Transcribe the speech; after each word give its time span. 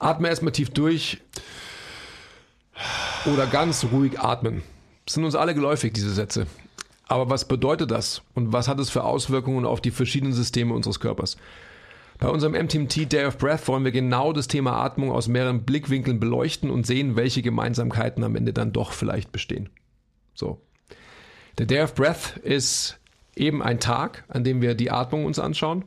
Atme 0.00 0.28
erstmal 0.28 0.52
tief 0.52 0.70
durch 0.70 1.20
oder 3.26 3.46
ganz 3.46 3.86
ruhig 3.92 4.18
atmen. 4.18 4.62
Sind 5.06 5.24
uns 5.24 5.34
alle 5.34 5.54
geläufig, 5.54 5.92
diese 5.92 6.12
Sätze. 6.12 6.46
Aber 7.06 7.28
was 7.28 7.46
bedeutet 7.46 7.90
das 7.90 8.22
und 8.34 8.52
was 8.52 8.66
hat 8.66 8.80
es 8.80 8.88
für 8.88 9.04
Auswirkungen 9.04 9.66
auf 9.66 9.80
die 9.80 9.90
verschiedenen 9.90 10.32
Systeme 10.32 10.72
unseres 10.72 11.00
Körpers? 11.00 11.36
Bei 12.18 12.28
unserem 12.28 12.52
MTMT 12.52 13.12
Day 13.12 13.26
of 13.26 13.38
Breath 13.38 13.66
wollen 13.68 13.84
wir 13.84 13.92
genau 13.92 14.32
das 14.32 14.48
Thema 14.48 14.82
Atmung 14.82 15.10
aus 15.10 15.28
mehreren 15.28 15.64
Blickwinkeln 15.64 16.20
beleuchten 16.20 16.70
und 16.70 16.86
sehen, 16.86 17.16
welche 17.16 17.42
Gemeinsamkeiten 17.42 18.24
am 18.24 18.36
Ende 18.36 18.52
dann 18.52 18.72
doch 18.72 18.92
vielleicht 18.92 19.32
bestehen. 19.32 19.68
So. 20.34 20.60
Der 21.58 21.66
Day 21.66 21.82
of 21.82 21.94
Breath 21.94 22.36
ist 22.38 22.98
eben 23.36 23.62
ein 23.62 23.80
Tag, 23.80 24.24
an 24.28 24.44
dem 24.44 24.62
wir 24.62 24.74
die 24.74 24.90
Atmung 24.90 25.26
uns 25.26 25.38
anschauen 25.38 25.84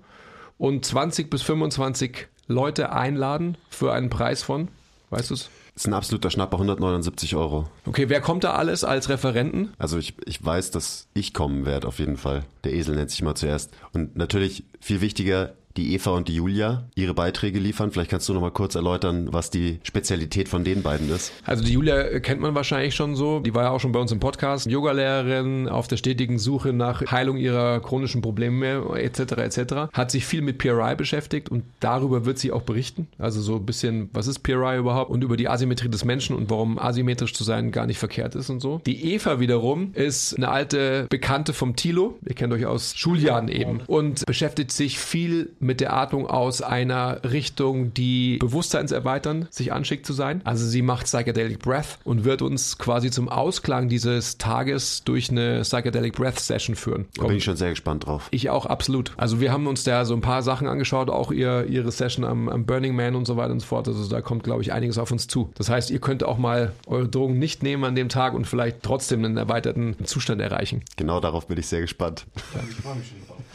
und 0.58 0.86
20 0.86 1.30
bis 1.30 1.42
25 1.42 2.28
Leute 2.54 2.94
einladen 2.94 3.58
für 3.70 3.92
einen 3.92 4.10
Preis 4.10 4.44
von, 4.44 4.70
weißt 5.10 5.32
du 5.32 5.34
es? 5.34 5.50
Ist 5.76 5.88
ein 5.88 5.94
absoluter 5.94 6.30
Schnapper, 6.30 6.58
179 6.58 7.36
Euro. 7.36 7.68
Okay, 7.88 8.08
wer 8.08 8.22
kommt 8.22 8.44
da 8.44 8.54
alles 8.54 8.84
als 8.84 9.10
Referenten? 9.10 9.74
Also 9.80 9.98
ich, 9.98 10.14
ich 10.26 10.44
weiß, 10.44 10.70
dass 10.70 11.08
ich 11.16 11.34
kommen 11.34 11.66
werde, 11.66 11.88
auf 11.88 11.98
jeden 11.98 12.18
Fall. 12.18 12.44
Der 12.64 12.74
Esel 12.74 12.96
nennt 12.96 13.10
sich 13.10 13.24
mal 13.24 13.34
zuerst. 13.34 13.72
Und 13.92 14.16
natürlich 14.16 14.66
viel 14.80 15.02
wichtiger, 15.02 15.54
die 15.78 15.94
Eva 15.94 16.12
und 16.12 16.28
die 16.28 16.36
Julia 16.36 16.84
ihre 16.96 17.14
Beiträge 17.14 17.60
liefern. 17.60 17.92
Vielleicht 17.92 18.12
kannst 18.12 18.30
du 18.30 18.34
noch 18.34 18.42
mal 18.42 18.52
kurz 18.52 18.76
erläutern, 18.76 19.30
was 19.32 19.50
die 19.50 19.80
Spezialität 19.84 20.50
von 20.50 20.64
den 20.64 20.84
beiden 20.84 21.10
ist. 21.10 21.32
Also 21.46 21.64
die 21.64 21.74
Julia 21.74 22.20
kennt 22.20 22.42
man 22.42 22.56
wahrscheinlich 22.56 22.96
schon 22.96 23.16
so. 23.16 23.40
Die 23.40 23.54
war 23.54 23.64
ja 23.64 23.70
auch 23.72 23.80
schon 23.80 23.92
bei 23.92 24.00
uns 24.00 24.12
im 24.12 24.20
Podcast. 24.20 24.66
Yogalehrerin 24.66 25.68
auf 25.68 25.88
der 25.88 25.98
stetigen 25.98 26.40
Suche 26.40 26.74
nach 26.74 27.02
Heilung 27.12 27.38
ihrer 27.38 27.80
chronischen 27.80 28.22
Probleme 28.22 28.84
etc. 28.96 29.20
etc. 29.34 29.74
Hat 29.94 30.12
sich 30.12 30.26
viel 30.26 30.42
mit 30.42 30.58
PRI 30.58 30.96
beschäftigt 30.96 31.50
und 31.50 31.64
darüber 31.80 32.26
wird 32.26 32.38
sie 32.38 32.52
auch 32.52 32.62
berichten. 32.62 33.08
Also 33.18 33.42
so 33.42 33.56
ein 33.56 33.66
bisschen, 33.66 34.10
was 34.14 34.28
ist 34.28 34.40
PRI 34.40 34.78
überhaupt 34.78 35.10
und 35.10 35.24
über 35.24 35.38
die 35.38 35.50
Asymmetrie 35.50 35.90
des 35.90 36.06
Menschen 36.06 36.36
und 36.36 36.50
warum 36.50 36.78
asymmetrisch 36.78 37.34
zu 37.34 37.44
sein 37.44 37.72
gar 37.72 37.86
nicht 37.86 37.98
verkehrt 37.98 38.36
ist 38.36 38.50
und 38.50 38.60
so. 38.60 38.82
Die 38.86 39.14
Eva 39.14 39.40
wiederum 39.40 39.94
ist 39.94 40.36
eine 40.38 40.50
alte 40.50 41.08
Bekannte 41.10 41.54
vom 41.54 41.76
Tilo. 41.76 42.18
Ihr 42.26 42.36
kennt 42.36 42.54
euch 42.54 42.66
aus 42.66 42.94
Schuljahren 42.96 43.48
eben 43.48 43.82
und 43.88 44.26
beschäftigt 44.26 44.72
sich 44.72 45.00
viel 45.00 45.52
mit 45.64 45.82
der 45.82 45.94
Atmung 45.94 46.28
aus 46.28 46.62
einer 46.62 47.22
Richtung, 47.24 47.94
die 47.94 48.38
bewusstseinserweitern 48.38 49.48
sich 49.50 49.74
anschickt 49.74 50.06
zu 50.06 50.14
sein. 50.14 50.42
Also 50.44 50.66
sie 50.66 50.82
macht 50.82 51.06
Psychedelic 51.06 51.60
Breath 51.60 52.00
und 52.04 52.24
wird 52.26 52.42
uns 52.42 52.78
quasi 52.78 53.12
zum 53.12 53.30
Ausklang 53.30 53.90
dieses 53.90 54.38
Tages 54.38 55.04
durch 55.04 55.30
eine 55.30 55.62
Psychedelic 55.62 56.14
Breath 56.14 56.40
Session 56.40 56.76
führen. 56.76 57.06
Da 57.16 57.28
bin 57.28 57.38
ich 57.38 57.44
schon 57.44 57.56
sehr 57.56 57.70
gespannt 57.70 58.06
drauf. 58.06 58.28
Ich 58.32 58.50
auch, 58.50 58.66
absolut. 58.66 59.14
Also 59.18 59.40
wir 59.40 59.52
haben 59.52 59.68
uns 59.68 59.84
da 59.84 60.06
so 60.06 60.14
ein 60.14 60.22
paar 60.22 60.44
Sachen 60.44 60.68
angeschaut, 60.68 61.10
auch 61.10 61.32
ihr, 61.32 61.66
ihre 61.68 61.92
Session 61.92 62.26
am, 62.26 62.50
am 62.50 62.66
Burning 62.66 62.96
Man 62.96 63.16
und 63.16 63.26
so 63.26 63.38
weiter 63.38 63.52
und 63.52 63.60
so 63.60 63.68
fort. 63.68 63.88
Also 63.88 64.08
da 64.10 64.22
kommt, 64.22 64.44
glaube 64.44 64.62
ich, 64.62 64.74
einiges 64.74 64.98
auf 64.98 65.12
uns 65.12 65.28
zu. 65.28 65.52
Das 65.56 65.70
heißt, 65.70 65.92
ihr 65.92 66.00
könnt 66.00 66.24
auch 66.24 66.38
mal 66.38 66.74
eure 66.88 67.08
Drogen 67.08 67.40
nicht 67.40 67.64
nehmen 67.64 67.84
an 67.84 67.96
dem 67.96 68.10
Tag 68.10 68.34
und 68.34 68.46
vielleicht 68.46 68.84
trotzdem 68.84 69.24
einen 69.24 69.38
erweiterten 69.38 69.96
Zustand 70.04 70.42
erreichen. 70.42 70.84
Genau 70.98 71.20
darauf 71.20 71.48
bin 71.48 71.58
ich 71.58 71.68
sehr 71.68 71.82
gespannt. 71.82 72.26
Ja, 72.54 72.62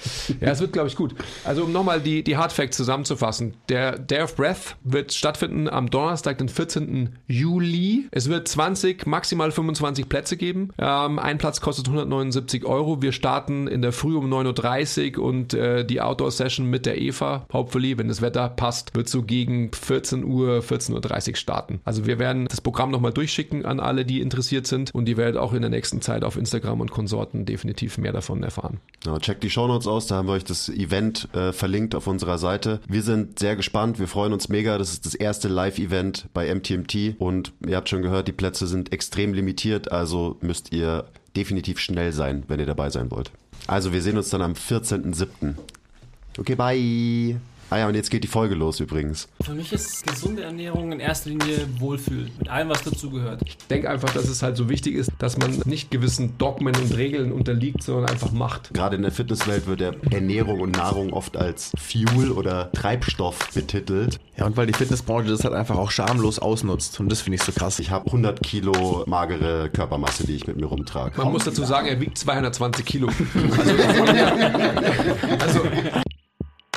es 0.41 0.61
wird, 0.61 0.73
glaube 0.73 0.89
ich, 0.89 0.97
gut. 0.97 1.15
Also 1.45 1.65
um 1.65 1.73
nochmal 1.73 2.01
die, 2.01 2.23
die 2.23 2.37
Hard 2.37 2.53
Facts 2.53 2.77
zusammenzufassen. 2.77 3.55
Der 3.69 3.99
Day 3.99 4.23
of 4.23 4.37
Breath 4.37 4.77
wird 4.85 5.13
stattfinden 5.13 5.69
am 5.69 5.91
Donnerstag, 5.91 6.39
den 6.39 6.49
14. 6.49 7.17
Juli. 7.27 8.07
Es 8.11 8.29
wird 8.29 8.49
20, 8.49 9.07
maximal 9.07 9.51
25 9.51 10.09
Plätze 10.09 10.37
geben. 10.37 10.71
Ähm, 10.79 11.19
ein 11.19 11.39
Platz 11.39 11.61
kostet 11.61 11.89
179 11.89 12.65
Euro. 12.65 13.03
Wir 13.03 13.13
starten 13.13 13.67
in 13.67 13.83
der 13.83 13.93
Früh 13.93 14.17
um 14.17 14.33
9.30 14.33 15.19
Uhr 15.19 15.25
und 15.25 15.55
äh, 15.55 15.85
die 15.85 16.01
Outdoor-Session 16.01 16.67
mit 16.67 16.87
der 16.87 17.01
Eva, 17.01 17.47
hopefully, 17.53 17.99
wenn 17.99 18.09
das 18.09 18.23
Wetter 18.23 18.49
passt, 18.49 18.95
wird 18.95 19.09
so 19.09 19.23
gegen 19.23 19.73
14 19.73 20.25
Uhr, 20.25 20.61
14.30 20.61 21.31
Uhr 21.31 21.37
starten. 21.37 21.81
Also 21.85 22.07
wir 22.07 22.19
werden 22.19 22.47
das 22.47 22.61
Programm 22.61 22.91
nochmal 22.91 23.13
durchschicken 23.13 23.65
an 23.65 23.81
alle, 23.81 24.05
die 24.05 24.21
interessiert 24.21 24.67
sind 24.67 24.95
und 24.95 25.07
die 25.07 25.17
werdet 25.17 25.37
auch 25.37 25.53
in 25.53 25.63
der 25.63 25.71
nächsten 25.71 26.01
Zeit 26.01 26.25
auf 26.25 26.37
Instagram 26.37 26.81
und 26.81 26.91
Konsorten 26.91 27.45
definitiv 27.45 27.99
mehr 27.99 28.13
davon 28.13 28.43
erfahren. 28.43 28.81
Ja, 29.05 29.19
checkt 29.19 29.43
die 29.43 29.51
Shownotes 29.51 29.88
aus, 29.89 30.07
da 30.07 30.17
haben 30.17 30.29
wir 30.29 30.33
euch 30.33 30.45
das 30.45 30.69
Event 30.69 31.29
äh, 31.35 31.53
verlinkt 31.53 31.95
auf 31.95 32.07
unserer 32.07 32.39
Seite. 32.39 32.81
Wir 32.89 33.03
sind 33.03 33.39
sehr 33.39 33.57
gespannt, 33.57 33.99
wir 33.99 34.09
freuen 34.09 34.33
uns 34.33 34.49
mega. 34.49 34.79
Das 34.79 34.93
ist 34.93 35.07
das 35.07 35.15
erste 35.15 35.49
Live-Event 35.49 36.29
bei 36.33 36.53
MTMT 36.55 37.17
und 37.19 37.53
ihr 37.67 37.77
habt 37.77 37.89
schon 37.89 38.03
gehört, 38.03 38.29
die 38.29 38.33
Plätze 38.33 38.67
sind 38.67 38.93
extrem 38.93 39.35
limitiert, 39.35 39.91
also 39.91 40.37
müsst 40.41 40.73
ihr 40.73 41.07
definitiv 41.37 41.79
schnell 41.79 42.13
sein, 42.13 42.45
wenn 42.49 42.61
ihr 42.61 42.67
dabei 42.67 42.91
sein 42.91 43.11
wollt. 43.11 43.31
Also 43.67 43.93
wir 43.93 44.03
sehen 44.03 44.17
uns 44.17 44.31
dann 44.31 44.43
am 44.43 44.53
14.07. 44.53 45.55
Okay, 46.39 46.55
bye. 46.55 47.41
Ah 47.71 47.79
ja, 47.79 47.89
und 47.89 47.95
jetzt 47.95 48.11
geht 48.11 48.25
die 48.25 48.29
Folge 48.29 48.55
los 48.55 48.81
übrigens. 48.81 49.29
Für 49.43 49.53
mich 49.53 49.73
ist 49.75 50.07
gesunde 50.07 50.43
Ernährung 50.43 50.91
in 50.91 51.01
erster 51.01 51.29
Linie 51.29 51.67
Wohlfühl, 51.79 52.31
mit 52.39 52.49
allem, 52.49 52.71
was 52.71 52.83
dazugehört. 52.83 53.43
Ich 53.45 53.59
denke 53.69 53.91
einfach, 53.91 54.11
dass 54.15 54.27
es 54.27 54.43
halt 54.43 54.57
so 54.57 54.71
wichtig 54.71 54.95
ist, 54.95 55.11
dass 55.19 55.37
man 55.37 55.51
nicht 55.67 55.91
gewissen 55.91 56.39
Dogmen 56.39 56.75
und 56.77 56.97
Regeln 56.97 57.31
unterliegt, 57.31 57.83
sondern 57.83 58.09
einfach 58.09 58.33
macht. 58.33 58.73
Gerade 58.73 58.97
in 58.97 59.03
der 59.03 59.13
Fitnesswelt 59.13 59.67
wird 59.67 59.83
ja 59.83 59.93
Ernährung 60.11 60.61
und 60.61 60.77
Nahrung 60.77 61.13
oft 61.13 61.37
als 61.37 61.73
Fuel 61.77 62.31
oder 62.31 62.73
Treibstoff 62.73 63.51
betitelt. 63.53 64.19
Ja, 64.39 64.47
und 64.47 64.57
weil 64.57 64.67
die 64.67 64.73
Fitnessbranche 64.73 65.29
das 65.29 65.45
halt 65.45 65.55
einfach 65.55 65.77
auch 65.77 65.91
schamlos 65.91 66.39
ausnutzt. 66.39 66.99
Und 67.01 67.11
das 67.11 67.21
finde 67.21 67.37
ich 67.37 67.43
so 67.43 67.53
krass. 67.53 67.79
Ich 67.81 67.91
habe 67.91 68.07
100 68.07 68.43
Kilo 68.43 69.05
magere 69.07 69.69
Körpermasse, 69.69 70.27
die 70.27 70.37
ich 70.37 70.47
mit 70.47 70.57
mir 70.57 70.67
rumtrage. 70.67 71.19
Man 71.19 71.33
muss 71.33 71.45
dazu 71.45 71.65
sagen, 71.65 71.87
er 71.87 72.01
wiegt 72.01 72.17
220 72.17 72.87
Kilo. 72.87 73.09
Also, 75.39 75.63
also 75.63 75.63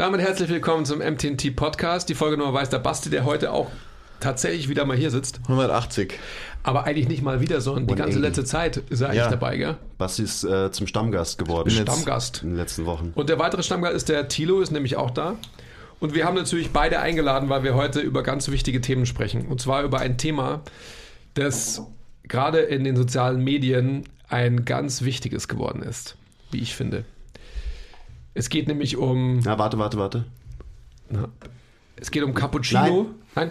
Damit 0.00 0.22
herzlich 0.22 0.48
willkommen 0.48 0.86
zum 0.86 1.00
MTNT 1.00 1.54
Podcast. 1.54 2.08
Die 2.08 2.14
Folge 2.14 2.38
Nummer 2.38 2.54
weiß 2.54 2.70
der 2.70 2.78
Basti, 2.78 3.10
der 3.10 3.26
heute 3.26 3.52
auch 3.52 3.70
tatsächlich 4.18 4.70
wieder 4.70 4.86
mal 4.86 4.96
hier 4.96 5.10
sitzt. 5.10 5.40
180. 5.42 6.14
Aber 6.62 6.84
eigentlich 6.84 7.06
nicht 7.06 7.22
mal 7.22 7.42
wieder, 7.42 7.60
sondern 7.60 7.86
die 7.86 7.96
ganze 7.96 8.16
180. 8.16 8.22
letzte 8.22 8.44
Zeit 8.46 8.78
ist 8.88 9.02
er 9.02 9.08
eigentlich 9.08 9.18
Ja. 9.18 9.28
dabei, 9.28 9.58
gell? 9.58 9.76
Basti 9.98 10.22
ist 10.22 10.42
äh, 10.42 10.72
zum 10.72 10.86
Stammgast 10.86 11.36
geworden 11.36 11.68
Stammgast. 11.68 12.42
in 12.42 12.48
den 12.48 12.56
letzten 12.56 12.86
Wochen. 12.86 13.12
Und 13.14 13.28
der 13.28 13.38
weitere 13.38 13.62
Stammgast 13.62 13.94
ist 13.94 14.08
der 14.08 14.26
Thilo, 14.28 14.62
ist 14.62 14.70
nämlich 14.72 14.96
auch 14.96 15.10
da. 15.10 15.36
Und 16.00 16.14
wir 16.14 16.24
haben 16.24 16.34
natürlich 16.34 16.70
beide 16.70 17.00
eingeladen, 17.00 17.50
weil 17.50 17.62
wir 17.62 17.74
heute 17.74 18.00
über 18.00 18.22
ganz 18.22 18.48
wichtige 18.48 18.80
Themen 18.80 19.04
sprechen. 19.04 19.48
Und 19.48 19.60
zwar 19.60 19.82
über 19.82 19.98
ein 19.98 20.16
Thema, 20.16 20.62
das 21.34 21.82
gerade 22.22 22.60
in 22.60 22.84
den 22.84 22.96
sozialen 22.96 23.44
Medien 23.44 24.04
ein 24.30 24.64
ganz 24.64 25.02
wichtiges 25.02 25.46
geworden 25.46 25.82
ist, 25.82 26.16
wie 26.52 26.60
ich 26.60 26.74
finde. 26.74 27.04
Es 28.34 28.48
geht 28.48 28.68
nämlich 28.68 28.96
um, 28.96 29.40
Na, 29.40 29.58
warte, 29.58 29.78
warte, 29.78 29.98
warte. 29.98 30.24
es 31.96 32.10
geht 32.10 32.22
um 32.22 32.34
Cappuccino. 32.34 33.06
Nein. 33.34 33.50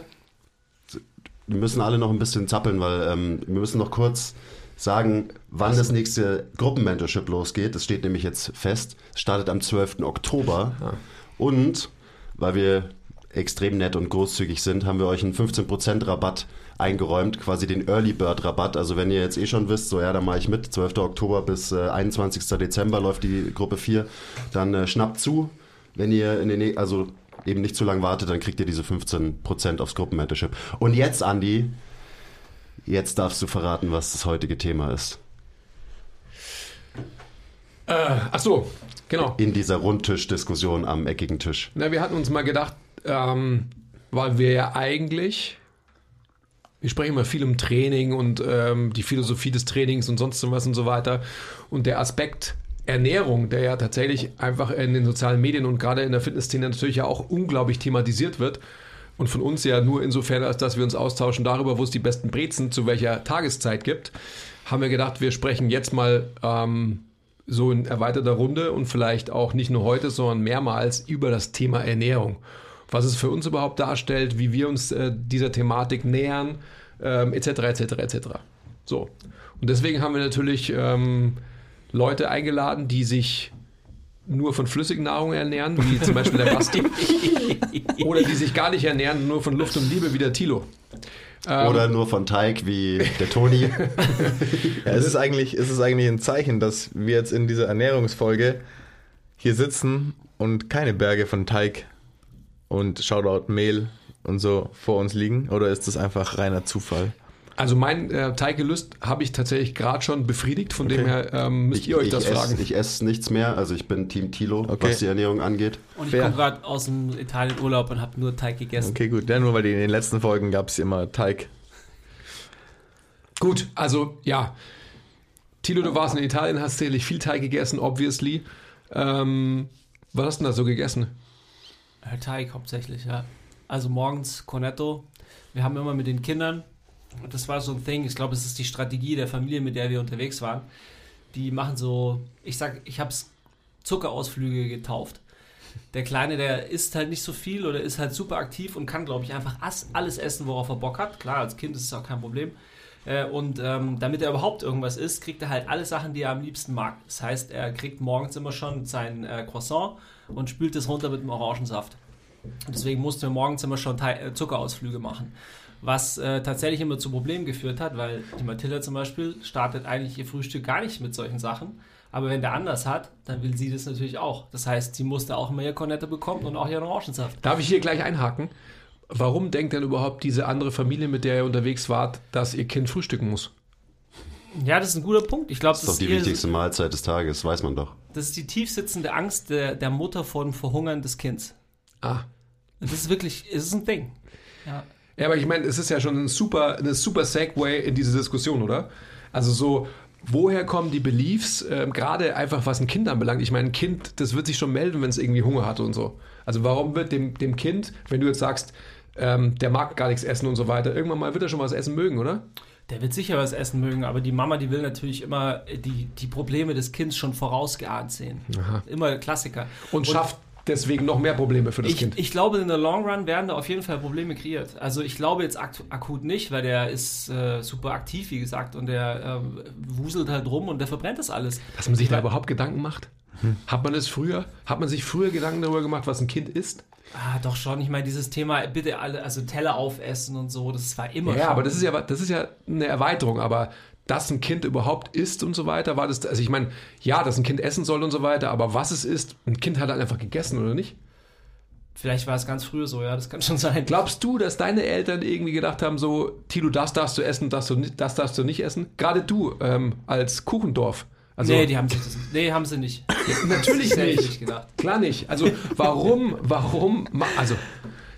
Wir 1.48 1.58
müssen 1.58 1.82
alle 1.82 1.98
noch 1.98 2.12
ein 2.12 2.20
bisschen 2.20 2.48
zappeln, 2.48 2.80
weil 2.80 3.08
ähm, 3.12 3.42
wir 3.46 3.60
müssen 3.60 3.80
noch 3.80 3.92
kurz 3.92 4.36
sagen, 4.76 5.30
wann 5.50 5.76
das 5.76 5.92
nächste 5.92 6.48
Gruppenmentorship 6.58 7.28
losgeht. 7.28 7.76
Das 7.76 7.84
steht 7.84 8.04
nämlich 8.04 8.24
jetzt 8.24 8.56
fest. 8.56 8.96
Es 9.14 9.20
startet 9.20 9.50
am 9.50 9.60
12. 9.60 10.00
Oktober. 10.02 10.74
Und 11.38 11.90
weil 12.36 12.56
wir 12.56 12.90
extrem 13.30 13.78
nett 13.78 13.96
und 13.96 14.10
großzügig 14.10 14.62
sind, 14.62 14.86
haben 14.86 15.00
wir 15.00 15.08
euch 15.08 15.24
einen 15.24 15.34
15% 15.34 16.08
Rabatt 16.08 16.48
eingeräumt, 16.80 17.40
quasi 17.40 17.68
den 17.68 17.88
Early 17.88 18.14
Bird 18.14 18.44
Rabatt. 18.44 18.78
Also 18.78 18.96
wenn 18.96 19.12
ihr 19.12 19.20
jetzt 19.20 19.38
eh 19.38 19.46
schon 19.46 19.70
wisst, 19.70 19.90
so 19.90 20.00
ja, 20.02 20.14
da 20.14 20.22
mache 20.22 20.40
ich 20.40 20.48
mit, 20.48 20.74
12. 20.74 20.98
Oktober 20.98 21.42
bis 21.42 21.72
äh, 21.72 21.90
21. 21.90 22.46
Dezember 22.58 23.02
läuft 23.02 23.24
die 23.24 23.52
Gruppe 23.54 23.78
4, 23.78 24.08
dann 24.54 24.74
äh, 24.74 24.88
schnappt 24.88 25.20
zu. 25.20 25.50
Wenn 25.96 26.12
ihr 26.12 26.40
in 26.40 26.48
den, 26.50 26.78
also 26.78 27.08
eben 27.46 27.62
nicht 27.62 27.76
zu 27.76 27.84
lange 27.84 28.02
wartet, 28.02 28.30
dann 28.30 28.40
kriegt 28.40 28.60
ihr 28.60 28.66
diese 28.66 28.82
15% 28.82 29.82
aufs 29.82 29.94
Gruppenmentorship. 29.96 30.56
Und 30.80 30.94
jetzt, 30.94 31.22
Andi, 31.22 31.70
jetzt 32.86 33.20
darfst 33.20 33.42
du 33.42 33.48
verraten, 33.48 33.92
was 33.92 34.14
das 34.14 34.26
heutige 34.26 34.58
Thema 34.58 34.92
ist. 34.92 35.20
Äh, 37.88 38.20
ach 38.32 38.40
so, 38.40 38.72
genau. 39.10 39.36
In 39.38 39.52
dieser 39.52 39.78
Rundtisch-Diskussion 39.78 40.86
am 40.86 41.08
eckigen 41.08 41.40
Tisch. 41.40 41.72
Na, 41.76 41.92
wir 41.92 42.02
hatten 42.02 42.16
uns 42.16 42.30
mal 42.30 42.44
gedacht, 42.44 42.76
ähm, 43.04 43.66
weil 44.12 44.38
wir 44.38 44.52
ja 44.52 44.76
eigentlich 44.76 45.59
wir 46.82 46.90
sprechen 46.90 47.14
immer 47.14 47.26
viel 47.26 47.44
um 47.44 47.58
Training 47.58 48.14
und 48.14 48.42
ähm, 48.46 48.94
die 48.94 49.04
Philosophie 49.04 49.52
des 49.52 49.66
Trainings 49.66 50.08
und 50.08 50.18
sonst 50.18 50.50
was 50.50 50.66
und 50.66 50.74
so 50.74 50.86
weiter. 50.86 51.22
Und 51.70 51.86
der 51.86 52.00
Aspekt 52.00 52.56
Ernährung, 52.86 53.50
der 53.50 53.62
ja 53.62 53.76
tatsächlich 53.76 54.32
einfach 54.38 54.72
in 54.72 54.94
den 54.94 55.06
sozialen 55.06 55.40
Medien 55.40 55.66
und 55.66 55.78
gerade 55.78 56.02
in 56.02 56.12
der 56.12 56.22
Fitnessszene 56.22 56.70
natürlich 56.70 56.98
ja 56.98 57.04
auch 57.04 57.30
unglaublich 57.30 57.80
thematisiert 57.80 58.40
wird. 58.40 58.60
Und 59.18 59.28
von 59.28 59.42
uns 59.42 59.66
ja 59.66 59.82
nur 59.82 60.02
insofern, 60.02 60.44
als 60.44 60.58
dass 60.58 60.78
wir 60.78 60.84
uns 60.84 60.96
austauschen 60.96 61.44
darüber, 61.44 61.78
wo 61.78 61.84
es 61.84 61.92
die 61.92 62.00
besten 62.00 62.32
Brezen 62.32 62.72
zu 62.72 62.86
welcher 62.86 63.24
Tageszeit 63.26 63.84
gibt, 63.84 64.14
haben 64.66 64.82
wir 64.82 64.90
gedacht, 64.90 65.20
wir 65.20 65.32
sprechen 65.32 65.70
jetzt 65.70 65.92
mal 65.92 66.30
ähm, 66.42 67.00
so 67.46 67.72
in 67.72 67.86
erweiterter 67.86 68.32
Runde 68.32 68.72
und 68.72 68.86
vielleicht 68.86 69.30
auch 69.30 69.54
nicht 69.54 69.70
nur 69.70 69.84
heute, 69.84 70.10
sondern 70.10 70.40
mehrmals 70.40 71.02
über 71.02 71.32
das 71.32 71.52
Thema 71.52 71.82
Ernährung. 71.82 72.38
Was 72.92 73.06
es 73.06 73.16
für 73.16 73.30
uns 73.30 73.46
überhaupt 73.46 73.80
darstellt, 73.80 74.40
wie 74.40 74.52
wir 74.52 74.68
uns 74.68 74.92
äh, 74.92 75.12
dieser 75.16 75.52
Thematik 75.52 76.06
nähern, 76.06 76.58
ähm, 77.02 77.34
etc., 77.34 77.48
etc., 77.48 77.82
etc. 77.94 78.18
So. 78.86 79.10
Und 79.62 79.70
deswegen 79.70 80.02
haben 80.02 80.14
wir 80.14 80.22
natürlich 80.22 80.74
ähm, 80.76 81.38
Leute 81.92 82.30
eingeladen, 82.30 82.88
die 82.88 83.04
sich 83.04 83.52
nur 84.26 84.54
von 84.54 84.68
flüssigen 84.68 85.04
Nahrung 85.04 85.34
ernähren, 85.34 85.78
wie 85.90 86.00
zum 86.00 86.14
Beispiel 86.14 86.38
der 86.38 86.54
Basti, 86.54 86.84
oder 88.06 88.22
die 88.22 88.36
sich 88.36 88.54
gar 88.54 88.70
nicht 88.70 88.84
ernähren, 88.84 89.28
nur 89.28 89.42
von 89.42 89.58
Luft 89.58 89.76
und 89.76 89.90
Liebe, 89.90 90.14
wie 90.14 90.20
der 90.20 90.34
Tilo. 90.34 90.66
Ähm, 91.48 91.68
oder 91.68 91.88
nur 91.88 92.08
von 92.08 92.26
Teig, 92.26 92.66
wie 92.66 93.02
der 93.20 93.30
Toni. 93.30 93.62
ja, 94.86 94.92
es, 94.92 95.06
ist 95.06 95.16
eigentlich, 95.16 95.54
es 95.56 95.70
ist 95.70 95.80
eigentlich 95.80 96.08
ein 96.08 96.20
Zeichen, 96.20 96.60
dass 96.60 96.92
wir 96.94 97.16
jetzt 97.16 97.32
in 97.32 97.48
dieser 97.48 97.68
Ernährungsfolge 97.68 98.62
hier 99.38 99.56
sitzen 99.56 100.14
und 100.38 100.70
keine 100.70 100.94
Berge 100.94 101.26
von 101.26 101.46
Teig 101.46 101.86
und 102.70 103.04
Shoutout 103.04 103.52
Mehl 103.52 103.90
und 104.24 104.40
so 104.40 104.70
vor 104.72 105.00
uns 105.00 105.14
liegen? 105.14 105.50
Oder 105.50 105.68
ist 105.68 105.88
das 105.88 105.98
einfach 105.98 106.38
reiner 106.38 106.64
Zufall? 106.64 107.12
Also 107.58 107.76
mein 107.76 108.10
äh, 108.10 108.34
Teiggelüst 108.34 108.96
habe 109.02 109.22
ich 109.22 109.34
tatsächlich 109.34 109.76
gerade 109.76 110.02
schon 110.02 110.26
befriedigt, 110.26 110.72
von 110.72 110.86
okay. 110.86 110.96
dem 110.96 111.06
her 111.06 111.34
ähm, 111.34 111.68
müsst 111.68 111.82
ich, 111.82 111.90
ihr 111.90 111.98
euch 111.98 112.08
das 112.10 112.24
ess, 112.24 112.32
fragen. 112.32 112.58
Ich 112.62 112.74
esse 112.74 113.04
nichts 113.04 113.30
mehr, 113.30 113.58
also 113.58 113.76
ich 113.76 113.86
bin 113.86 114.08
Team 114.08 114.32
Tilo, 114.32 114.62
okay. 114.62 114.78
was 114.88 115.00
die 115.00 115.08
Ernährung 115.08 115.42
angeht. 115.42 115.78
Und 115.98 116.14
ich 116.14 116.22
komme 116.22 116.36
gerade 116.36 116.64
aus 116.64 116.86
dem 116.86 117.20
Italien-Urlaub 117.20 117.92
und 117.92 118.00
habe 118.00 118.18
nur 118.18 118.38
Teig 118.38 118.60
gegessen. 118.60 118.92
Okay, 118.92 119.10
gut, 119.10 119.28
ja, 119.28 119.42
nur 119.42 119.54
weil 119.54 119.66
in 119.66 119.78
den 119.78 119.90
letzten 119.90 120.22
Folgen 120.22 120.52
gab 120.52 120.70
es 120.70 120.80
immer 120.80 121.12
Teig. 121.12 121.50
Gut, 123.42 123.68
also 123.76 124.18
ja, 124.24 124.56
Tilo, 125.62 125.82
du 125.82 125.94
warst 125.94 126.16
in 126.16 126.24
Italien, 126.24 126.62
hast 126.62 126.78
sicherlich 126.78 127.04
viel 127.04 127.20
Teig 127.20 127.42
gegessen, 127.42 127.80
obviously. 127.80 128.46
Ähm, 128.94 129.68
was 130.14 130.26
hast 130.26 130.38
du 130.40 130.44
denn 130.46 130.52
da 130.52 130.56
so 130.56 130.64
gegessen? 130.64 131.08
Teig 132.22 132.54
hauptsächlich, 132.54 133.06
ja. 133.06 133.26
Also 133.68 133.90
morgens 133.90 134.46
Cornetto. 134.46 135.04
Wir 135.54 135.64
haben 135.64 135.78
immer 135.78 135.94
mit 135.94 136.08
den 136.08 136.22
Kindern 136.22 136.64
das 137.30 137.48
war 137.48 137.62
so 137.62 137.74
ein 137.74 137.84
Thing, 137.84 138.06
ich 138.06 138.16
glaube, 138.16 138.34
es 138.34 138.46
ist 138.46 138.58
die 138.60 138.64
Strategie 138.64 139.16
der 139.16 139.28
Familie, 139.28 139.62
mit 139.62 139.76
der 139.76 139.90
wir 139.90 140.00
unterwegs 140.00 140.42
waren. 140.42 140.62
Die 141.36 141.52
machen 141.52 141.78
so, 141.78 142.22
ich 142.44 142.58
sag, 142.58 142.82
ich 142.86 143.00
habe 143.00 143.10
es 143.10 143.30
Zuckerausflüge 143.84 144.70
getauft. 144.70 145.20
Der 145.94 146.04
Kleine, 146.04 146.38
der 146.38 146.70
isst 146.70 146.96
halt 146.96 147.10
nicht 147.10 147.22
so 147.22 147.34
viel 147.34 147.66
oder 147.66 147.80
ist 147.82 148.00
halt 148.00 148.14
super 148.14 148.38
aktiv 148.38 148.76
und 148.76 148.86
kann, 148.86 149.06
glaube 149.06 149.24
ich, 149.24 149.34
einfach 149.34 149.58
alles 149.94 150.18
essen, 150.18 150.48
worauf 150.48 150.70
er 150.70 150.76
Bock 150.76 150.98
hat. 150.98 151.20
Klar, 151.20 151.38
als 151.38 151.58
Kind 151.58 151.76
ist 151.76 151.84
es 151.84 151.94
auch 151.94 152.04
kein 152.04 152.22
Problem. 152.22 152.52
Äh, 153.06 153.26
und 153.26 153.60
ähm, 153.64 154.00
damit 154.00 154.22
er 154.22 154.30
überhaupt 154.30 154.64
irgendwas 154.64 154.98
isst, 154.98 155.24
kriegt 155.24 155.42
er 155.42 155.50
halt 155.50 155.70
alle 155.70 155.86
Sachen, 155.86 156.14
die 156.14 156.24
er 156.24 156.32
am 156.32 156.42
liebsten 156.42 156.74
mag. 156.74 156.98
Das 157.06 157.22
heißt, 157.22 157.52
er 157.52 157.72
kriegt 157.72 158.02
morgens 158.02 158.36
immer 158.36 158.52
schon 158.52 158.86
sein 158.86 159.24
äh, 159.24 159.46
Croissant 159.50 159.98
und 160.28 160.50
spült 160.50 160.76
es 160.76 160.88
runter 160.90 161.10
mit 161.10 161.22
dem 161.22 161.30
Orangensaft. 161.30 161.98
Deswegen 162.68 163.02
mussten 163.02 163.24
wir 163.24 163.30
morgens 163.30 163.64
immer 163.64 163.78
schon 163.78 164.00
äh, 164.00 164.34
Zuckerausflüge 164.34 165.00
machen 165.00 165.34
was 165.82 166.18
äh, 166.18 166.42
tatsächlich 166.42 166.82
immer 166.82 166.98
zu 166.98 167.10
Problemen 167.10 167.46
geführt 167.46 167.80
hat, 167.80 167.96
weil 167.96 168.24
die 168.38 168.44
Matilda 168.44 168.82
zum 168.82 168.94
Beispiel 168.94 169.36
startet 169.44 169.86
eigentlich 169.86 170.18
ihr 170.18 170.26
Frühstück 170.26 170.64
gar 170.64 170.82
nicht 170.82 171.00
mit 171.00 171.16
solchen 171.16 171.40
Sachen. 171.40 171.80
Aber 172.12 172.30
wenn 172.30 172.42
der 172.42 172.54
anders 172.54 172.86
hat, 172.86 173.12
dann 173.26 173.44
will 173.44 173.56
sie 173.56 173.72
das 173.72 173.86
natürlich 173.86 174.18
auch. 174.18 174.48
Das 174.52 174.66
heißt, 174.66 174.96
sie 174.96 175.04
musste 175.04 175.38
auch 175.38 175.52
immer 175.52 175.62
ihr 175.62 175.74
Cornetto 175.74 176.08
bekommen 176.08 176.44
und 176.46 176.56
auch 176.56 176.68
ihren 176.68 176.84
Orangensaft. 176.84 177.38
Darf 177.46 177.60
ich 177.60 177.68
hier 177.68 177.80
gleich 177.80 178.04
einhaken? 178.04 178.50
Warum 179.10 179.50
denkt 179.50 179.74
denn 179.74 179.84
überhaupt 179.84 180.24
diese 180.24 180.48
andere 180.48 180.72
Familie, 180.72 181.08
mit 181.08 181.24
der 181.24 181.38
ihr 181.38 181.46
unterwegs 181.46 181.90
wart, 181.90 182.22
dass 182.32 182.54
ihr 182.54 182.68
Kind 182.68 182.90
frühstücken 182.90 183.30
muss? 183.30 183.52
Ja, 184.66 184.80
das 184.80 184.90
ist 184.90 184.96
ein 184.96 185.04
guter 185.04 185.22
Punkt. 185.22 185.52
Ich 185.52 185.60
glaube, 185.60 185.74
das, 185.74 185.82
das 185.82 185.94
ist 185.94 186.02
doch 186.02 186.08
die 186.08 186.14
wichtigste 186.14 186.48
Mahlzeit 186.48 186.94
des 186.94 187.02
Tages, 187.02 187.44
weiß 187.44 187.64
man 187.64 187.76
doch. 187.76 187.96
Das 188.14 188.26
ist 188.26 188.38
die 188.38 188.46
tiefsitzende 188.48 189.14
Angst 189.14 189.50
der, 189.50 189.76
der 189.76 189.90
Mutter 189.90 190.24
vor 190.24 190.44
dem 190.44 190.54
Verhungern 190.54 191.02
des 191.02 191.18
Kindes. 191.18 191.56
Ah. 192.02 192.22
Das 192.80 192.94
ist 192.94 193.10
wirklich, 193.10 193.46
es 193.52 193.66
ist 193.66 193.74
ein 193.74 193.86
Ding. 193.86 194.12
Ja. 194.66 194.84
Ja, 195.18 195.26
aber 195.26 195.36
ich 195.36 195.46
meine, 195.46 195.66
es 195.66 195.78
ist 195.78 195.90
ja 195.90 196.00
schon 196.00 196.18
ein 196.18 196.28
super, 196.30 196.78
eine 196.78 196.94
super 196.94 197.26
Segway 197.26 197.82
in 197.82 197.94
diese 197.94 198.18
Diskussion, 198.18 198.62
oder? 198.64 198.90
Also 199.34 199.52
so, 199.52 199.88
woher 200.26 200.66
kommen 200.66 200.92
die 200.92 201.02
Beliefs, 201.02 201.62
äh, 201.62 201.88
gerade 201.92 202.38
einfach 202.38 202.66
was 202.66 202.80
ein 202.80 202.88
Kind 202.88 203.10
anbelangt? 203.10 203.42
Ich 203.42 203.52
meine, 203.52 203.68
ein 203.68 203.72
Kind, 203.74 204.20
das 204.22 204.34
wird 204.34 204.48
sich 204.48 204.58
schon 204.58 204.72
melden, 204.72 205.02
wenn 205.02 205.10
es 205.10 205.18
irgendwie 205.18 205.42
Hunger 205.42 205.66
hat 205.66 205.82
und 205.82 205.94
so. 205.94 206.18
Also 206.46 206.64
warum 206.64 206.96
wird 206.96 207.12
dem, 207.12 207.38
dem 207.38 207.58
Kind, 207.58 207.92
wenn 208.08 208.22
du 208.22 208.28
jetzt 208.28 208.40
sagst, 208.40 208.74
ähm, 209.20 209.58
der 209.58 209.70
mag 209.70 209.96
gar 209.96 210.08
nichts 210.08 210.24
essen 210.24 210.48
und 210.48 210.56
so 210.56 210.68
weiter, 210.68 210.96
irgendwann 210.96 211.20
mal 211.20 211.34
wird 211.34 211.44
er 211.44 211.50
schon 211.50 211.60
was 211.60 211.72
essen 211.72 211.96
mögen, 211.96 212.18
oder? 212.18 212.44
Der 212.90 213.02
wird 213.02 213.14
sicher 213.14 213.38
was 213.38 213.54
essen 213.54 213.82
mögen, 213.82 214.04
aber 214.04 214.20
die 214.20 214.32
Mama, 214.32 214.58
die 214.58 214.72
will 214.72 214.82
natürlich 214.82 215.22
immer 215.22 215.62
die, 215.70 216.06
die 216.06 216.28
Probleme 216.28 216.74
des 216.74 216.92
Kindes 216.92 217.18
schon 217.18 217.34
vorausgeahnt 217.34 218.12
sehen. 218.12 218.42
Aha. 218.58 218.82
Immer 218.88 219.18
Klassiker. 219.18 219.68
Und, 219.92 220.00
und 220.00 220.08
schafft 220.08 220.38
deswegen 220.70 221.06
noch 221.06 221.20
mehr 221.20 221.34
Probleme 221.34 221.72
für 221.72 221.82
das 221.82 221.92
ich, 221.92 221.98
Kind. 221.98 222.18
Ich 222.18 222.32
glaube, 222.32 222.60
in 222.60 222.68
der 222.68 222.78
Long 222.78 223.08
Run 223.08 223.28
werden 223.28 223.48
da 223.48 223.56
auf 223.56 223.68
jeden 223.68 223.82
Fall 223.82 223.98
Probleme 223.98 224.36
kreiert. 224.36 224.80
Also 224.80 225.02
ich 225.02 225.16
glaube 225.16 225.44
jetzt 225.44 225.60
ak 225.60 225.72
akut 225.90 226.24
nicht, 226.24 226.52
weil 226.52 226.62
der 226.62 226.90
ist 226.90 227.30
äh, 227.30 227.62
super 227.62 227.92
aktiv, 227.92 228.32
wie 228.32 228.40
gesagt, 228.40 228.76
und 228.76 228.86
der 228.86 229.42
äh, 229.44 229.98
wuselt 229.98 230.30
halt 230.30 230.48
rum 230.48 230.70
und 230.70 230.80
der 230.80 230.88
verbrennt 230.88 231.20
das 231.20 231.30
alles. 231.30 231.60
Dass 231.76 231.88
man 231.88 231.96
sich 231.96 232.10
da 232.10 232.20
überhaupt 232.20 232.48
Gedanken 232.48 232.82
macht? 232.82 233.10
Hm. 233.42 233.58
Hat 233.68 233.84
man 233.84 233.94
es 233.94 234.08
früher? 234.08 234.46
Hat 234.66 234.80
man 234.80 234.90
sich 234.90 235.04
früher 235.04 235.30
Gedanken 235.30 235.62
darüber 235.62 235.82
gemacht, 235.82 236.08
was 236.08 236.22
ein 236.22 236.28
Kind 236.28 236.50
isst? 236.50 236.84
Ah, 237.14 237.40
doch 237.42 237.56
schon. 237.56 237.82
Ich 237.82 237.90
meine, 237.90 238.04
dieses 238.04 238.30
Thema, 238.30 238.66
bitte 238.68 239.00
alle, 239.00 239.24
also 239.24 239.42
Teller 239.42 239.76
aufessen 239.76 240.36
und 240.36 240.50
so, 240.50 240.72
das 240.72 240.98
war 240.98 241.10
immer. 241.12 241.36
Ja, 241.36 241.44
schon. 241.44 241.52
aber 241.52 241.64
das 241.64 241.76
ist 241.76 241.82
ja, 241.82 242.02
das 242.02 242.22
ist 242.22 242.30
ja 242.30 242.48
eine 242.68 242.86
Erweiterung. 242.86 243.40
Aber 243.40 243.72
dass 244.10 244.32
ein 244.32 244.42
Kind 244.42 244.66
überhaupt 244.66 245.16
isst 245.16 245.44
und 245.44 245.56
so 245.56 245.66
weiter, 245.66 245.96
war 245.96 246.08
das, 246.08 246.26
also 246.26 246.42
ich 246.42 246.50
meine, 246.50 246.70
ja, 247.02 247.24
dass 247.24 247.38
ein 247.38 247.44
Kind 247.44 247.60
essen 247.60 247.86
soll 247.86 248.02
und 248.02 248.12
so 248.12 248.24
weiter, 248.24 248.50
aber 248.50 248.74
was 248.74 248.92
es 248.92 249.06
isst, 249.06 249.36
ein 249.46 249.60
Kind 249.60 249.80
hat 249.80 249.90
halt 249.90 250.02
einfach 250.02 250.18
gegessen, 250.18 250.60
oder 250.60 250.74
nicht? 250.74 250.96
Vielleicht 251.94 252.28
war 252.28 252.36
es 252.36 252.48
ganz 252.48 252.64
früh 252.64 252.88
so, 252.88 253.04
ja, 253.04 253.16
das 253.16 253.30
kann 253.30 253.42
schon 253.42 253.58
sein. 253.58 253.86
Glaubst 253.86 254.24
du, 254.24 254.38
dass 254.38 254.58
deine 254.58 254.84
Eltern 254.84 255.22
irgendwie 255.22 255.52
gedacht 255.52 255.82
haben, 255.82 255.98
so, 255.98 256.42
Tilo, 256.48 256.70
das 256.70 256.94
darfst 256.94 257.18
du 257.18 257.22
essen, 257.22 257.50
das, 257.50 257.74
das 257.98 258.16
darfst 258.16 258.38
du 258.38 258.44
nicht 258.44 258.64
essen? 258.64 258.88
Gerade 258.98 259.22
du 259.22 259.56
ähm, 259.60 259.96
als 260.08 260.46
Kuchendorf. 260.46 261.06
Also, 261.36 261.54
nee, 261.54 261.66
die 261.66 261.78
haben 261.78 261.88
das, 261.88 262.18
nee, 262.34 262.52
haben 262.52 262.66
sie 262.66 262.78
nicht. 262.78 263.06
Natürlich 263.48 263.96
nicht. 263.96 264.22
nicht 264.22 264.40
gedacht. 264.40 264.68
Klar 264.78 265.00
nicht. 265.00 265.30
Also 265.30 265.50
warum, 265.76 266.38
warum, 266.42 267.08
also 267.38 267.56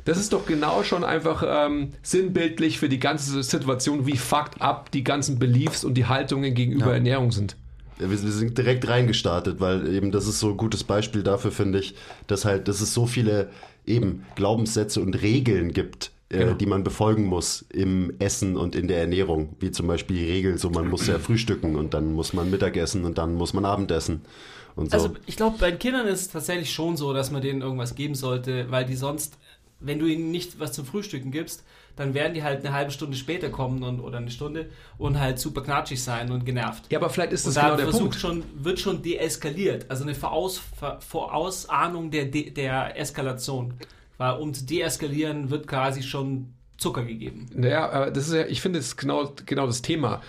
das 0.05 0.17
ist 0.17 0.33
doch 0.33 0.45
genau 0.45 0.83
schon 0.83 1.03
einfach 1.03 1.43
ähm, 1.45 1.93
sinnbildlich 2.01 2.79
für 2.79 2.89
die 2.89 2.99
ganze 2.99 3.43
Situation, 3.43 4.07
wie 4.07 4.17
fucked 4.17 4.61
up 4.61 4.91
die 4.91 5.03
ganzen 5.03 5.39
Beliefs 5.39 5.83
und 5.83 5.95
die 5.95 6.05
Haltungen 6.05 6.53
gegenüber 6.53 6.87
ja. 6.87 6.93
Ernährung 6.93 7.31
sind. 7.31 7.55
Ja, 7.99 8.09
wir, 8.09 8.17
sind 8.17 8.57
direkt 8.57 8.87
reingestartet, 8.87 9.59
weil 9.59 9.93
eben 9.93 10.11
das 10.11 10.27
ist 10.27 10.39
so 10.39 10.49
ein 10.49 10.57
gutes 10.57 10.83
Beispiel 10.83 11.21
dafür, 11.21 11.51
finde 11.51 11.79
ich, 11.79 11.95
dass 12.25 12.45
halt, 12.45 12.67
dass 12.67 12.81
es 12.81 12.93
so 12.93 13.05
viele 13.05 13.49
eben 13.85 14.25
Glaubenssätze 14.35 15.01
und 15.01 15.21
Regeln 15.21 15.71
gibt, 15.71 16.11
äh, 16.29 16.39
genau. 16.39 16.53
die 16.53 16.65
man 16.65 16.83
befolgen 16.83 17.25
muss 17.25 17.65
im 17.69 18.13
Essen 18.17 18.57
und 18.57 18.75
in 18.75 18.87
der 18.87 19.01
Ernährung. 19.01 19.55
Wie 19.59 19.69
zum 19.69 19.85
Beispiel 19.85 20.17
die 20.17 20.31
Regel, 20.31 20.57
so 20.57 20.71
man 20.71 20.87
muss 20.87 21.05
ja 21.05 21.19
frühstücken 21.19 21.75
und 21.75 21.93
dann 21.93 22.13
muss 22.13 22.33
man 22.33 22.49
Mittagessen 22.49 23.05
und 23.05 23.19
dann 23.19 23.35
muss 23.35 23.53
man 23.53 23.65
Abendessen. 23.65 24.21
So. 24.75 24.83
Also 24.89 25.13
ich 25.25 25.35
glaube, 25.35 25.57
bei 25.59 25.69
den 25.69 25.79
Kindern 25.79 26.07
ist 26.07 26.21
es 26.21 26.29
tatsächlich 26.29 26.73
schon 26.73 26.97
so, 26.97 27.13
dass 27.13 27.29
man 27.29 27.41
denen 27.41 27.61
irgendwas 27.61 27.93
geben 27.93 28.15
sollte, 28.15 28.71
weil 28.71 28.85
die 28.85 28.95
sonst 28.95 29.37
wenn 29.81 29.99
du 29.99 30.05
ihnen 30.05 30.31
nicht 30.31 30.59
was 30.59 30.73
zum 30.73 30.85
Frühstücken 30.85 31.31
gibst, 31.31 31.63
dann 31.95 32.13
werden 32.13 32.33
die 32.33 32.43
halt 32.43 32.65
eine 32.65 32.73
halbe 32.73 32.91
Stunde 32.91 33.17
später 33.17 33.49
kommen 33.49 33.83
und, 33.83 33.99
oder 33.99 34.17
eine 34.17 34.31
Stunde 34.31 34.69
und 34.97 35.19
halt 35.19 35.39
super 35.39 35.61
knatschig 35.61 36.01
sein 36.01 36.31
und 36.31 36.45
genervt. 36.45 36.85
Ja, 36.89 36.99
aber 36.99 37.09
vielleicht 37.09 37.33
ist 37.33 37.45
das 37.45 37.57
und 37.57 37.63
genau 37.63 37.75
der 37.75 37.85
Punkt. 37.85 38.15
Schon, 38.15 38.43
wird 38.55 38.79
schon 38.79 39.01
deeskaliert, 39.01 39.85
also 39.89 40.03
eine 40.03 40.15
Voraus, 40.15 40.61
Vorausahnung 40.99 42.11
der, 42.11 42.25
der 42.25 42.97
Eskalation. 42.97 43.73
Weil 44.17 44.37
um 44.37 44.53
zu 44.53 44.65
deeskalieren 44.65 45.49
wird 45.49 45.67
quasi 45.67 46.03
schon 46.03 46.53
Zucker 46.77 47.03
gegeben. 47.03 47.47
Naja, 47.53 48.09
das 48.09 48.27
ist 48.27 48.33
ja, 48.33 48.45
ich 48.45 48.61
finde, 48.61 48.79
das 48.79 48.87
ist 48.87 48.97
genau, 48.97 49.33
genau 49.45 49.67
das 49.67 49.81
Thema 49.81 50.21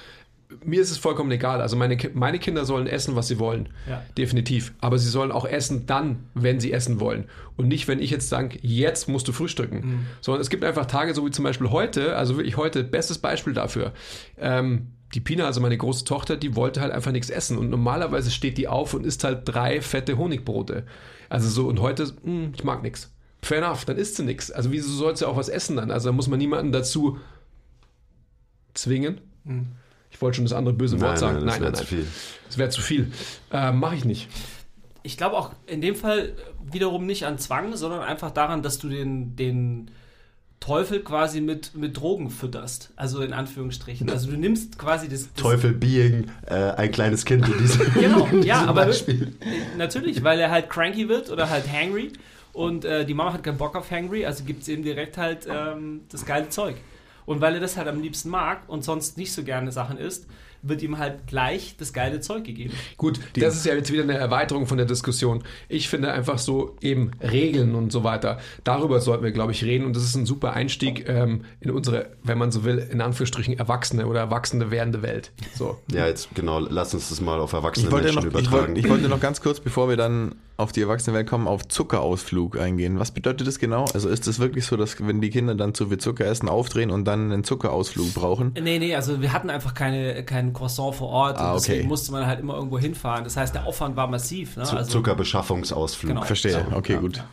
mir 0.65 0.81
ist 0.81 0.91
es 0.91 0.99
vollkommen 0.99 1.31
egal. 1.31 1.61
Also 1.61 1.77
meine, 1.77 1.97
meine 2.15 2.39
Kinder 2.39 2.65
sollen 2.65 2.87
essen, 2.87 3.17
was 3.17 3.29
sie 3.29 3.39
wollen. 3.39 3.69
Ja. 3.89 4.03
Definitiv. 4.17 4.73
Aber 4.81 4.99
sie 4.99 5.09
sollen 5.09 5.33
auch 5.33 5.45
essen 5.45 5.87
dann, 5.87 6.25
wenn 6.35 6.61
sie 6.61 6.73
essen 6.73 7.01
wollen. 7.01 7.27
Und 7.57 7.69
nicht, 7.69 7.89
wenn 7.89 8.01
ich 8.01 8.11
jetzt 8.11 8.29
sage, 8.29 8.59
jetzt 8.63 9.09
musst 9.09 9.29
du 9.29 9.33
frühstücken. 9.33 9.77
Mhm. 9.77 10.07
Sondern 10.21 10.41
es 10.41 10.51
gibt 10.51 10.65
einfach 10.65 10.87
Tage, 10.87 11.15
so 11.15 11.27
wie 11.27 11.31
zum 11.31 11.45
Beispiel 11.45 11.71
heute, 11.71 12.17
also 12.17 12.37
wirklich 12.37 12.57
heute, 12.57 12.85
bestes 12.85 13.19
Beispiel 13.19 13.53
dafür. 13.53 13.93
Ähm, 14.39 14.89
die 15.15 15.21
Pina, 15.21 15.45
also 15.45 15.61
meine 15.61 15.77
große 15.77 16.05
Tochter, 16.05 16.37
die 16.37 16.57
wollte 16.57 16.81
halt 16.81 16.93
einfach 16.93 17.13
nichts 17.13 17.31
essen. 17.31 17.59
Und 17.59 17.71
normalerweise 17.71 18.31
steht 18.31 18.59
die 18.59 18.69
auf 18.69 18.95
und 18.95 19.05
isst 19.05 19.25
halt 19.25 19.43
drei 19.45 19.81
fette 19.81 20.17
Honigbrote. 20.17 20.85
Also 21.29 21.49
so, 21.49 21.69
und 21.69 21.81
heute, 21.81 22.05
mh, 22.05 22.13
hm, 22.25 22.53
ich 22.55 22.65
mag 22.65 22.83
nichts. 22.83 23.13
Fair 23.43 23.59
enough, 23.59 23.85
dann 23.85 23.97
isst 23.97 24.17
sie 24.17 24.23
nichts. 24.23 24.51
Also 24.51 24.71
wieso 24.71 24.91
soll 24.93 25.17
sie 25.17 25.27
auch 25.27 25.37
was 25.37 25.49
essen 25.49 25.77
dann? 25.77 25.91
Also 25.91 26.09
da 26.09 26.13
muss 26.13 26.29
man 26.29 26.39
niemanden 26.39 26.73
dazu 26.73 27.19
zwingen. 28.75 29.21
Ich 30.13 30.21
wollte 30.23 30.37
schon 30.37 30.45
das 30.45 30.53
andere 30.53 30.75
böse 30.75 31.01
Wort 31.01 31.19
sagen. 31.19 31.37
das 31.37 31.45
Nein, 31.45 31.61
wäre 31.63 31.73
nein, 31.73 31.75
zu 31.75 31.83
nein. 31.83 31.89
viel. 32.05 32.07
Das 32.47 32.59
wäre 32.59 32.69
zu 32.71 32.81
viel. 32.81 33.11
Äh, 33.51 33.73
Mache 33.73 33.97
ich 33.97 34.05
nicht. 34.05 34.29
Ich 35.03 35.17
glaube 35.17 35.37
auch 35.37 35.51
in 35.67 35.81
dem 35.81 35.97
Fall 35.97 36.35
wiederum 36.71 37.07
nicht 37.07 37.27
an 37.27 37.39
Zwang, 37.39 37.75
sondern 37.77 38.03
einfach 38.03 38.31
daran, 38.31 38.63
dass 38.63 38.79
du 38.79 38.89
den, 38.89 39.35
den 39.35 39.91
Teufel 40.61 41.01
quasi 41.01 41.41
mit, 41.41 41.75
mit 41.75 41.97
Drogen 41.97 42.31
fütterst. 42.31 42.93
Also 42.95 43.21
in 43.23 43.33
Anführungsstrichen. 43.33 44.09
Also 44.11 44.31
du 44.31 44.37
nimmst 44.37 44.79
quasi 44.79 45.09
das. 45.09 45.23
das 45.23 45.43
Teufel 45.43 45.73
being 45.73 46.27
äh, 46.47 46.55
ein 46.55 46.93
kleines 46.93 47.25
Kind 47.25 47.49
in 47.49 47.59
diesem, 47.59 47.93
Genau, 47.95 48.27
in 48.27 48.43
ja, 48.45 48.57
diesem 48.59 48.69
aber 48.69 48.87
Beispiel. 48.87 49.33
natürlich, 49.77 50.23
weil 50.23 50.39
er 50.39 50.53
halt 50.53 50.71
cranky 50.71 51.09
wird 51.09 51.31
oder 51.31 51.51
halt 51.51 51.65
hangry 51.71 52.13
und 52.53 52.85
äh, 52.85 53.05
die 53.05 53.15
Mama 53.15 53.33
hat 53.33 53.43
keinen 53.43 53.59
Bock 53.59 53.75
auf 53.75 53.91
hangry, 53.91 54.25
also 54.25 54.45
gibt 54.45 54.63
es 54.63 54.69
eben 54.69 54.85
direkt 54.85 55.19
halt 55.19 55.49
ähm, 55.51 56.03
das 56.11 56.25
geile 56.25 56.49
Zeug. 56.51 56.77
Und 57.27 57.41
weil 57.41 57.55
er 57.55 57.61
das 57.61 57.77
halt 57.77 57.89
am 57.89 58.01
liebsten 58.01 58.31
mag 58.31 58.69
und 58.69 58.85
sonst 58.85 59.17
nicht 59.17 59.33
so 59.33 59.43
gerne 59.45 59.73
Sachen 59.73 59.99
isst, 59.99 60.27
wird 60.63 60.83
ihm 60.83 60.99
halt 60.99 61.27
gleich 61.27 61.75
das 61.77 61.93
geile 61.93 62.21
Zeug 62.21 62.45
gegeben. 62.45 62.73
Gut, 62.97 63.19
das 63.37 63.57
ist 63.57 63.67
ja 63.67 63.75
jetzt 63.75 63.93
wieder 63.93 64.05
eine 64.05 64.15
Erweiterung 64.15 64.67
von 64.67 64.77
der 64.77 64.87
Diskussion. 64.87 65.43
Ich 65.69 65.89
finde 65.89 66.13
einfach 66.13 66.39
so 66.39 66.77
eben 66.81 67.11
Regeln 67.21 67.75
und 67.75 67.91
so 67.91 68.05
weiter. 68.05 68.39
Darüber 68.65 69.01
sollten 69.01 69.25
wir, 69.25 69.33
glaube 69.33 69.53
ich, 69.53 69.65
reden. 69.65 69.85
Und 69.85 69.97
das 69.97 70.05
ist 70.05 70.15
ein 70.15 70.25
super 70.25 70.53
Einstieg 70.53 71.09
ähm, 71.09 71.45
in 71.61 71.71
unsere, 71.73 72.11
wenn 72.23 72.39
man 72.39 72.53
so 72.53 72.65
will, 72.65 72.79
in 72.79 73.01
Anführungsstrichen 73.01 73.59
Erwachsene 73.59 74.07
oder 74.07 74.21
Erwachsene 74.21 74.71
werdende 74.71 75.03
Welt. 75.03 75.33
So. 75.55 75.79
Ja, 75.93 76.07
jetzt 76.07 76.29
genau, 76.35 76.61
lass 76.61 76.95
uns 76.95 77.09
das 77.09 77.21
mal 77.21 77.41
auf 77.41 77.53
erwachsene 77.53 77.89
Ich 77.89 77.93
Menschen 77.93 78.15
noch, 78.15 78.23
ich, 78.23 78.29
übertragen. 78.31 78.69
wollte, 78.69 78.81
ich 78.81 78.89
wollte 78.89 79.09
noch 79.09 79.21
ganz 79.21 79.41
kurz, 79.41 79.59
bevor 79.59 79.89
wir 79.89 79.97
dann 79.97 80.37
auf 80.57 80.71
die 80.73 80.83
Erwachsenenwelt 80.83 81.27
kommen, 81.29 81.49
auf 81.49 81.67
Zuckerausflug 81.69 82.59
eingehen. 82.59 82.99
Was 82.99 83.11
bedeutet 83.11 83.47
das 83.47 83.59
genau? 83.59 83.87
Also 83.95 84.09
ist 84.09 84.27
es 84.29 84.39
wirklich 84.39 84.67
so, 84.67 84.77
dass 84.77 84.97
wenn 85.05 85.21
die 85.21 85.31
Kinder 85.31 85.55
dann 85.55 85.75
zu 85.75 85.89
viel 85.89 85.99
Zucker 85.99 86.27
essen, 86.27 86.49
aufdrehen 86.49 86.91
und 86.91 87.05
dann 87.05 87.33
einen 87.33 87.43
Zuckerausflug 87.45 88.15
brauchen? 88.15 88.53
Nee, 88.61 88.79
nee, 88.79 88.95
also 88.95 89.21
wir 89.21 89.33
hatten 89.33 89.51
einfach 89.51 89.75
keine, 89.75 90.23
keinen 90.25 90.53
Croissant 90.53 90.95
vor 90.95 91.09
Ort 91.09 91.39
Ah, 91.39 91.53
und 91.53 91.59
okay. 91.59 91.67
deswegen 91.73 91.89
musste 91.89 92.13
man 92.13 92.27
halt 92.27 92.41
immer 92.41 92.55
irgendwo 92.55 92.79
hinfahren. 92.79 93.25
Das 93.25 93.37
heißt, 93.37 93.55
der 93.55 93.67
Aufwand 93.67 93.97
war 93.97 94.07
massiv. 94.07 94.57
Ne? 94.57 94.65
Zu- 94.65 94.77
Also, 94.77 94.91
Zuckerbeschaffungsausflug. 94.93 96.11
Genau. 96.13 96.23
Verstehe, 96.23 96.67
okay, 96.75 96.95
ja. 96.95 96.99
gut. 97.01 97.25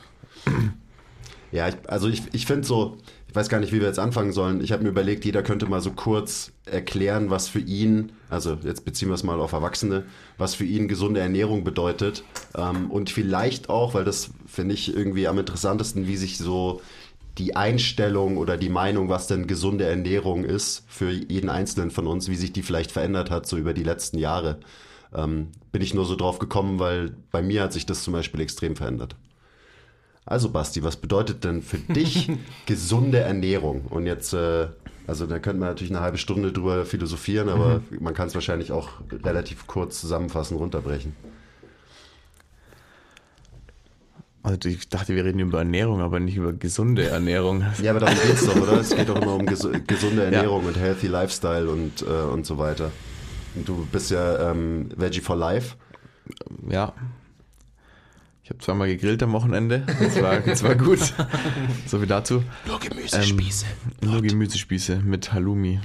Ja, 1.52 1.68
ich, 1.68 1.76
also 1.88 2.08
ich, 2.08 2.24
ich 2.32 2.46
finde 2.46 2.68
so, 2.68 2.98
ich 3.28 3.36
weiß 3.36 3.50
gar 3.50 3.60
nicht, 3.60 3.72
wie 3.72 3.80
wir 3.80 3.88
jetzt 3.88 4.00
anfangen 4.00 4.32
sollen. 4.32 4.62
Ich 4.62 4.72
habe 4.72 4.84
mir 4.84 4.90
überlegt, 4.90 5.26
jeder 5.26 5.44
könnte 5.44 5.66
mal 5.68 5.82
so 5.82 5.92
kurz 5.92 6.52
erklären, 6.66 7.30
was 7.30 7.48
für 7.48 7.60
ihn, 7.60 8.12
also 8.30 8.58
jetzt 8.64 8.86
beziehen 8.86 9.10
wir 9.10 9.16
es 9.16 9.24
mal 9.24 9.40
auf 9.40 9.52
Erwachsene, 9.52 10.06
was 10.38 10.56
für 10.56 10.66
ihn 10.66 10.88
gesunde 10.88 11.20
Ernährung 11.20 11.64
bedeutet. 11.64 12.24
Ähm, 12.56 12.90
und 12.92 13.10
vielleicht 13.10 13.70
auch, 13.70 13.94
weil 13.94 14.04
das 14.04 14.32
finde 14.48 14.76
ich 14.76 14.96
irgendwie 14.96 15.28
am 15.28 15.40
interessantesten, 15.40 16.08
wie 16.08 16.18
sich 16.18 16.38
so 16.38 16.82
die 17.38 17.56
Einstellung 17.56 18.38
oder 18.38 18.58
die 18.58 18.70
Meinung, 18.70 19.10
was 19.10 19.28
denn 19.28 19.48
gesunde 19.48 19.86
Ernährung 19.86 20.44
ist, 20.44 20.84
für 20.88 21.10
jeden 21.12 21.50
Einzelnen 21.50 21.90
von 21.92 22.06
uns, 22.08 22.30
wie 22.30 22.36
sich 22.36 22.52
die 22.52 22.64
vielleicht 22.64 22.92
verändert 22.92 23.32
hat, 23.32 23.48
so 23.48 23.58
über 23.58 23.74
die 23.74 23.84
letzten 23.84 24.18
Jahre. 24.18 24.60
Ähm, 25.16 25.50
bin 25.72 25.82
ich 25.82 25.94
nur 25.94 26.06
so 26.06 26.16
drauf 26.16 26.40
gekommen, 26.40 26.80
weil 26.80 27.16
bei 27.32 27.42
mir 27.42 27.64
hat 27.64 27.74
sich 27.74 27.86
das 27.86 28.04
zum 28.04 28.14
Beispiel 28.14 28.42
extrem 28.42 28.76
verändert. 28.76 29.16
Also 30.30 30.50
Basti, 30.50 30.84
was 30.84 30.96
bedeutet 30.96 31.44
denn 31.44 31.64
für 31.64 31.80
dich 31.80 32.30
gesunde 32.68 33.18
Ernährung? 33.18 33.82
Und 33.90 34.06
jetzt, 34.06 34.32
äh, 34.34 34.68
also 35.08 35.26
da 35.26 35.40
könnte 35.40 35.60
man 35.60 35.70
natürlich 35.70 35.92
eine 35.92 36.02
halbe 36.02 36.20
Stunde 36.20 36.52
drüber 36.52 36.86
philosophieren, 36.86 37.50
aber 37.50 37.82
man 38.00 38.14
kann 38.14 38.28
es 38.28 38.36
wahrscheinlich 38.36 38.72
auch 38.72 38.90
relativ 39.24 39.66
kurz 39.66 40.00
zusammenfassen, 40.00 40.56
runterbrechen. 40.56 41.16
Also 44.44 44.70
ich 44.70 44.88
dachte, 44.88 45.16
wir 45.16 45.26
reden 45.26 45.40
über 45.40 45.58
Ernährung, 45.58 46.00
aber 46.00 46.20
nicht 46.20 46.38
über 46.38 46.54
gesunde 46.54 47.08
Ernährung. 47.08 47.66
Ja, 47.82 47.90
aber 47.90 48.02
darum 48.02 48.16
geht's 48.24 48.46
doch, 48.46 48.56
oder? 48.56 48.80
Es 48.80 48.96
geht 48.96 49.10
doch 49.10 49.20
immer 49.20 49.34
um 49.34 49.48
ges 49.48 49.68
gesunde 49.88 50.24
Ernährung 50.32 50.64
und 50.64 50.78
healthy 50.78 51.08
Lifestyle 51.08 51.68
und, 51.68 52.04
äh, 52.04 52.06
und 52.06 52.46
so 52.46 52.60
weiter. 52.60 52.92
Und 53.56 53.68
du 53.68 53.88
bist 53.92 54.12
ja 54.12 54.52
ähm, 54.52 54.92
Veggie 54.96 55.22
for 55.22 55.36
Life. 55.36 55.76
Ja. 56.70 56.94
Ich 58.50 58.52
habe 58.52 58.66
zweimal 58.66 58.88
gegrillt 58.88 59.22
am 59.22 59.32
Wochenende. 59.34 59.84
Das 60.00 60.20
war, 60.24 60.40
das 60.40 60.64
war 60.64 60.74
gut. 60.74 60.98
So 61.86 62.00
viel 62.00 62.08
dazu. 62.08 62.44
Nur 62.66 62.80
Gemüsespieße. 62.80 63.66
Ähm, 64.02 64.10
nur 64.10 64.24
Gemüsespieße 64.24 65.02
mit 65.06 65.32
Halloumi. 65.34 65.80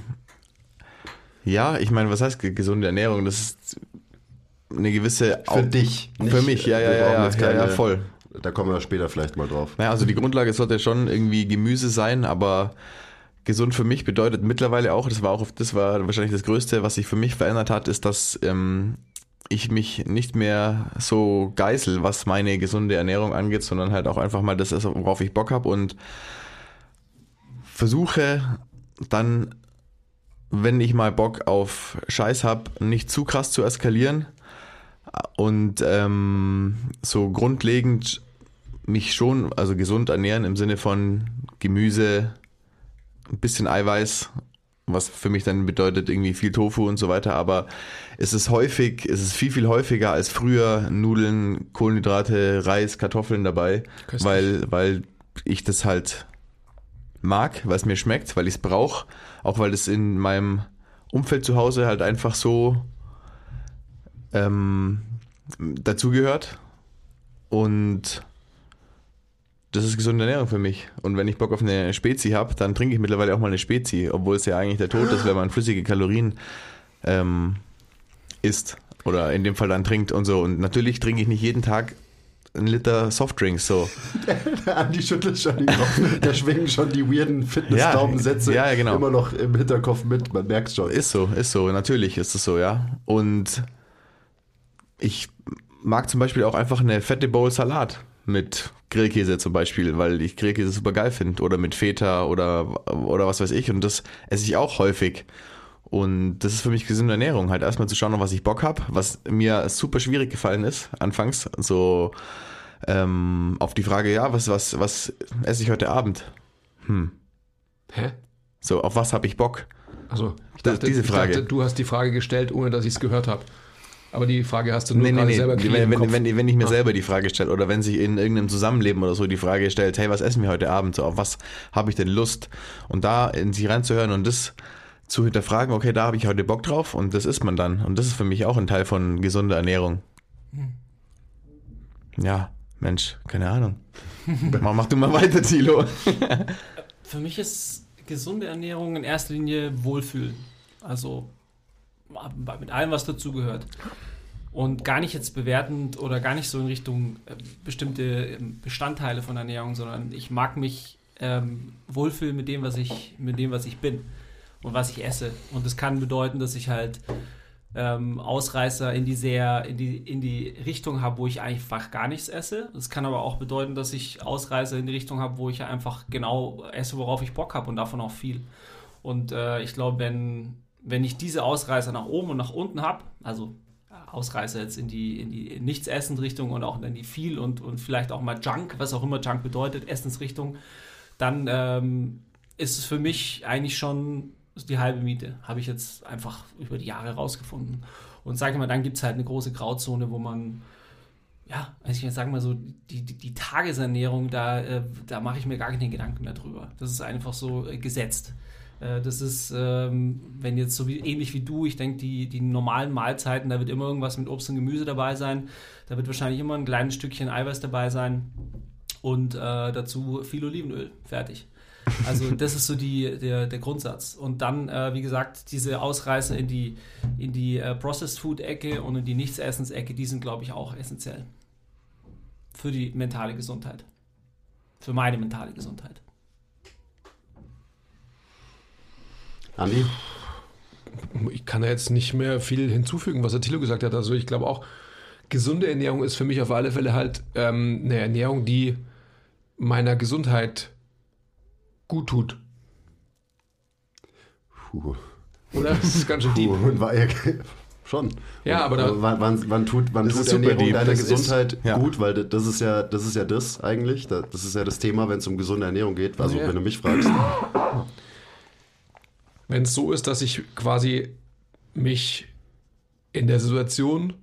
Ja, 1.44 1.76
ich 1.76 1.90
meine, 1.90 2.08
was 2.08 2.22
heißt 2.22 2.38
ge- 2.38 2.52
gesunde 2.52 2.86
Ernährung? 2.86 3.26
Das 3.26 3.38
ist 3.38 3.76
eine 4.74 4.90
gewisse... 4.92 5.42
Für 5.46 5.48
Au- 5.48 5.60
dich. 5.60 6.10
Für 6.26 6.40
mich, 6.40 6.64
ja, 6.64 6.80
ja, 6.80 6.92
ja, 6.92 7.28
ja, 7.28 7.52
ja, 7.52 7.68
voll. 7.68 8.00
Da 8.40 8.50
kommen 8.50 8.72
wir 8.72 8.80
später 8.80 9.10
vielleicht 9.10 9.36
mal 9.36 9.46
drauf. 9.46 9.72
Naja, 9.76 9.90
also 9.90 10.06
die 10.06 10.14
Grundlage 10.14 10.50
sollte 10.54 10.78
schon 10.78 11.06
irgendwie 11.06 11.46
Gemüse 11.46 11.90
sein, 11.90 12.24
aber 12.24 12.74
gesund 13.44 13.74
für 13.74 13.84
mich 13.84 14.04
bedeutet 14.04 14.42
mittlerweile 14.42 14.94
auch, 14.94 15.10
das 15.10 15.20
war 15.20 15.32
auch, 15.32 15.50
das 15.50 15.74
war 15.74 16.06
wahrscheinlich 16.06 16.32
das 16.32 16.44
Größte, 16.44 16.82
was 16.82 16.94
sich 16.94 17.06
für 17.06 17.16
mich 17.16 17.34
verändert 17.34 17.68
hat, 17.68 17.88
ist, 17.88 18.06
dass 18.06 18.38
ähm, 18.42 18.94
ich 19.48 19.70
mich 19.70 20.06
nicht 20.06 20.34
mehr 20.34 20.90
so 20.98 21.52
geißel, 21.56 22.02
was 22.02 22.26
meine 22.26 22.58
gesunde 22.58 22.94
Ernährung 22.96 23.34
angeht, 23.34 23.62
sondern 23.62 23.92
halt 23.92 24.08
auch 24.08 24.16
einfach 24.16 24.42
mal 24.42 24.56
das 24.56 24.72
ist, 24.72 24.84
worauf 24.84 25.20
ich 25.20 25.34
Bock 25.34 25.50
habe 25.50 25.68
und 25.68 25.96
versuche 27.62 28.58
dann, 29.08 29.54
wenn 30.50 30.80
ich 30.80 30.94
mal 30.94 31.12
Bock 31.12 31.46
auf 31.46 31.98
Scheiß 32.08 32.44
habe, 32.44 32.70
nicht 32.84 33.10
zu 33.10 33.24
krass 33.24 33.50
zu 33.50 33.64
eskalieren 33.64 34.26
und 35.36 35.82
ähm, 35.86 36.76
so 37.02 37.30
grundlegend 37.30 38.22
mich 38.86 39.14
schon, 39.14 39.52
also 39.54 39.76
gesund 39.76 40.08
ernähren 40.10 40.44
im 40.44 40.56
Sinne 40.56 40.76
von 40.76 41.30
Gemüse, 41.58 42.34
ein 43.30 43.38
bisschen 43.38 43.66
Eiweiß, 43.66 44.30
was 44.86 45.08
für 45.08 45.30
mich 45.30 45.44
dann 45.44 45.66
bedeutet 45.66 46.08
irgendwie 46.08 46.34
viel 46.34 46.52
Tofu 46.52 46.88
und 46.88 46.98
so 46.98 47.08
weiter, 47.08 47.34
aber 47.34 47.66
es 48.18 48.34
ist 48.34 48.50
häufig, 48.50 49.06
es 49.06 49.22
ist 49.22 49.32
viel, 49.32 49.50
viel 49.50 49.66
häufiger 49.66 50.12
als 50.12 50.28
früher 50.28 50.90
Nudeln, 50.90 51.72
Kohlenhydrate, 51.72 52.66
Reis, 52.66 52.98
Kartoffeln 52.98 53.44
dabei, 53.44 53.82
Köstlich. 54.06 54.24
weil, 54.24 54.70
weil 54.70 55.02
ich 55.44 55.64
das 55.64 55.84
halt 55.84 56.26
mag, 57.22 57.62
weil 57.64 57.76
es 57.76 57.86
mir 57.86 57.96
schmeckt, 57.96 58.36
weil 58.36 58.46
ich 58.46 58.54
es 58.54 58.60
brauche, 58.60 59.06
auch 59.42 59.58
weil 59.58 59.72
es 59.72 59.88
in 59.88 60.18
meinem 60.18 60.62
Umfeld 61.12 61.44
zu 61.44 61.56
Hause 61.56 61.86
halt 61.86 62.02
einfach 62.02 62.34
so 62.34 62.84
ähm, 64.32 65.02
dazugehört. 65.58 66.58
Und 67.48 68.22
das 69.74 69.84
ist 69.84 69.96
gesunde 69.96 70.24
Ernährung 70.24 70.46
für 70.46 70.58
mich. 70.58 70.88
Und 71.02 71.16
wenn 71.16 71.26
ich 71.26 71.36
Bock 71.36 71.52
auf 71.52 71.60
eine 71.60 71.92
Spezi 71.92 72.30
habe, 72.30 72.54
dann 72.54 72.74
trinke 72.76 72.94
ich 72.94 73.00
mittlerweile 73.00 73.34
auch 73.34 73.40
mal 73.40 73.48
eine 73.48 73.58
Spezi, 73.58 74.08
obwohl 74.10 74.36
es 74.36 74.44
ja 74.44 74.56
eigentlich 74.56 74.78
der 74.78 74.88
Tod 74.88 75.10
ist, 75.10 75.24
wenn 75.24 75.34
man 75.34 75.50
flüssige 75.50 75.82
Kalorien 75.82 76.34
ähm, 77.02 77.56
isst 78.42 78.76
oder 79.04 79.32
in 79.32 79.42
dem 79.42 79.56
Fall 79.56 79.68
dann 79.68 79.82
trinkt 79.82 80.12
und 80.12 80.26
so. 80.26 80.40
Und 80.42 80.60
natürlich 80.60 81.00
trinke 81.00 81.22
ich 81.22 81.28
nicht 81.28 81.42
jeden 81.42 81.62
Tag 81.62 81.96
einen 82.54 82.68
Liter 82.68 83.10
Softdrinks 83.10 83.66
so. 83.66 83.90
Der 84.66 84.76
Andi 84.76 85.02
schüttelt 85.02 85.36
schon 85.38 85.56
den 85.56 85.66
Kopf. 85.66 86.00
Da 86.20 86.32
schwingen 86.32 86.68
schon 86.68 86.90
die 86.90 87.04
weirden 87.10 87.42
Fitness-Daumensätze 87.42 88.54
Ja, 88.54 88.68
ja, 88.68 88.76
genau. 88.76 88.94
immer 88.94 89.10
noch 89.10 89.32
im 89.32 89.56
Hinterkopf 89.56 90.04
mit. 90.04 90.32
Man 90.32 90.46
merkt 90.46 90.70
schon. 90.70 90.88
Ist 90.88 91.10
so, 91.10 91.26
ist 91.34 91.50
so, 91.50 91.72
natürlich 91.72 92.16
ist 92.16 92.36
es 92.36 92.44
so, 92.44 92.58
ja. 92.58 92.86
Und 93.06 93.64
ich 95.00 95.28
mag 95.82 96.08
zum 96.08 96.20
Beispiel 96.20 96.44
auch 96.44 96.54
einfach 96.54 96.80
eine 96.80 97.00
fette 97.00 97.26
Bowl 97.26 97.50
Salat 97.50 98.04
mit 98.24 98.70
Grillkäse 98.94 99.38
zum 99.38 99.52
Beispiel, 99.52 99.98
weil 99.98 100.22
ich 100.22 100.36
Grillkäse 100.36 100.70
super 100.70 100.92
geil 100.92 101.10
finde 101.10 101.42
oder 101.42 101.58
mit 101.58 101.74
Feta 101.74 102.24
oder, 102.24 102.86
oder 102.92 103.26
was 103.26 103.40
weiß 103.40 103.50
ich 103.50 103.70
und 103.70 103.82
das 103.82 104.02
esse 104.28 104.44
ich 104.44 104.56
auch 104.56 104.78
häufig. 104.78 105.24
Und 105.84 106.38
das 106.38 106.54
ist 106.54 106.62
für 106.62 106.70
mich 106.70 106.86
gesunde 106.86 107.12
Ernährung, 107.12 107.50
halt 107.50 107.62
erstmal 107.62 107.88
zu 107.88 107.94
schauen, 107.94 108.14
auf 108.14 108.20
was 108.20 108.32
ich 108.32 108.42
Bock 108.42 108.62
habe, 108.62 108.82
was 108.88 109.20
mir 109.28 109.68
super 109.68 110.00
schwierig 110.00 110.30
gefallen 110.30 110.64
ist, 110.64 110.88
anfangs, 110.98 111.48
so 111.58 112.12
ähm, 112.86 113.56
auf 113.60 113.74
die 113.74 113.82
Frage, 113.82 114.12
ja, 114.12 114.32
was, 114.32 114.48
was, 114.48 114.78
was 114.78 115.12
esse 115.42 115.62
ich 115.62 115.70
heute 115.70 115.90
Abend? 115.90 116.32
Hä? 117.92 118.12
So, 118.60 118.82
auf 118.82 118.96
was 118.96 119.12
habe 119.12 119.26
ich 119.26 119.36
Bock? 119.36 119.66
Also, 120.08 120.34
ich 120.56 120.62
dachte, 120.62 120.86
diese 120.86 121.02
ich 121.02 121.06
Frage. 121.06 121.32
dachte, 121.32 121.46
du 121.46 121.62
hast 121.62 121.78
die 121.78 121.84
Frage 121.84 122.10
gestellt, 122.12 122.52
ohne 122.52 122.70
dass 122.70 122.84
ich 122.84 122.94
es 122.94 123.00
gehört 123.00 123.28
habe. 123.28 123.44
Aber 124.14 124.26
die 124.26 124.44
Frage 124.44 124.72
hast 124.72 124.88
du 124.90 124.94
nur 124.94 125.02
Nee, 125.02 125.12
nee, 125.12 125.24
nee. 125.24 125.34
selber 125.36 125.56
Wenn, 125.60 125.90
wenn, 125.90 126.12
wenn, 126.12 126.36
wenn 126.36 126.48
ich 126.48 126.54
mir 126.54 126.66
Ah. 126.66 126.68
selber 126.68 126.92
die 126.92 127.02
Frage 127.02 127.28
stelle 127.30 127.50
oder 127.50 127.66
wenn 127.68 127.82
sich 127.82 127.98
in 127.98 128.16
irgendeinem 128.16 128.48
Zusammenleben 128.48 129.02
oder 129.02 129.14
so 129.16 129.26
die 129.26 129.36
Frage 129.36 129.70
stellt, 129.70 129.98
hey, 129.98 130.08
was 130.08 130.20
essen 130.20 130.40
wir 130.42 130.50
heute 130.50 130.70
Abend? 130.70 130.94
So, 130.94 131.04
auf 131.04 131.16
was 131.16 131.36
habe 131.72 131.90
ich 131.90 131.96
denn 131.96 132.06
Lust? 132.08 132.48
Und 132.88 133.02
da 133.04 133.28
in 133.28 133.52
sich 133.52 133.68
reinzuhören 133.68 134.12
und 134.12 134.24
das 134.24 134.54
zu 135.08 135.24
hinterfragen, 135.24 135.74
okay, 135.74 135.92
da 135.92 136.04
habe 136.04 136.16
ich 136.16 136.26
heute 136.26 136.44
Bock 136.44 136.62
drauf 136.62 136.94
und 136.94 137.12
das 137.12 137.26
isst 137.26 137.42
man 137.44 137.56
dann. 137.56 137.80
Und 137.84 137.98
das 137.98 138.06
ist 138.06 138.12
für 138.14 138.24
mich 138.24 138.44
auch 138.46 138.56
ein 138.56 138.66
Teil 138.68 138.84
von 138.84 139.20
gesunder 139.20 139.56
Ernährung. 139.56 140.00
Ja, 142.16 142.50
Mensch, 142.80 143.16
keine 143.26 143.50
Ahnung. 143.50 143.76
mach, 144.60 144.72
mach 144.74 144.86
du 144.86 144.96
mal 144.96 145.12
weiter, 145.12 145.42
Tilo. 145.42 145.84
Für 147.02 147.18
mich 147.18 147.38
ist 147.38 147.86
gesunde 148.06 148.46
Ernährung 148.46 148.96
in 148.96 149.04
erster 149.04 149.34
Linie 149.34 149.72
Wohlfühlen. 149.82 150.34
Also 150.80 151.28
mit 152.60 152.70
allem, 152.70 152.90
was 152.90 153.04
dazugehört. 153.04 153.66
Und 154.52 154.84
gar 154.84 155.00
nicht 155.00 155.14
jetzt 155.14 155.34
bewertend 155.34 155.98
oder 155.98 156.20
gar 156.20 156.34
nicht 156.34 156.48
so 156.48 156.60
in 156.60 156.66
Richtung 156.66 157.16
äh, 157.26 157.34
bestimmte 157.64 158.36
ähm, 158.38 158.60
Bestandteile 158.60 159.20
von 159.22 159.36
Ernährung, 159.36 159.74
sondern 159.74 160.12
ich 160.12 160.30
mag 160.30 160.56
mich 160.56 160.98
ähm, 161.18 161.72
wohlfühlen 161.88 162.36
mit 162.36 162.46
dem, 162.48 162.62
was 162.62 162.76
ich, 162.76 163.14
mit 163.18 163.38
dem, 163.38 163.50
was 163.50 163.66
ich 163.66 163.78
bin. 163.78 164.04
und 164.64 164.72
was 164.72 164.90
ich 164.90 165.04
esse. 165.04 165.30
Und 165.52 165.64
das 165.64 165.76
kann 165.76 166.00
bedeuten, 166.00 166.40
dass 166.40 166.56
ich 166.56 166.68
halt 166.68 166.98
ähm, 167.76 168.18
Ausreißer 168.18 168.92
in 168.94 169.04
die 169.04 169.14
sehr, 169.14 169.64
in 169.66 169.76
die, 169.76 169.98
in 169.98 170.20
die 170.20 170.48
Richtung 170.64 171.02
habe, 171.02 171.18
wo 171.18 171.26
ich 171.26 171.40
einfach 171.40 171.90
gar 171.90 172.08
nichts 172.08 172.28
esse. 172.28 172.70
Das 172.72 172.90
kann 172.90 173.06
aber 173.06 173.20
auch 173.20 173.36
bedeuten, 173.36 173.74
dass 173.74 173.92
ich 173.92 174.22
Ausreißer 174.22 174.78
in 174.78 174.86
die 174.86 174.92
Richtung 174.92 175.20
habe, 175.20 175.36
wo 175.38 175.50
ich 175.50 175.62
einfach 175.62 176.04
genau 176.08 176.64
esse, 176.72 176.96
worauf 176.96 177.22
ich 177.22 177.32
Bock 177.32 177.54
habe 177.54 177.68
und 177.68 177.76
davon 177.76 178.00
auch 178.00 178.10
viel. 178.10 178.42
Und 179.02 179.32
äh, 179.32 179.60
ich 179.60 179.74
glaube, 179.74 179.98
wenn, 179.98 180.56
wenn 180.84 181.02
ich 181.02 181.16
diese 181.16 181.42
Ausreißer 181.42 181.92
nach 181.92 182.06
oben 182.06 182.30
und 182.30 182.36
nach 182.36 182.52
unten 182.52 182.82
habe, 182.82 183.04
also 183.22 183.56
Ausreißer 184.14 184.60
jetzt 184.60 184.78
in 184.78 184.86
die, 184.86 185.20
in 185.20 185.30
die 185.30 185.58
Nichtsessen-Richtung 185.60 186.50
und 186.50 186.62
auch 186.62 186.80
in 186.82 186.94
die 186.94 187.04
viel 187.04 187.38
und, 187.38 187.60
und 187.60 187.80
vielleicht 187.80 188.12
auch 188.12 188.20
mal 188.20 188.38
Junk, 188.40 188.76
was 188.78 188.92
auch 188.94 189.02
immer 189.02 189.20
Junk 189.20 189.42
bedeutet, 189.42 189.88
Essensrichtung, 189.88 190.56
dann 191.18 191.46
ähm, 191.48 192.22
ist 192.56 192.78
es 192.78 192.84
für 192.84 192.98
mich 192.98 193.44
eigentlich 193.46 193.76
schon 193.76 194.32
die 194.68 194.78
halbe 194.78 195.00
Miete. 195.00 195.36
Habe 195.42 195.58
ich 195.58 195.66
jetzt 195.66 196.06
einfach 196.06 196.44
über 196.58 196.78
die 196.78 196.86
Jahre 196.86 197.14
rausgefunden. 197.14 197.84
Und 198.22 198.36
sage 198.36 198.56
mal, 198.58 198.68
dann 198.68 198.82
gibt 198.82 198.96
es 198.96 199.02
halt 199.02 199.14
eine 199.14 199.24
große 199.24 199.52
Grauzone, 199.52 200.10
wo 200.10 200.18
man, 200.18 200.62
ja, 201.46 201.74
also 201.82 202.06
ich 202.06 202.14
sage 202.14 202.30
mal 202.30 202.40
so, 202.40 202.54
die, 202.54 203.02
die, 203.02 203.18
die 203.18 203.34
Tagesernährung, 203.34 204.30
da, 204.30 204.60
äh, 204.60 204.82
da 205.06 205.20
mache 205.20 205.38
ich 205.38 205.46
mir 205.46 205.58
gar 205.58 205.70
keine 205.70 205.90
Gedanken 205.90 206.24
mehr 206.24 206.34
drüber. 206.34 206.70
Das 206.78 206.90
ist 206.90 207.00
einfach 207.00 207.32
so 207.32 207.68
äh, 207.68 207.78
gesetzt. 207.78 208.34
Äh, 208.80 209.00
das 209.00 209.20
ist, 209.20 209.52
ähm, 209.56 210.20
wenn 210.38 210.56
jetzt 210.58 210.76
so 210.76 210.86
wie, 210.86 210.98
ähnlich 210.98 211.34
wie 211.34 211.40
du, 211.40 211.66
ich 211.66 211.76
denke, 211.76 211.98
die, 211.98 212.28
die 212.28 212.40
normalen 212.40 212.92
Mahlzeiten, 212.92 213.50
da 213.50 213.58
wird 213.58 213.70
immer 213.70 213.86
irgendwas 213.86 214.18
mit 214.18 214.28
Obst 214.28 214.48
und 214.50 214.56
Gemüse 214.56 214.84
dabei 214.84 215.14
sein. 215.14 215.48
Da 215.88 215.96
wird 215.96 216.06
wahrscheinlich 216.06 216.40
immer 216.40 216.54
ein 216.54 216.64
kleines 216.64 216.94
Stückchen 216.94 217.28
Eiweiß 217.28 217.60
dabei 217.60 217.90
sein. 217.90 218.30
Und 219.02 219.34
äh, 219.34 219.38
dazu 219.38 220.22
viel 220.22 220.44
Olivenöl. 220.44 220.90
Fertig. 221.04 221.46
Also 222.06 222.30
das 222.30 222.54
ist 222.54 222.66
so 222.66 222.74
die, 222.74 223.18
der, 223.18 223.46
der 223.46 223.58
Grundsatz. 223.58 224.14
Und 224.14 224.40
dann, 224.40 224.68
äh, 224.68 224.94
wie 224.94 225.02
gesagt, 225.02 225.52
diese 225.52 225.80
Ausreißer 225.80 226.36
in 226.36 226.46
die, 226.46 226.78
in 227.18 227.32
die 227.32 227.58
äh, 227.58 227.74
Processed 227.74 228.18
Food-Ecke 228.18 228.82
und 228.82 228.96
in 228.96 229.04
die 229.04 229.14
Nichtsessens-Ecke, 229.14 229.94
die 229.94 230.06
sind, 230.06 230.20
glaube 230.20 230.44
ich, 230.44 230.52
auch 230.52 230.74
essentiell. 230.74 231.26
Für 232.54 232.72
die 232.72 232.90
mentale 232.94 233.34
Gesundheit. 233.34 233.84
Für 234.80 234.92
meine 234.92 235.18
mentale 235.18 235.52
Gesundheit. 235.52 236.00
Andi? 239.56 239.84
Ich 241.32 241.44
kann 241.46 241.62
da 241.62 241.68
jetzt 241.68 241.90
nicht 241.90 242.14
mehr 242.14 242.40
viel 242.40 242.70
hinzufügen, 242.70 243.22
was 243.22 243.32
der 243.32 243.40
Thilo 243.40 243.60
gesagt 243.60 243.82
hat. 243.82 243.94
Also 243.94 244.14
ich 244.14 244.26
glaube 244.26 244.46
auch, 244.46 244.64
gesunde 245.28 245.66
Ernährung 245.68 246.02
ist 246.04 246.16
für 246.16 246.24
mich 246.24 246.40
auf 246.40 246.50
alle 246.50 246.70
Fälle 246.72 246.92
halt 246.92 247.22
ähm, 247.34 247.82
eine 247.84 247.98
Ernährung, 247.98 248.44
die 248.44 248.76
meiner 249.56 249.96
Gesundheit 249.96 250.70
gut 251.88 252.08
tut. 252.08 252.38
Puh. 254.70 254.94
Oder? 255.52 255.70
Das 255.74 255.94
ist 255.94 256.08
ganz 256.08 256.24
schön 256.24 256.34
deep. 256.34 256.50
Und 256.50 256.80
war 256.80 256.94
ja, 256.94 257.06
schon. 257.84 258.08
Ja, 258.44 258.64
aber 258.64 258.76
da- 258.76 258.92
wann, 259.02 259.20
wann, 259.20 259.44
wann 259.50 259.66
tut, 259.66 259.84
wann 259.92 260.06
Das 260.06 260.16
tut 260.16 260.26
ist 260.26 260.32
Ernährung 260.32 260.58
deep. 260.64 260.72
deiner 260.74 260.90
Das 260.90 261.00
ist- 261.00 261.08
Gesundheit 261.10 261.58
ja. 261.62 261.78
gut? 261.78 262.00
Weil 262.00 262.24
das 262.24 262.46
ist 262.46 262.60
ja 262.60 262.82
das 262.82 263.04
ist 263.06 263.14
ja 263.14 263.24
das 263.24 263.60
eigentlich. 263.60 264.08
Das 264.08 264.44
ist 264.44 264.54
ja 264.54 264.64
das 264.64 264.78
Thema, 264.80 265.08
wenn 265.08 265.18
es 265.18 265.26
um 265.26 265.36
gesunde 265.36 265.66
Ernährung 265.66 265.94
geht. 265.94 266.20
Also 266.20 266.36
Ja. 266.38 266.48
wenn 266.48 266.56
du 266.56 266.60
mich 266.60 266.78
fragst. 266.78 267.08
Wenn 269.48 269.62
es 269.62 269.74
so 269.74 269.92
ist, 269.92 270.06
dass 270.06 270.22
ich 270.22 270.42
quasi 270.54 271.10
mich 271.74 272.26
in 273.12 273.26
der 273.26 273.40
Situation 273.40 274.14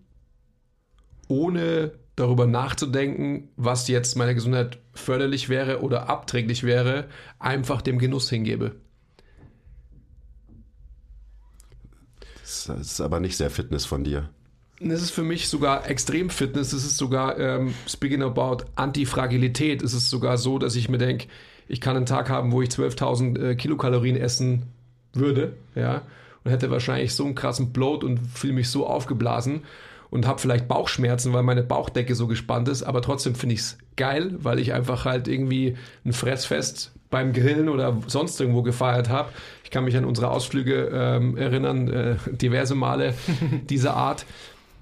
ohne 1.28 1.94
darüber 2.16 2.46
nachzudenken, 2.46 3.50
was 3.56 3.88
jetzt 3.88 4.16
meiner 4.16 4.34
Gesundheit 4.34 4.80
förderlich 4.94 5.50
wäre 5.50 5.82
oder 5.82 6.10
abträglich 6.10 6.64
wäre, 6.64 7.08
einfach 7.40 7.82
dem 7.82 8.00
Genuss 8.00 8.30
hingebe. 8.30 8.76
Das 12.42 12.68
ist 12.68 13.02
aber 13.02 13.20
nicht 13.20 13.38
sehr 13.38 13.50
Fitness 13.50 13.86
von 13.86 14.04
dir. 14.04 14.30
Es 14.80 15.02
ist 15.02 15.12
für 15.12 15.24
mich 15.24 15.48
sogar 15.48 15.90
extrem 15.90 16.30
Fitness. 16.30 16.74
Es 16.74 16.84
ist 16.84 16.98
sogar, 16.98 17.40
ähm, 17.40 17.74
speaking 17.88 18.24
about 18.24 18.66
Antifragilität, 18.76 19.82
es 19.82 19.94
ist 19.94 20.10
sogar 20.10 20.38
so, 20.38 20.60
dass 20.60 20.76
ich 20.76 20.90
mir 20.90 20.98
denke, 20.98 21.28
ich 21.68 21.80
kann 21.80 21.96
einen 21.96 22.06
Tag 22.06 22.30
haben, 22.30 22.52
wo 22.52 22.62
ich 22.62 22.70
12.000 22.70 23.40
äh, 23.40 23.56
Kilokalorien 23.56 24.18
essen 24.18 24.64
würde, 25.14 25.54
ja, 25.76 26.02
und 26.44 26.52
hätte 26.52 26.72
wahrscheinlich 26.72 27.14
so 27.14 27.26
einen 27.26 27.36
krassen 27.36 27.72
Bloat 27.72 28.04
und 28.04 28.20
fühle 28.20 28.54
mich 28.54 28.70
so 28.70 28.88
aufgeblasen 28.88 29.62
und 30.10 30.28
habe 30.28 30.40
vielleicht 30.40 30.68
Bauchschmerzen, 30.68 31.34
weil 31.34 31.44
meine 31.44 31.64
Bauchdecke 31.64 32.16
so 32.16 32.28
gespannt 32.28 32.68
ist, 32.68 32.84
aber 32.84 33.02
trotzdem 33.02 33.36
finde 33.36 33.56
ich 33.56 33.62
es 33.62 33.78
geil, 33.96 34.36
weil 34.40 34.60
ich 34.60 34.74
einfach 34.74 35.06
halt 35.06 35.28
irgendwie 35.28 35.78
ein 36.06 36.14
Fressfest 36.14 36.92
beim 37.10 37.34
Grillen 37.34 37.70
oder 37.70 37.98
sonst 38.08 38.40
irgendwo 38.40 38.62
gefeiert 38.62 39.10
habe. 39.10 39.30
Ich 39.64 39.70
kann 39.70 39.84
mich 39.84 39.96
an 39.96 40.06
unsere 40.06 40.30
Ausflüge 40.30 40.90
ähm, 40.94 41.38
erinnern, 41.38 41.88
äh, 41.90 42.16
diverse 42.32 42.76
Male 42.76 43.14
dieser 43.70 43.96
Art. 43.96 44.26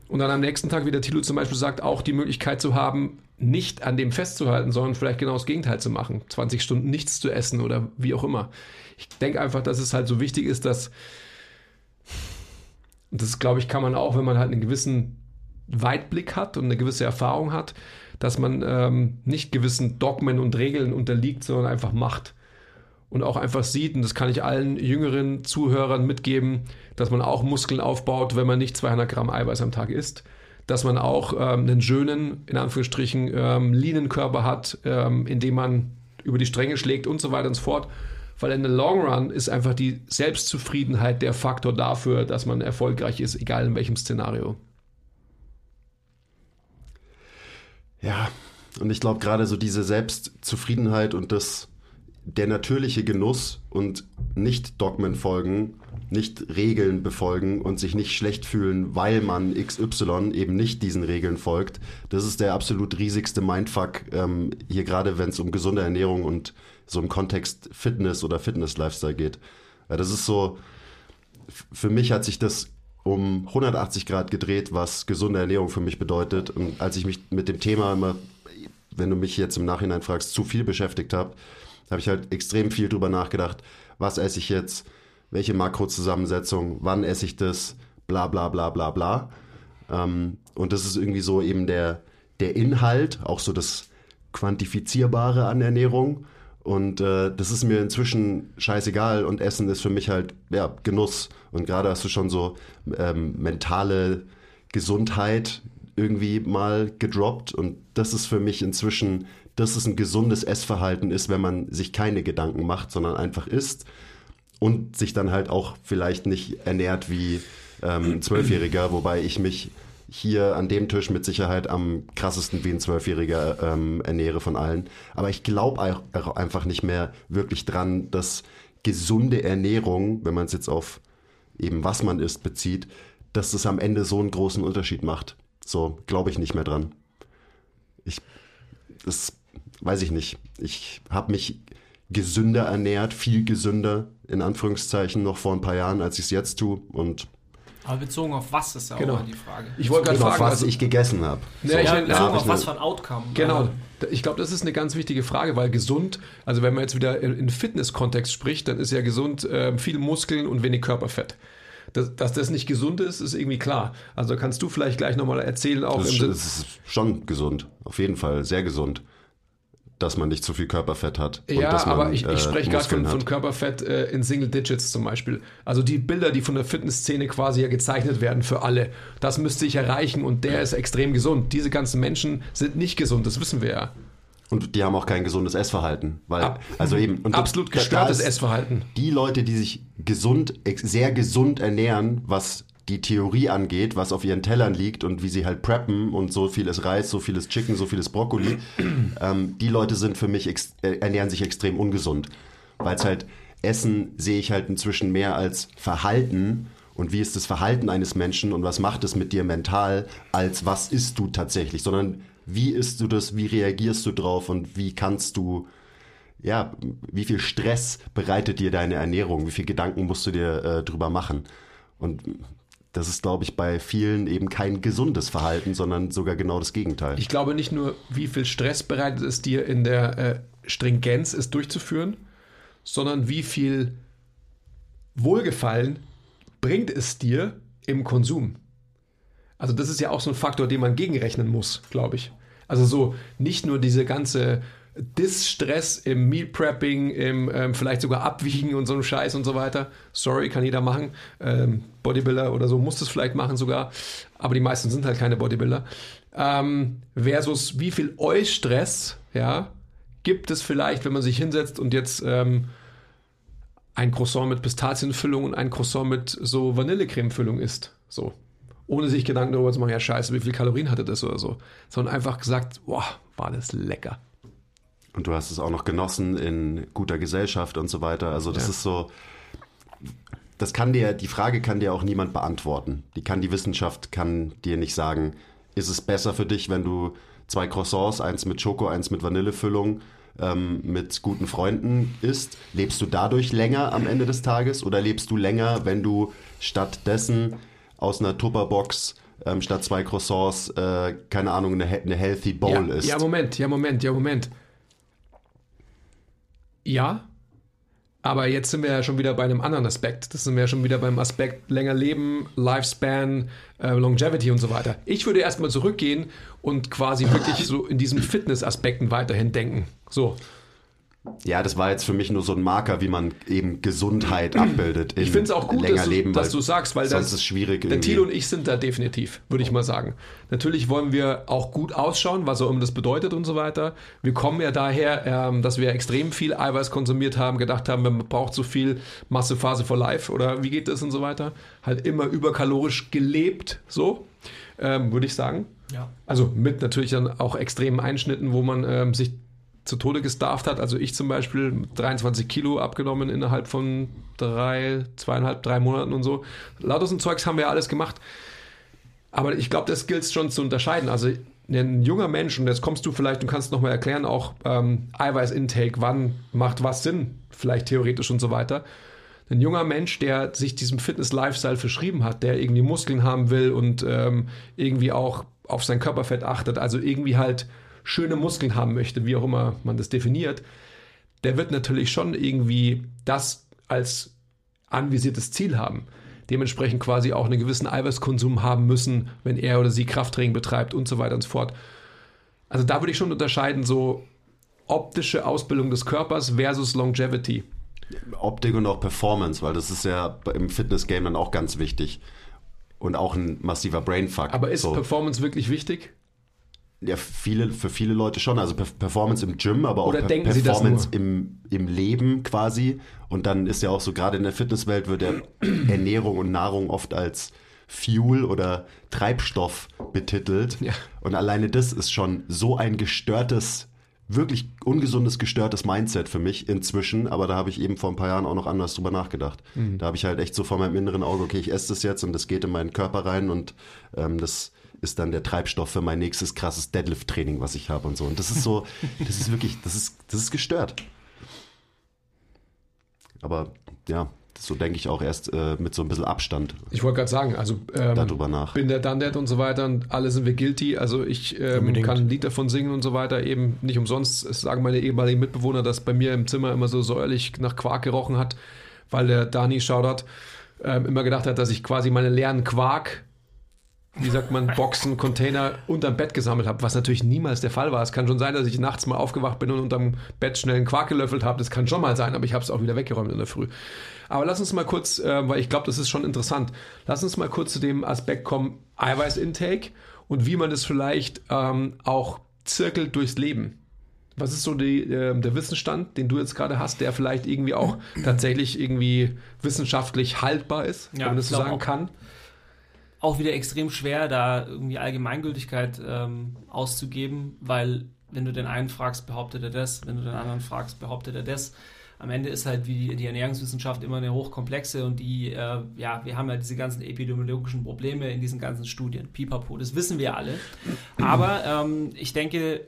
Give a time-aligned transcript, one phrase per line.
[0.08, 2.74] Und dann am nächsten Tag, wie der Thilo zum Beispiel sagt, auch die Möglichkeit zu
[2.74, 6.22] haben, nicht an dem festzuhalten, sondern vielleicht genau das Gegenteil zu machen.
[6.30, 8.50] 20 Stunden nichts zu essen oder wie auch immer.
[9.00, 10.92] Ich denke einfach, dass es halt so wichtig ist, dass,
[13.12, 15.18] und das glaube ich, kann man auch, wenn man halt einen gewissen
[15.68, 17.74] Weitblick hat und eine gewisse Erfahrung hat,
[18.20, 22.34] dass man ähm, nicht gewissen Dogmen und Regeln unterliegt, sondern einfach macht.
[23.10, 26.62] Und auch einfach sieht, und das kann ich allen jüngeren Zuhörern mitgeben,
[26.96, 30.24] dass man auch Muskeln aufbaut, wenn man nicht 200 Gramm Eiweiß am Tag isst.
[30.68, 35.92] Dass man auch ähm, einen schönen, in Anführungsstrichen, ähm, leanen Körper hat, ähm, indem man
[36.24, 37.88] über die Stränge schlägt und so weiter und so fort.
[38.40, 43.20] Weil in the long run ist einfach die Selbstzufriedenheit der Faktor dafür, dass man erfolgreich
[43.20, 44.56] ist, egal in welchem Szenario.
[48.02, 48.30] Ja,
[48.80, 51.68] und ich glaube gerade so diese Selbstzufriedenheit und das
[52.36, 54.04] der natürliche Genuss und
[54.36, 55.76] nicht Dogmen folgen,
[56.10, 61.38] nicht Regeln befolgen und sich nicht schlecht fühlen, weil man XY eben nicht diesen Regeln
[61.38, 61.80] folgt.
[62.10, 66.54] Das ist der absolut riesigste Mindfuck ähm, hier gerade, wenn es um gesunde Ernährung und
[66.90, 69.40] so im Kontext Fitness oder Fitness-Lifestyle geht.
[69.90, 70.58] Ja, das ist so,
[71.72, 72.70] für mich hat sich das
[73.04, 76.50] um 180 Grad gedreht, was gesunde Ernährung für mich bedeutet.
[76.50, 78.16] Und als ich mich mit dem Thema immer,
[78.92, 81.36] wenn du mich jetzt im Nachhinein fragst, zu viel beschäftigt habe,
[81.90, 83.64] habe ich halt extrem viel drüber nachgedacht,
[83.98, 84.86] was esse ich jetzt,
[85.32, 87.76] welche Makrozusammensetzung, wann esse ich das,
[88.08, 89.30] bla bla bla bla bla.
[89.90, 92.04] Ähm, und das ist irgendwie so eben der,
[92.40, 93.90] der Inhalt, auch so das
[94.34, 96.26] Quantifizierbare an Ernährung.
[96.70, 101.30] Und äh, das ist mir inzwischen scheißegal und Essen ist für mich halt ja, Genuss.
[101.52, 102.58] Und gerade hast du schon so
[102.96, 104.28] ähm, mentale
[104.72, 105.64] Gesundheit
[105.96, 107.56] irgendwie mal gedroppt.
[107.56, 111.92] Und das ist für mich inzwischen, dass es ein gesundes Essverhalten ist, wenn man sich
[111.92, 113.86] keine Gedanken macht, sondern einfach isst
[114.60, 117.42] und sich dann halt auch vielleicht nicht ernährt wie
[117.82, 119.72] ähm, ein Zwölfjähriger, wobei ich mich
[120.12, 124.90] hier an dem Tisch mit Sicherheit am krassesten wie ein Zwölfjähriger ähm, ernähre von allen.
[125.16, 125.82] Aber ich glaube
[126.36, 128.44] einfach nicht mehr wirklich dran, dass
[128.84, 131.02] gesunde Ernährung, wenn man es jetzt auf
[131.60, 132.88] eben was man isst bezieht,
[133.34, 135.36] dass es am Ende so einen großen Unterschied macht.
[135.64, 136.96] So glaube ich nicht mehr dran.
[138.06, 138.22] Ich,
[139.06, 139.34] das
[139.82, 140.38] weiß ich nicht.
[140.58, 141.60] Ich habe mich
[142.10, 146.58] gesünder ernährt, viel gesünder, in Anführungszeichen, noch vor ein paar Jahren, als ich es jetzt
[146.58, 146.82] tue.
[146.92, 147.28] Und
[147.90, 149.16] Aber bezogen auf was ist ja Genau.
[149.16, 149.66] auch mal die Frage.
[149.80, 151.42] Ich wollte gerade auf fragen, was also, ich gegessen habe.
[151.64, 153.24] Ja, ich ja, bezogen hab ich auf was für ein Outcome.
[153.34, 153.64] Genau.
[153.64, 154.08] Ja.
[154.12, 157.20] Ich glaube, das ist eine ganz wichtige Frage, weil gesund, also wenn man jetzt wieder
[157.20, 161.36] in, Fitness-Kontext spricht, dann ist ja gesund ähm, viel Muskeln und wenig Körperfett.
[161.94, 163.94] Das, dass das nicht gesund ist, ist irgendwie klar.
[164.16, 167.26] Also kannst du vielleicht gleich nochmal erzählen, auch Das im ist, Sinn, das ist schon
[167.26, 169.02] gesund, auf jeden Fall sehr gesund,
[170.00, 171.44] dass man nicht zu viel Körperfett hat.
[171.50, 173.26] Ja, man, aber ich, äh, ich spreche gerade von, von.
[173.26, 175.42] Körperfett äh, in Single Digits zum Beispiel.
[175.66, 179.66] Also die Bilder, die von der Fitnessszene quasi ja gezeichnet werden für alle, das müsste
[179.66, 181.52] ich erreichen und der ist extrem gesund.
[181.54, 183.92] Diese ganzen Menschen sind nicht gesund, das wissen wir ja.
[184.50, 186.22] Und die haben auch kein gesundes Essverhalten.
[186.28, 188.82] Weil, Ab- also eben, Absolut gestörtes Essverhalten.
[188.98, 194.42] Die Leute, die sich gesund, sehr gesund ernähren, was die Theorie angeht, was auf ihren
[194.42, 197.86] Tellern liegt und wie sie halt preppen und so vieles Reis, so vieles Chicken, so
[197.86, 198.58] vieles Brokkoli,
[199.22, 202.30] ähm, die Leute sind für mich, äh, ernähren sich extrem ungesund.
[202.80, 203.26] Weil es halt,
[203.62, 208.54] Essen sehe ich halt inzwischen mehr als Verhalten und wie ist das Verhalten eines Menschen
[208.54, 213.00] und was macht es mit dir mental, als was isst du tatsächlich, sondern wie isst
[213.02, 215.68] du das, wie reagierst du drauf und wie kannst du
[216.42, 216.74] ja,
[217.12, 219.46] wie viel Stress bereitet dir deine Ernährung?
[219.46, 221.44] Wie viel Gedanken musst du dir äh, drüber machen?
[221.98, 222.24] Und
[222.94, 227.20] das ist, glaube ich, bei vielen eben kein gesundes Verhalten, sondern sogar genau das Gegenteil.
[227.20, 231.50] Ich glaube nicht nur, wie viel Stress bereitet es dir in der äh, Stringenz, es
[231.50, 232.18] durchzuführen,
[232.84, 233.94] sondern wie viel
[235.16, 236.00] Wohlgefallen
[236.62, 238.56] bringt es dir im Konsum.
[239.58, 242.32] Also das ist ja auch so ein Faktor, den man gegenrechnen muss, glaube ich.
[242.68, 244.64] Also so nicht nur diese ganze
[244.96, 249.56] Distress im Meal Prepping, im ähm, vielleicht sogar Abwiegen und so einem Scheiß und so
[249.56, 249.92] weiter.
[250.14, 251.12] Sorry, kann jeder machen.
[251.40, 253.92] Ähm, Bodybuilder oder so muss das vielleicht machen sogar.
[254.38, 255.86] Aber die meisten sind halt keine Bodybuilder.
[256.34, 259.72] Ähm, versus wie viel Eustress, ja,
[260.24, 262.66] gibt es vielleicht, wenn man sich hinsetzt und jetzt ähm,
[263.96, 267.96] ein Croissant mit Pistazienfüllung und ein Croissant mit so Vanillecremefüllung isst.
[268.08, 268.34] So.
[268.88, 271.58] Ohne sich Gedanken darüber zu machen, ja scheiße, wie viel Kalorien hatte das oder so.
[271.90, 273.04] Sondern einfach gesagt, boah,
[273.38, 274.20] war das lecker.
[275.14, 278.30] Und du hast es auch noch genossen in guter Gesellschaft und so weiter.
[278.30, 278.70] Also das Ja.
[278.70, 279.10] ist so,
[280.60, 283.04] das kann dir, die Frage kann dir auch niemand beantworten.
[283.16, 285.34] Die kann die Wissenschaft, kann dir nicht sagen,
[285.74, 287.16] ist es besser für dich, wenn du
[287.48, 290.02] zwei Croissants, eins mit Schoko, eins mit Vanillefüllung,
[290.38, 292.58] ähm, mit guten Freunden isst?
[292.74, 297.56] Lebst du dadurch länger am Ende des Tages oder lebst du länger, wenn du stattdessen
[297.98, 302.96] aus einer Tupperbox ähm, statt zwei Croissants, äh, keine Ahnung, eine, eine Healthy Bowl ja,
[302.96, 303.08] isst?
[303.08, 304.50] ja, Moment, ja, Moment, ja, Moment.
[306.84, 307.29] Ja,
[308.22, 310.34] aber jetzt sind wir ja schon wieder bei einem anderen Aspekt.
[310.34, 313.50] Das sind wir ja schon wieder beim Aspekt länger leben, Lifespan,
[313.82, 314.98] äh, Longevity und so weiter.
[315.06, 316.26] Ich würde erstmal zurückgehen
[316.62, 319.86] und quasi wirklich so in diesen Fitness-Aspekten weiterhin denken.
[320.10, 320.36] So,
[321.46, 325.18] Ja, das war jetzt für mich nur so ein Marker, wie man eben Gesundheit abbildet.
[325.18, 327.34] Ich finde es auch gut, dass, du, leben, dass du sagst, weil sonst das ist
[327.40, 327.82] es schwierig.
[327.82, 328.10] Der irgendwie.
[328.10, 330.14] Thilo und ich sind da definitiv, würde ich mal sagen.
[330.50, 333.96] Natürlich wollen wir auch gut ausschauen, was auch immer das bedeutet und so weiter.
[334.22, 338.18] Wir kommen ja daher, ähm, dass wir extrem viel Eiweiß konsumiert haben, gedacht haben, man
[338.20, 341.54] braucht so viel Masse Phase for Life oder wie geht das und so weiter.
[341.84, 344.26] Halt immer überkalorisch gelebt, so
[344.80, 345.66] ähm, würde ich sagen.
[345.94, 346.10] Ja.
[346.26, 349.32] Also mit natürlich dann auch extremen Einschnitten, wo man ähm, sich
[349.90, 350.80] zu Tode gestarft hat.
[350.80, 356.46] Also ich zum Beispiel 23 Kilo abgenommen innerhalb von drei, zweieinhalb, drei Monaten und so.
[356.80, 358.16] Lauter so Zeugs haben wir alles gemacht.
[359.32, 361.10] Aber ich glaube, das gilt schon zu unterscheiden.
[361.10, 361.30] Also
[361.70, 366.02] ein junger Mensch, und jetzt kommst du vielleicht und kannst nochmal erklären, auch ähm, Eiweiß-Intake,
[366.02, 368.86] wann macht was Sinn, vielleicht theoretisch und so weiter.
[369.50, 374.06] Ein junger Mensch, der sich diesem Fitness-Lifestyle verschrieben hat, der irgendwie Muskeln haben will und
[374.08, 377.68] ähm, irgendwie auch auf sein Körperfett achtet, also irgendwie halt
[378.10, 380.64] schöne Muskeln haben möchte, wie auch immer man das definiert,
[381.44, 384.36] der wird natürlich schon irgendwie das als
[384.88, 386.08] anvisiertes Ziel haben.
[386.50, 391.08] Dementsprechend quasi auch einen gewissen Eiweißkonsum haben müssen, wenn er oder sie Krafttraining betreibt und
[391.08, 391.74] so weiter und so fort.
[392.68, 394.24] Also da würde ich schon unterscheiden, so
[394.88, 397.64] optische Ausbildung des Körpers versus Longevity.
[398.40, 402.22] Optik und auch Performance, weil das ist ja im Fitness-Game dann auch ganz wichtig.
[402.98, 404.52] Und auch ein massiver Brainfuck.
[404.52, 404.94] Aber ist so.
[404.94, 406.12] Performance wirklich wichtig?
[407.02, 408.60] Ja, viele, für viele Leute schon.
[408.60, 413.00] Also Perf- Performance im Gym, aber auch Oder Per- Performance im, im Leben quasi.
[413.30, 415.32] Und dann ist ja auch so, gerade in der Fitnesswelt wird ja
[415.88, 417.54] Ernährung und Nahrung oft als
[417.88, 420.78] Fuel oder Treibstoff betitelt.
[420.82, 420.94] Ja.
[421.22, 423.88] Und alleine das ist schon so ein gestörtes,
[424.28, 427.28] wirklich ungesundes, gestörtes Mindset für mich inzwischen.
[427.28, 429.64] Aber da habe ich eben vor ein paar Jahren auch noch anders drüber nachgedacht.
[429.74, 429.98] Mhm.
[430.00, 432.24] Da habe ich halt echt so vor meinem inneren Auge, okay, ich esse das jetzt
[432.24, 433.74] und das geht in meinen Körper rein und
[434.18, 438.18] ähm, das ist dann der Treibstoff für mein nächstes krasses Deadlift-Training, was ich habe und
[438.18, 438.26] so.
[438.26, 438.86] Und das ist so,
[439.20, 440.96] das ist wirklich, das ist, das ist gestört.
[443.42, 443.72] Aber
[444.08, 447.30] ja, so denke ich auch erst äh, mit so ein bisschen Abstand Ich wollte gerade
[447.30, 448.74] sagen, also ähm, darüber nach.
[448.74, 450.98] bin der That und so weiter und alle sind wir guilty.
[450.98, 453.44] Also ich ähm, kann ein Lied davon singen und so weiter.
[453.44, 457.02] Eben nicht umsonst es sagen meine ehemaligen Mitbewohner, dass bei mir im Zimmer immer so
[457.02, 458.58] säuerlich nach Quark gerochen hat,
[459.10, 460.26] weil der Dani Shoutout
[460.84, 463.24] ähm, immer gedacht hat, dass ich quasi meine leeren Quark,
[464.16, 468.02] wie sagt man, Boxen, Container unterm Bett gesammelt habe, was natürlich niemals der Fall war.
[468.02, 470.86] Es kann schon sein, dass ich nachts mal aufgewacht bin und unterm Bett schnell einen
[470.86, 471.58] Quark gelöffelt habe.
[471.60, 473.68] Das kann schon mal sein, aber ich habe es auch wieder weggeräumt in der Früh.
[474.28, 476.72] Aber lass uns mal kurz, äh, weil ich glaube, das ist schon interessant,
[477.08, 479.92] lass uns mal kurz zu dem Aspekt kommen, Eiweißintake
[480.28, 483.76] und wie man das vielleicht ähm, auch zirkelt durchs Leben.
[484.36, 487.74] Was ist so die, äh, der Wissensstand, den du jetzt gerade hast, der vielleicht irgendwie
[487.74, 491.80] auch tatsächlich irgendwie wissenschaftlich haltbar ist, Ja, wenn man das so sagen auch.
[491.80, 492.10] kann?
[493.20, 499.28] Auch wieder extrem schwer, da irgendwie Allgemeingültigkeit ähm, auszugeben, weil wenn du den einen fragst,
[499.28, 501.74] behauptet er das, wenn du den anderen fragst, behauptet er das.
[502.20, 506.38] Am Ende ist halt wie die Ernährungswissenschaft immer eine hochkomplexe und die, äh, ja, wir
[506.38, 509.30] haben ja diese ganzen epidemiologischen Probleme in diesen ganzen Studien.
[509.32, 510.56] Pipapo, das wissen wir alle.
[511.18, 512.82] Aber ähm, ich denke,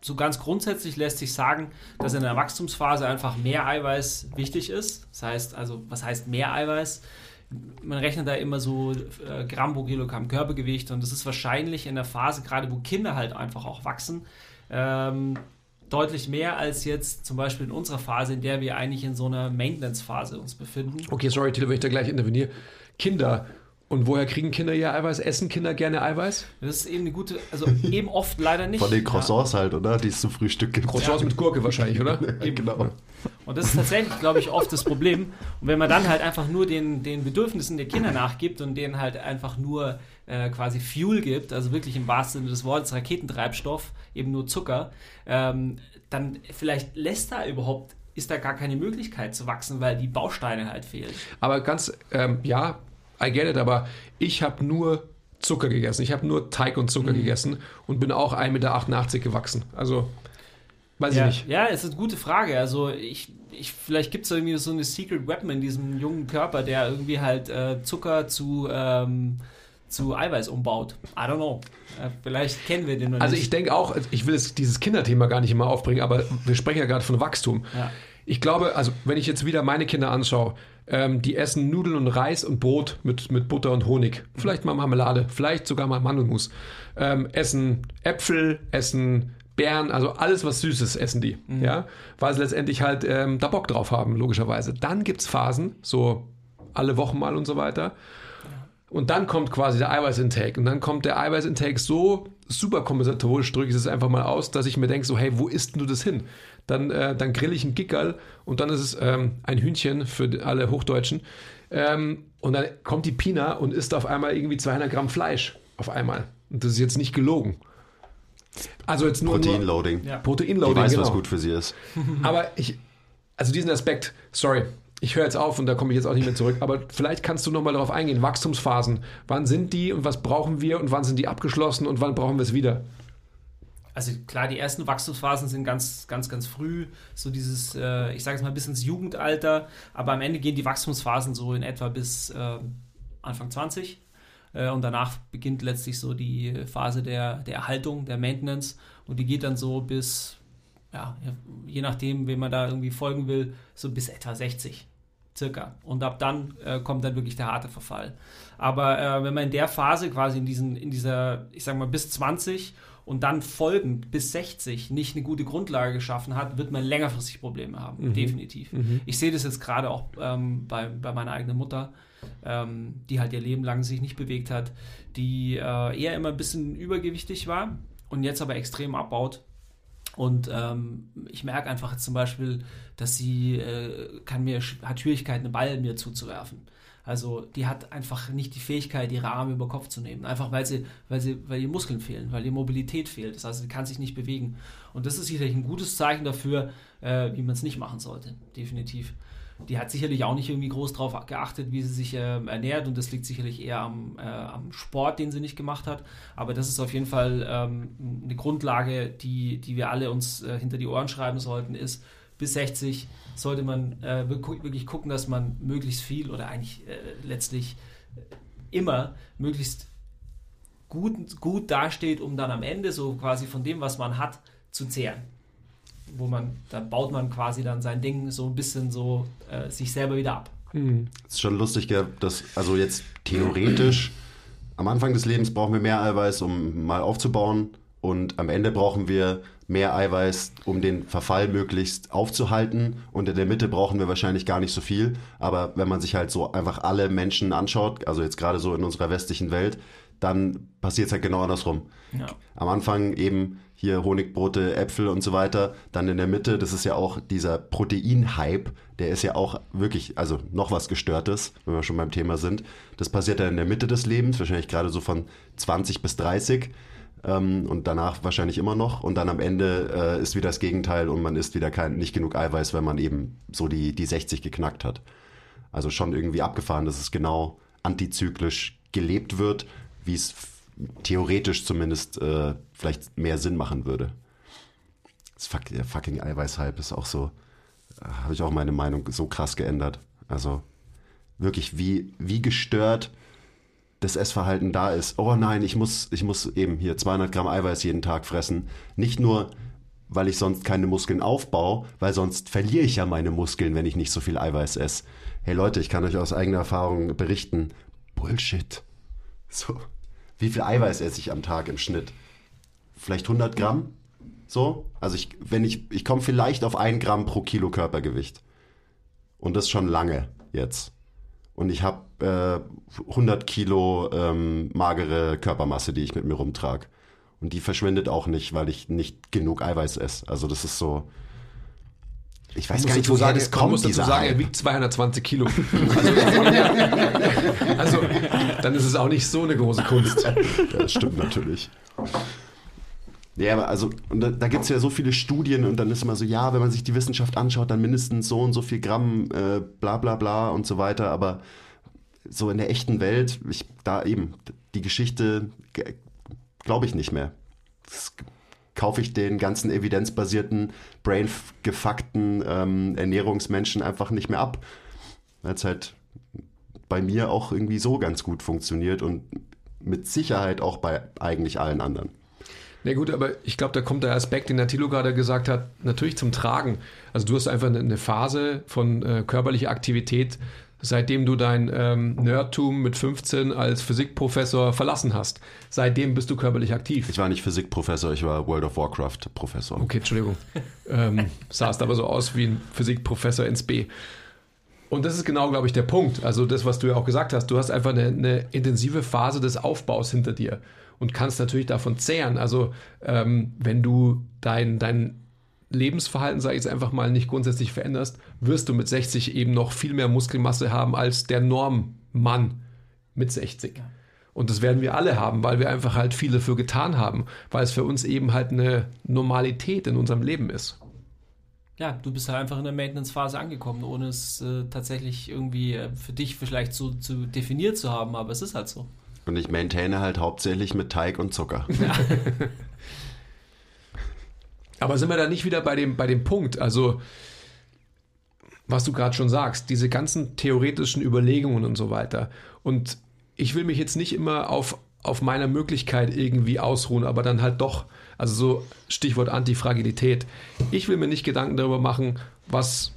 [0.00, 5.06] so ganz grundsätzlich lässt sich sagen, dass in der Wachstumsphase einfach mehr Eiweiß wichtig ist.
[5.12, 7.02] Das heißt, also, was heißt mehr Eiweiß?
[7.82, 11.94] Man rechnet da immer so äh, Gramm pro Kilogramm Körpergewicht und das ist wahrscheinlich in
[11.94, 14.26] der Phase, gerade wo Kinder halt einfach auch wachsen,
[14.70, 15.34] ähm,
[15.88, 19.26] deutlich mehr als jetzt zum Beispiel in unserer Phase, in der wir eigentlich in so
[19.26, 20.98] einer Maintenance-Phase uns befinden.
[21.10, 22.50] Okay, sorry, Tilo, wenn ich da gleich interveniere.
[22.98, 23.46] Kinder.
[23.88, 25.18] Und woher kriegen Kinder ihr Eiweiß?
[25.18, 26.44] Essen Kinder gerne Eiweiß?
[26.60, 28.80] Das ist eben eine gute, also eben oft leider nicht.
[28.80, 29.96] Von den Croissants halt, oder?
[29.96, 30.86] Die es zum Frühstück gibt.
[30.86, 32.18] Croissants mit Gurke wahrscheinlich, oder?
[32.44, 32.90] Ja, genau.
[33.46, 35.32] Und das ist tatsächlich, glaube ich, oft das Problem.
[35.60, 39.00] Und wenn man dann halt einfach nur den, den Bedürfnissen der Kinder nachgibt und denen
[39.00, 43.92] halt einfach nur äh, quasi Fuel gibt, also wirklich im wahrsten Sinne des Wortes Raketentreibstoff,
[44.14, 44.92] eben nur Zucker,
[45.26, 45.78] ähm,
[46.10, 50.70] dann vielleicht lässt da überhaupt, ist da gar keine Möglichkeit zu wachsen, weil die Bausteine
[50.70, 51.10] halt fehlen.
[51.40, 52.78] Aber ganz, ähm, ja,
[53.22, 53.86] I get it, aber
[54.18, 55.04] ich habe nur
[55.40, 56.02] Zucker gegessen.
[56.02, 59.64] Ich habe nur Teig und Zucker gegessen und bin auch 1,88 Meter gewachsen.
[59.76, 60.08] Also,
[60.98, 61.48] weiß Ja, ich nicht.
[61.48, 62.58] ja, es ist eine gute Frage.
[62.58, 66.62] Also ich, ich vielleicht gibt es irgendwie so eine Secret Weapon in diesem jungen Körper,
[66.62, 69.38] der irgendwie halt äh, Zucker zu, ähm,
[69.88, 70.96] zu Eiweiß umbaut.
[71.16, 71.60] I don't know.
[72.02, 73.44] Äh, vielleicht kennen wir den noch Also nicht.
[73.44, 76.78] ich denke auch, ich will jetzt dieses Kinderthema gar nicht immer aufbringen, aber wir sprechen
[76.78, 77.64] ja gerade von Wachstum.
[77.76, 77.90] Ja.
[78.26, 80.54] Ich glaube, also wenn ich jetzt wieder meine Kinder anschaue,
[80.90, 84.24] ähm, die essen Nudeln und Reis und Brot mit, mit Butter und Honig.
[84.36, 86.50] Vielleicht mal Marmelade, vielleicht sogar mal Mandelmus.
[86.96, 91.36] Ähm, essen Äpfel, essen Beeren, also alles was Süßes essen die.
[91.60, 91.86] Ja?
[92.18, 94.72] Weil sie letztendlich halt ähm, da Bock drauf haben, logischerweise.
[94.72, 96.28] Dann gibt es Phasen, so
[96.74, 97.92] alle Wochen mal und so weiter.
[98.90, 100.58] Und dann kommt quasi der Eiweißintake.
[100.58, 104.64] Und dann kommt der Eiweißintake so super kompensatorisch, drücke ich es einfach mal aus, dass
[104.64, 106.22] ich mir denke, so, hey, wo isst denn du das hin?
[106.68, 110.44] Dann, äh, dann grill ich ein Gickerl und dann ist es ähm, ein Hühnchen für
[110.44, 111.22] alle Hochdeutschen.
[111.70, 115.88] Ähm, und dann kommt die Pina und isst auf einmal irgendwie 200 Gramm Fleisch auf
[115.88, 116.28] einmal.
[116.50, 117.56] Und das ist jetzt nicht gelogen.
[118.86, 120.04] Also jetzt nur, nur Proteinloading.
[120.04, 120.16] Ja.
[120.16, 121.02] Die Proteinloading, weiß, genau.
[121.02, 121.74] was gut für sie ist.
[122.22, 122.78] Aber ich,
[123.38, 124.64] also diesen Aspekt, sorry,
[125.00, 127.22] ich höre jetzt auf und da komme ich jetzt auch nicht mehr zurück, aber vielleicht
[127.22, 131.04] kannst du nochmal darauf eingehen, Wachstumsphasen, wann sind die und was brauchen wir und wann
[131.04, 132.82] sind die abgeschlossen und wann brauchen wir es wieder?
[133.98, 138.36] Also klar, die ersten Wachstumsphasen sind ganz, ganz, ganz früh, so dieses, äh, ich sage
[138.36, 142.30] es mal, bis ins Jugendalter, aber am Ende gehen die Wachstumsphasen so in etwa bis
[142.30, 142.58] äh,
[143.22, 144.00] Anfang 20
[144.52, 149.26] äh, und danach beginnt letztlich so die Phase der, der Erhaltung, der Maintenance und die
[149.26, 150.36] geht dann so bis,
[150.92, 151.16] ja,
[151.66, 154.86] je nachdem, wem man da irgendwie folgen will, so bis etwa 60
[155.36, 155.74] circa.
[155.82, 158.16] Und ab dann äh, kommt dann wirklich der harte Verfall.
[158.58, 161.88] Aber äh, wenn man in der Phase quasi in, diesen, in dieser, ich sag mal,
[161.88, 162.74] bis 20
[163.08, 167.80] und dann folgend bis 60 nicht eine gute Grundlage geschaffen hat, wird man längerfristig Probleme
[167.80, 168.12] haben.
[168.12, 168.70] Definitiv.
[169.06, 171.94] Ich sehe das jetzt gerade auch ähm, bei, bei meiner eigenen Mutter,
[172.44, 174.72] ähm, die halt ihr Leben lang sich nicht bewegt hat,
[175.16, 177.78] die äh, eher immer ein bisschen übergewichtig war
[178.10, 179.42] und jetzt aber extrem abbaut.
[180.14, 182.62] Und ähm, ich merke einfach zum Beispiel,
[182.96, 186.58] dass sie äh, kann mir, hat Schwierigkeiten, einen Ball mir zuzuwerfen.
[187.08, 190.26] Also die hat einfach nicht die Fähigkeit, ihre Arme über Kopf zu nehmen.
[190.26, 193.34] Einfach weil sie, weil sie, weil ihr Muskeln fehlen, weil ihr Mobilität fehlt.
[193.34, 194.56] Das heißt, sie kann sich nicht bewegen.
[194.92, 198.34] Und das ist sicherlich ein gutes Zeichen dafür, äh, wie man es nicht machen sollte.
[198.54, 199.14] Definitiv.
[199.70, 202.98] Die hat sicherlich auch nicht irgendwie groß darauf geachtet, wie sie sich äh, ernährt und
[202.98, 206.04] das liegt sicherlich eher am, äh, am Sport, den sie nicht gemacht hat.
[206.36, 207.88] Aber das ist auf jeden Fall ähm,
[208.22, 212.04] eine Grundlage, die, die wir alle uns äh, hinter die Ohren schreiben sollten, ist,
[212.38, 216.96] bis 60 sollte man äh, wirk- wirklich gucken, dass man möglichst viel oder eigentlich äh,
[217.26, 217.76] letztlich
[218.70, 219.86] immer möglichst
[220.88, 224.38] gut, gut dasteht, um dann am Ende so quasi von dem, was man hat,
[224.70, 225.20] zu zehren.
[226.16, 229.92] wo man, da baut man quasi dann sein Ding so ein bisschen so äh, sich
[229.92, 230.50] selber wieder ab.
[231.26, 231.88] Es ist schon lustig,
[232.20, 234.12] dass, also jetzt theoretisch,
[234.76, 237.70] am Anfang des Lebens brauchen wir mehr Eiweiß, um mal aufzubauen.
[238.00, 243.04] Und am Ende brauchen wir mehr Eiweiß, um den Verfall möglichst aufzuhalten.
[243.12, 245.12] Und in der Mitte brauchen wir wahrscheinlich gar nicht so viel.
[245.38, 248.82] Aber wenn man sich halt so einfach alle Menschen anschaut, also jetzt gerade so in
[248.82, 249.78] unserer westlichen Welt,
[250.20, 251.82] dann passiert es halt genau andersrum.
[252.18, 252.26] Ja.
[252.56, 255.74] Am Anfang eben hier Honigbrote, Äpfel und so weiter.
[255.92, 260.18] Dann in der Mitte, das ist ja auch dieser Protein-Hype, der ist ja auch wirklich,
[260.18, 262.64] also noch was Gestörtes, wenn wir schon beim Thema sind.
[262.96, 265.26] Das passiert dann in der Mitte des Lebens, wahrscheinlich gerade so von
[265.56, 266.70] 20 bis 30
[267.24, 269.02] ähm, und danach wahrscheinlich immer noch.
[269.02, 272.14] Und dann am Ende äh, ist wieder das Gegenteil und man isst wieder kein, nicht
[272.14, 275.00] genug Eiweiß, wenn man eben so die, die 60 geknackt hat.
[275.72, 279.66] Also schon irgendwie abgefahren, dass es genau antizyklisch gelebt wird,
[280.04, 280.34] wie es
[281.02, 284.12] theoretisch zumindest äh, vielleicht mehr Sinn machen würde.
[285.34, 287.30] Das der fucking Eiweiß-Hype ist auch so,
[288.00, 290.00] äh, habe ich auch meine Meinung so krass geändert.
[290.28, 290.62] Also
[291.38, 293.10] wirklich, wie, wie gestört
[294.00, 295.18] das Essverhalten da ist.
[295.18, 298.68] Oh nein, ich muss, ich muss eben hier 200 Gramm Eiweiß jeden Tag fressen.
[298.96, 299.50] Nicht nur,
[300.08, 303.96] weil ich sonst keine Muskeln aufbaue, weil sonst verliere ich ja meine Muskeln, wenn ich
[303.96, 305.04] nicht so viel Eiweiß esse.
[305.42, 307.68] Hey Leute, ich kann euch aus eigener Erfahrung berichten.
[308.14, 308.82] Bullshit.
[309.48, 309.80] So.
[310.38, 312.12] Wie viel Eiweiß esse ich am Tag im Schnitt?
[312.96, 313.94] Vielleicht 100 Gramm?
[314.46, 314.86] So?
[315.00, 318.42] Also ich, wenn ich, ich komme vielleicht auf ein Gramm pro Kilo Körpergewicht.
[319.38, 320.92] Und das schon lange jetzt.
[321.58, 322.62] Und ich habe
[323.00, 326.86] äh, 100 Kilo ähm, magere Körpermasse, die ich mit mir rumtrage.
[327.40, 330.28] Und die verschwindet auch nicht, weil ich nicht genug Eiweiß esse.
[330.28, 331.10] Also das ist so.
[332.54, 335.24] Ich weiß gar nicht, woher sagen, das man kommt, muss dazu sagen, er wiegt 220
[335.24, 335.48] Kilo.
[337.76, 337.98] Also, also,
[338.62, 340.22] dann ist es auch nicht so eine große Kunst.
[340.22, 340.34] Ja,
[340.78, 341.70] das stimmt natürlich.
[343.38, 346.02] Ja, aber also, und da, da gibt es ja so viele Studien und dann ist
[346.02, 348.80] immer so, ja, wenn man sich die Wissenschaft anschaut, dann mindestens so und so viel
[348.80, 351.40] Gramm, äh, bla bla bla und so weiter, aber
[352.28, 354.34] so in der echten Welt, ich, da eben,
[354.74, 355.50] die Geschichte
[356.64, 357.32] glaube ich nicht mehr.
[357.84, 358.14] Das
[358.74, 360.72] kaufe ich den ganzen evidenzbasierten,
[361.04, 364.64] brain-gefuckten ähm, Ernährungsmenschen einfach nicht mehr ab.
[365.42, 365.94] Weil es halt
[366.88, 369.22] bei mir auch irgendwie so ganz gut funktioniert und
[369.80, 372.10] mit Sicherheit auch bei eigentlich allen anderen.
[372.84, 375.66] Na gut, aber ich glaube, da kommt der Aspekt, den der Thilo gerade gesagt hat,
[375.82, 376.78] natürlich zum Tragen.
[377.12, 380.38] Also du hast einfach eine- eine Phase von äh, körperlicher Aktivität,
[380.80, 385.40] seitdem du dein ähm, Nerdtum mit 15 als Physikprofessor verlassen hast.
[385.70, 387.08] Seitdem bist du körperlich aktiv.
[387.10, 389.80] Ich war nicht Physikprofessor, ich war World of Warcraft Professor.
[389.80, 390.36] Okay, Entschuldigung.
[390.88, 393.86] ähm, sahst aber so aus wie ein Physikprofessor ins B.
[394.88, 396.24] Und das ist genau, glaube ich, der Punkt.
[396.24, 397.48] Also das, was du ja auch gesagt hast.
[397.48, 400.60] Du hast einfach eine, eine intensive Phase des Aufbaus hinter dir
[400.98, 402.38] und kannst natürlich davon zehren.
[402.38, 405.20] Also ähm, wenn du dein, dein
[405.70, 409.72] Lebensverhalten, sage ich jetzt einfach mal, nicht grundsätzlich veränderst, wirst du mit 60 eben noch
[409.72, 412.62] viel mehr Muskelmasse haben als der Normmann
[413.14, 413.82] mit 60.
[414.32, 417.64] Und das werden wir alle haben, weil wir einfach halt viel dafür getan haben, weil
[417.64, 420.78] es für uns eben halt eine Normalität in unserem Leben ist.
[421.76, 425.90] Ja, du bist halt einfach in der Maintenance-Phase angekommen, ohne es äh, tatsächlich irgendwie äh,
[425.94, 428.86] für dich vielleicht so zu definiert zu haben, aber es ist halt so.
[429.28, 431.66] Und ich maintaine halt hauptsächlich mit Teig und Zucker.
[434.80, 436.58] Aber sind wir da nicht wieder bei dem, bei dem Punkt?
[436.58, 437.02] Also,
[438.68, 442.30] was du gerade schon sagst, diese ganzen theoretischen Überlegungen und so weiter.
[442.62, 442.96] Und
[443.36, 447.60] ich will mich jetzt nicht immer auf, auf meiner Möglichkeit irgendwie ausruhen, aber dann halt
[447.60, 447.84] doch,
[448.16, 450.26] also so Stichwort Antifragilität.
[450.70, 452.94] Ich will mir nicht Gedanken darüber machen, was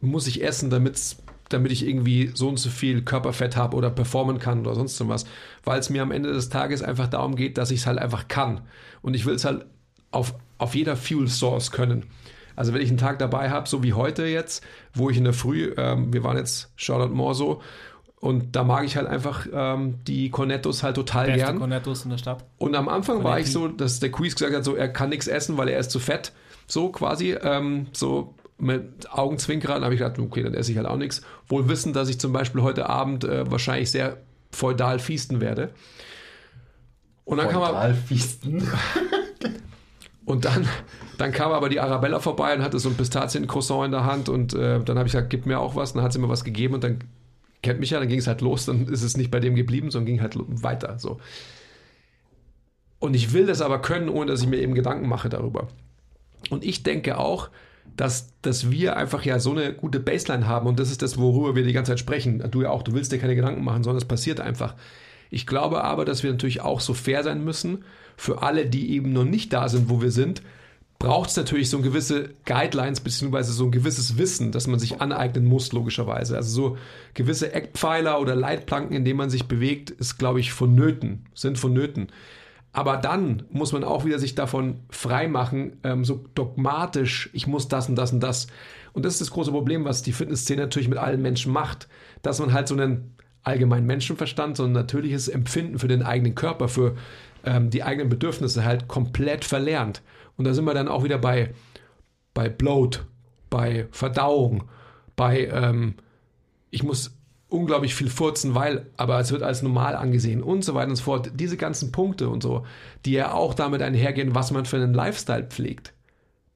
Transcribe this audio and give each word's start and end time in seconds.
muss 0.00 0.26
ich 0.26 0.42
essen, 0.42 0.70
damit's, 0.70 1.18
damit 1.48 1.72
ich 1.72 1.86
irgendwie 1.86 2.30
so 2.34 2.48
und 2.48 2.58
so 2.58 2.70
viel 2.70 3.02
Körperfett 3.02 3.56
habe 3.56 3.76
oder 3.76 3.90
performen 3.90 4.38
kann 4.38 4.60
oder 4.60 4.74
sonst 4.74 4.96
so 4.96 5.08
was. 5.08 5.26
Weil 5.64 5.78
es 5.78 5.90
mir 5.90 6.02
am 6.02 6.10
Ende 6.10 6.32
des 6.32 6.48
Tages 6.48 6.82
einfach 6.82 7.08
darum 7.08 7.36
geht, 7.36 7.58
dass 7.58 7.70
ich 7.70 7.80
es 7.80 7.86
halt 7.86 7.98
einfach 7.98 8.28
kann. 8.28 8.62
Und 9.02 9.14
ich 9.14 9.26
will 9.26 9.34
es 9.34 9.44
halt 9.44 9.66
auf, 10.10 10.34
auf 10.58 10.74
jeder 10.74 10.96
Fuel 10.96 11.28
Source 11.28 11.70
können. 11.70 12.06
Also 12.56 12.72
wenn 12.72 12.80
ich 12.80 12.88
einen 12.88 12.98
Tag 12.98 13.18
dabei 13.18 13.50
habe, 13.50 13.68
so 13.68 13.82
wie 13.82 13.92
heute 13.92 14.24
jetzt, 14.24 14.64
wo 14.94 15.10
ich 15.10 15.18
in 15.18 15.24
der 15.24 15.34
Früh, 15.34 15.72
ähm, 15.76 16.12
wir 16.12 16.24
waren 16.24 16.38
jetzt 16.38 16.72
Charlotte 16.76 17.12
Morso 17.12 17.60
und 18.18 18.56
da 18.56 18.64
mag 18.64 18.84
ich 18.84 18.96
halt 18.96 19.06
einfach 19.06 19.46
ähm, 19.52 19.96
die 20.06 20.30
Cornettos 20.30 20.82
halt 20.82 20.96
total 20.96 21.26
Beste 21.26 21.44
gern. 21.44 21.58
Cornettos 21.58 22.04
in 22.04 22.10
der 22.10 22.18
Stadt. 22.18 22.44
Und 22.56 22.74
am 22.74 22.88
Anfang 22.88 23.22
war 23.22 23.38
ich 23.38 23.52
Cornetti. 23.52 23.72
so, 23.72 23.84
dass 23.84 24.00
der 24.00 24.10
Quiz 24.10 24.34
gesagt 24.34 24.54
hat, 24.54 24.64
so 24.64 24.74
er 24.74 24.88
kann 24.88 25.10
nichts 25.10 25.28
essen, 25.28 25.58
weil 25.58 25.68
er 25.68 25.78
ist 25.78 25.90
zu 25.90 26.00
fett. 26.00 26.32
So 26.66 26.88
quasi, 26.88 27.32
ähm, 27.32 27.88
so 27.92 28.34
mit 28.58 29.10
Augenzwinkern 29.10 29.84
habe 29.84 29.94
ich 29.94 30.00
gedacht, 30.00 30.18
okay, 30.18 30.42
dann 30.42 30.54
esse 30.54 30.72
ich 30.72 30.78
halt 30.78 30.86
auch 30.86 30.96
nichts. 30.96 31.22
Wohl 31.48 31.68
wissend, 31.68 31.94
dass 31.96 32.08
ich 32.08 32.18
zum 32.18 32.32
Beispiel 32.32 32.62
heute 32.62 32.88
Abend 32.88 33.24
äh, 33.24 33.50
wahrscheinlich 33.50 33.90
sehr 33.90 34.18
feudal 34.50 34.98
feasten 34.98 35.40
werde. 35.40 35.70
Und 37.24 37.38
dann 37.38 37.48
kam 37.48 37.62
er, 37.62 37.94
Fiesten. 37.94 38.66
und 40.24 40.44
dann, 40.44 40.66
dann 41.18 41.32
kam 41.32 41.52
aber 41.52 41.68
die 41.68 41.80
Arabella 41.80 42.20
vorbei 42.20 42.54
und 42.54 42.62
hatte 42.62 42.78
so 42.78 42.88
ein 42.88 42.96
Pistazien-Croissant 42.96 43.86
in 43.86 43.90
der 43.90 44.04
Hand 44.04 44.28
und 44.28 44.54
äh, 44.54 44.80
dann 44.82 44.96
habe 44.96 45.08
ich 45.08 45.12
gesagt, 45.12 45.30
gib 45.30 45.44
mir 45.44 45.58
auch 45.58 45.74
was. 45.74 45.92
Dann 45.92 46.02
hat 46.02 46.12
sie 46.12 46.18
mir 46.18 46.28
was 46.28 46.44
gegeben 46.44 46.74
und 46.74 46.84
dann 46.84 47.00
kennt 47.62 47.80
mich 47.80 47.90
ja, 47.90 47.98
dann 47.98 48.08
ging 48.08 48.20
es 48.20 48.28
halt 48.28 48.42
los, 48.42 48.66
dann 48.66 48.86
ist 48.86 49.02
es 49.02 49.16
nicht 49.16 49.30
bei 49.30 49.40
dem 49.40 49.56
geblieben, 49.56 49.90
sondern 49.90 50.06
ging 50.06 50.20
halt 50.20 50.36
weiter. 50.36 50.98
So. 50.98 51.18
Und 53.00 53.14
ich 53.14 53.32
will 53.32 53.46
das 53.46 53.60
aber 53.60 53.82
können, 53.82 54.08
ohne 54.08 54.30
dass 54.30 54.40
ich 54.40 54.48
mir 54.48 54.58
eben 54.58 54.74
Gedanken 54.74 55.08
mache 55.08 55.28
darüber. 55.28 55.68
Und 56.48 56.64
ich 56.64 56.84
denke 56.84 57.18
auch, 57.18 57.50
dass, 57.96 58.32
dass 58.42 58.70
wir 58.70 58.96
einfach 58.96 59.24
ja 59.24 59.38
so 59.38 59.52
eine 59.52 59.72
gute 59.72 60.00
Baseline 60.00 60.46
haben 60.46 60.66
und 60.66 60.78
das 60.78 60.90
ist 60.90 61.02
das, 61.02 61.18
worüber 61.18 61.56
wir 61.56 61.64
die 61.64 61.72
ganze 61.72 61.92
Zeit 61.92 62.00
sprechen. 62.00 62.42
Du 62.50 62.62
ja 62.62 62.70
auch, 62.70 62.82
du 62.82 62.92
willst 62.92 63.12
dir 63.12 63.18
keine 63.18 63.36
Gedanken 63.36 63.64
machen, 63.64 63.84
sondern 63.84 63.98
es 63.98 64.08
passiert 64.08 64.40
einfach. 64.40 64.74
Ich 65.30 65.46
glaube 65.46 65.82
aber, 65.84 66.04
dass 66.04 66.22
wir 66.22 66.30
natürlich 66.30 66.60
auch 66.60 66.80
so 66.80 66.94
fair 66.94 67.22
sein 67.22 67.44
müssen 67.44 67.84
für 68.16 68.42
alle, 68.42 68.66
die 68.66 68.92
eben 68.92 69.12
noch 69.12 69.24
nicht 69.24 69.52
da 69.52 69.68
sind, 69.68 69.88
wo 69.88 70.00
wir 70.00 70.10
sind, 70.10 70.42
braucht 70.98 71.30
es 71.30 71.36
natürlich 71.36 71.68
so 71.68 71.80
gewisse 71.80 72.30
Guidelines 72.46 73.00
beziehungsweise 73.00 73.52
so 73.52 73.64
ein 73.64 73.70
gewisses 73.70 74.16
Wissen, 74.16 74.52
das 74.52 74.66
man 74.66 74.78
sich 74.78 75.00
aneignen 75.00 75.44
muss, 75.44 75.72
logischerweise. 75.72 76.36
Also 76.36 76.50
so 76.50 76.78
gewisse 77.12 77.52
Eckpfeiler 77.52 78.20
oder 78.20 78.34
Leitplanken, 78.34 78.96
in 78.96 79.04
denen 79.04 79.18
man 79.18 79.30
sich 79.30 79.46
bewegt, 79.46 79.90
ist, 79.90 80.18
glaube 80.18 80.40
ich, 80.40 80.52
vonnöten, 80.52 81.26
sind 81.34 81.58
vonnöten. 81.58 82.08
Aber 82.76 82.98
dann 82.98 83.44
muss 83.48 83.72
man 83.72 83.84
auch 83.84 84.04
wieder 84.04 84.18
sich 84.18 84.34
davon 84.34 84.80
freimachen, 84.90 85.78
ähm, 85.82 86.04
so 86.04 86.26
dogmatisch, 86.34 87.30
ich 87.32 87.46
muss 87.46 87.68
das 87.68 87.88
und 87.88 87.96
das 87.96 88.12
und 88.12 88.20
das. 88.20 88.48
Und 88.92 89.06
das 89.06 89.14
ist 89.14 89.22
das 89.22 89.30
große 89.30 89.50
Problem, 89.50 89.86
was 89.86 90.02
die 90.02 90.12
Fitnessszene 90.12 90.60
natürlich 90.60 90.90
mit 90.90 90.98
allen 90.98 91.22
Menschen 91.22 91.54
macht, 91.54 91.88
dass 92.20 92.38
man 92.38 92.52
halt 92.52 92.68
so 92.68 92.74
einen 92.74 93.16
allgemeinen 93.42 93.86
Menschenverstand, 93.86 94.58
so 94.58 94.64
ein 94.64 94.72
natürliches 94.72 95.28
Empfinden 95.28 95.78
für 95.78 95.88
den 95.88 96.02
eigenen 96.02 96.34
Körper, 96.34 96.68
für 96.68 96.96
ähm, 97.46 97.70
die 97.70 97.82
eigenen 97.82 98.10
Bedürfnisse 98.10 98.62
halt 98.66 98.88
komplett 98.88 99.46
verlernt. 99.46 100.02
Und 100.36 100.44
da 100.44 100.52
sind 100.52 100.66
wir 100.66 100.74
dann 100.74 100.88
auch 100.88 101.02
wieder 101.02 101.16
bei, 101.16 101.54
bei 102.34 102.50
Bloat, 102.50 103.06
bei 103.48 103.88
Verdauung, 103.90 104.64
bei 105.16 105.46
ähm, 105.46 105.94
ich 106.68 106.82
muss 106.82 107.15
unglaublich 107.48 107.94
viel 107.94 108.10
furzen, 108.10 108.54
weil, 108.54 108.86
aber 108.96 109.20
es 109.20 109.30
wird 109.30 109.42
als 109.42 109.62
normal 109.62 109.94
angesehen 109.94 110.42
und 110.42 110.64
so 110.64 110.74
weiter 110.74 110.90
und 110.90 110.96
so 110.96 111.04
fort. 111.04 111.30
Diese 111.34 111.56
ganzen 111.56 111.92
Punkte 111.92 112.28
und 112.28 112.42
so, 112.42 112.66
die 113.04 113.12
ja 113.12 113.32
auch 113.32 113.54
damit 113.54 113.82
einhergehen, 113.82 114.34
was 114.34 114.50
man 114.50 114.64
für 114.64 114.76
einen 114.76 114.94
Lifestyle 114.94 115.44
pflegt, 115.44 115.92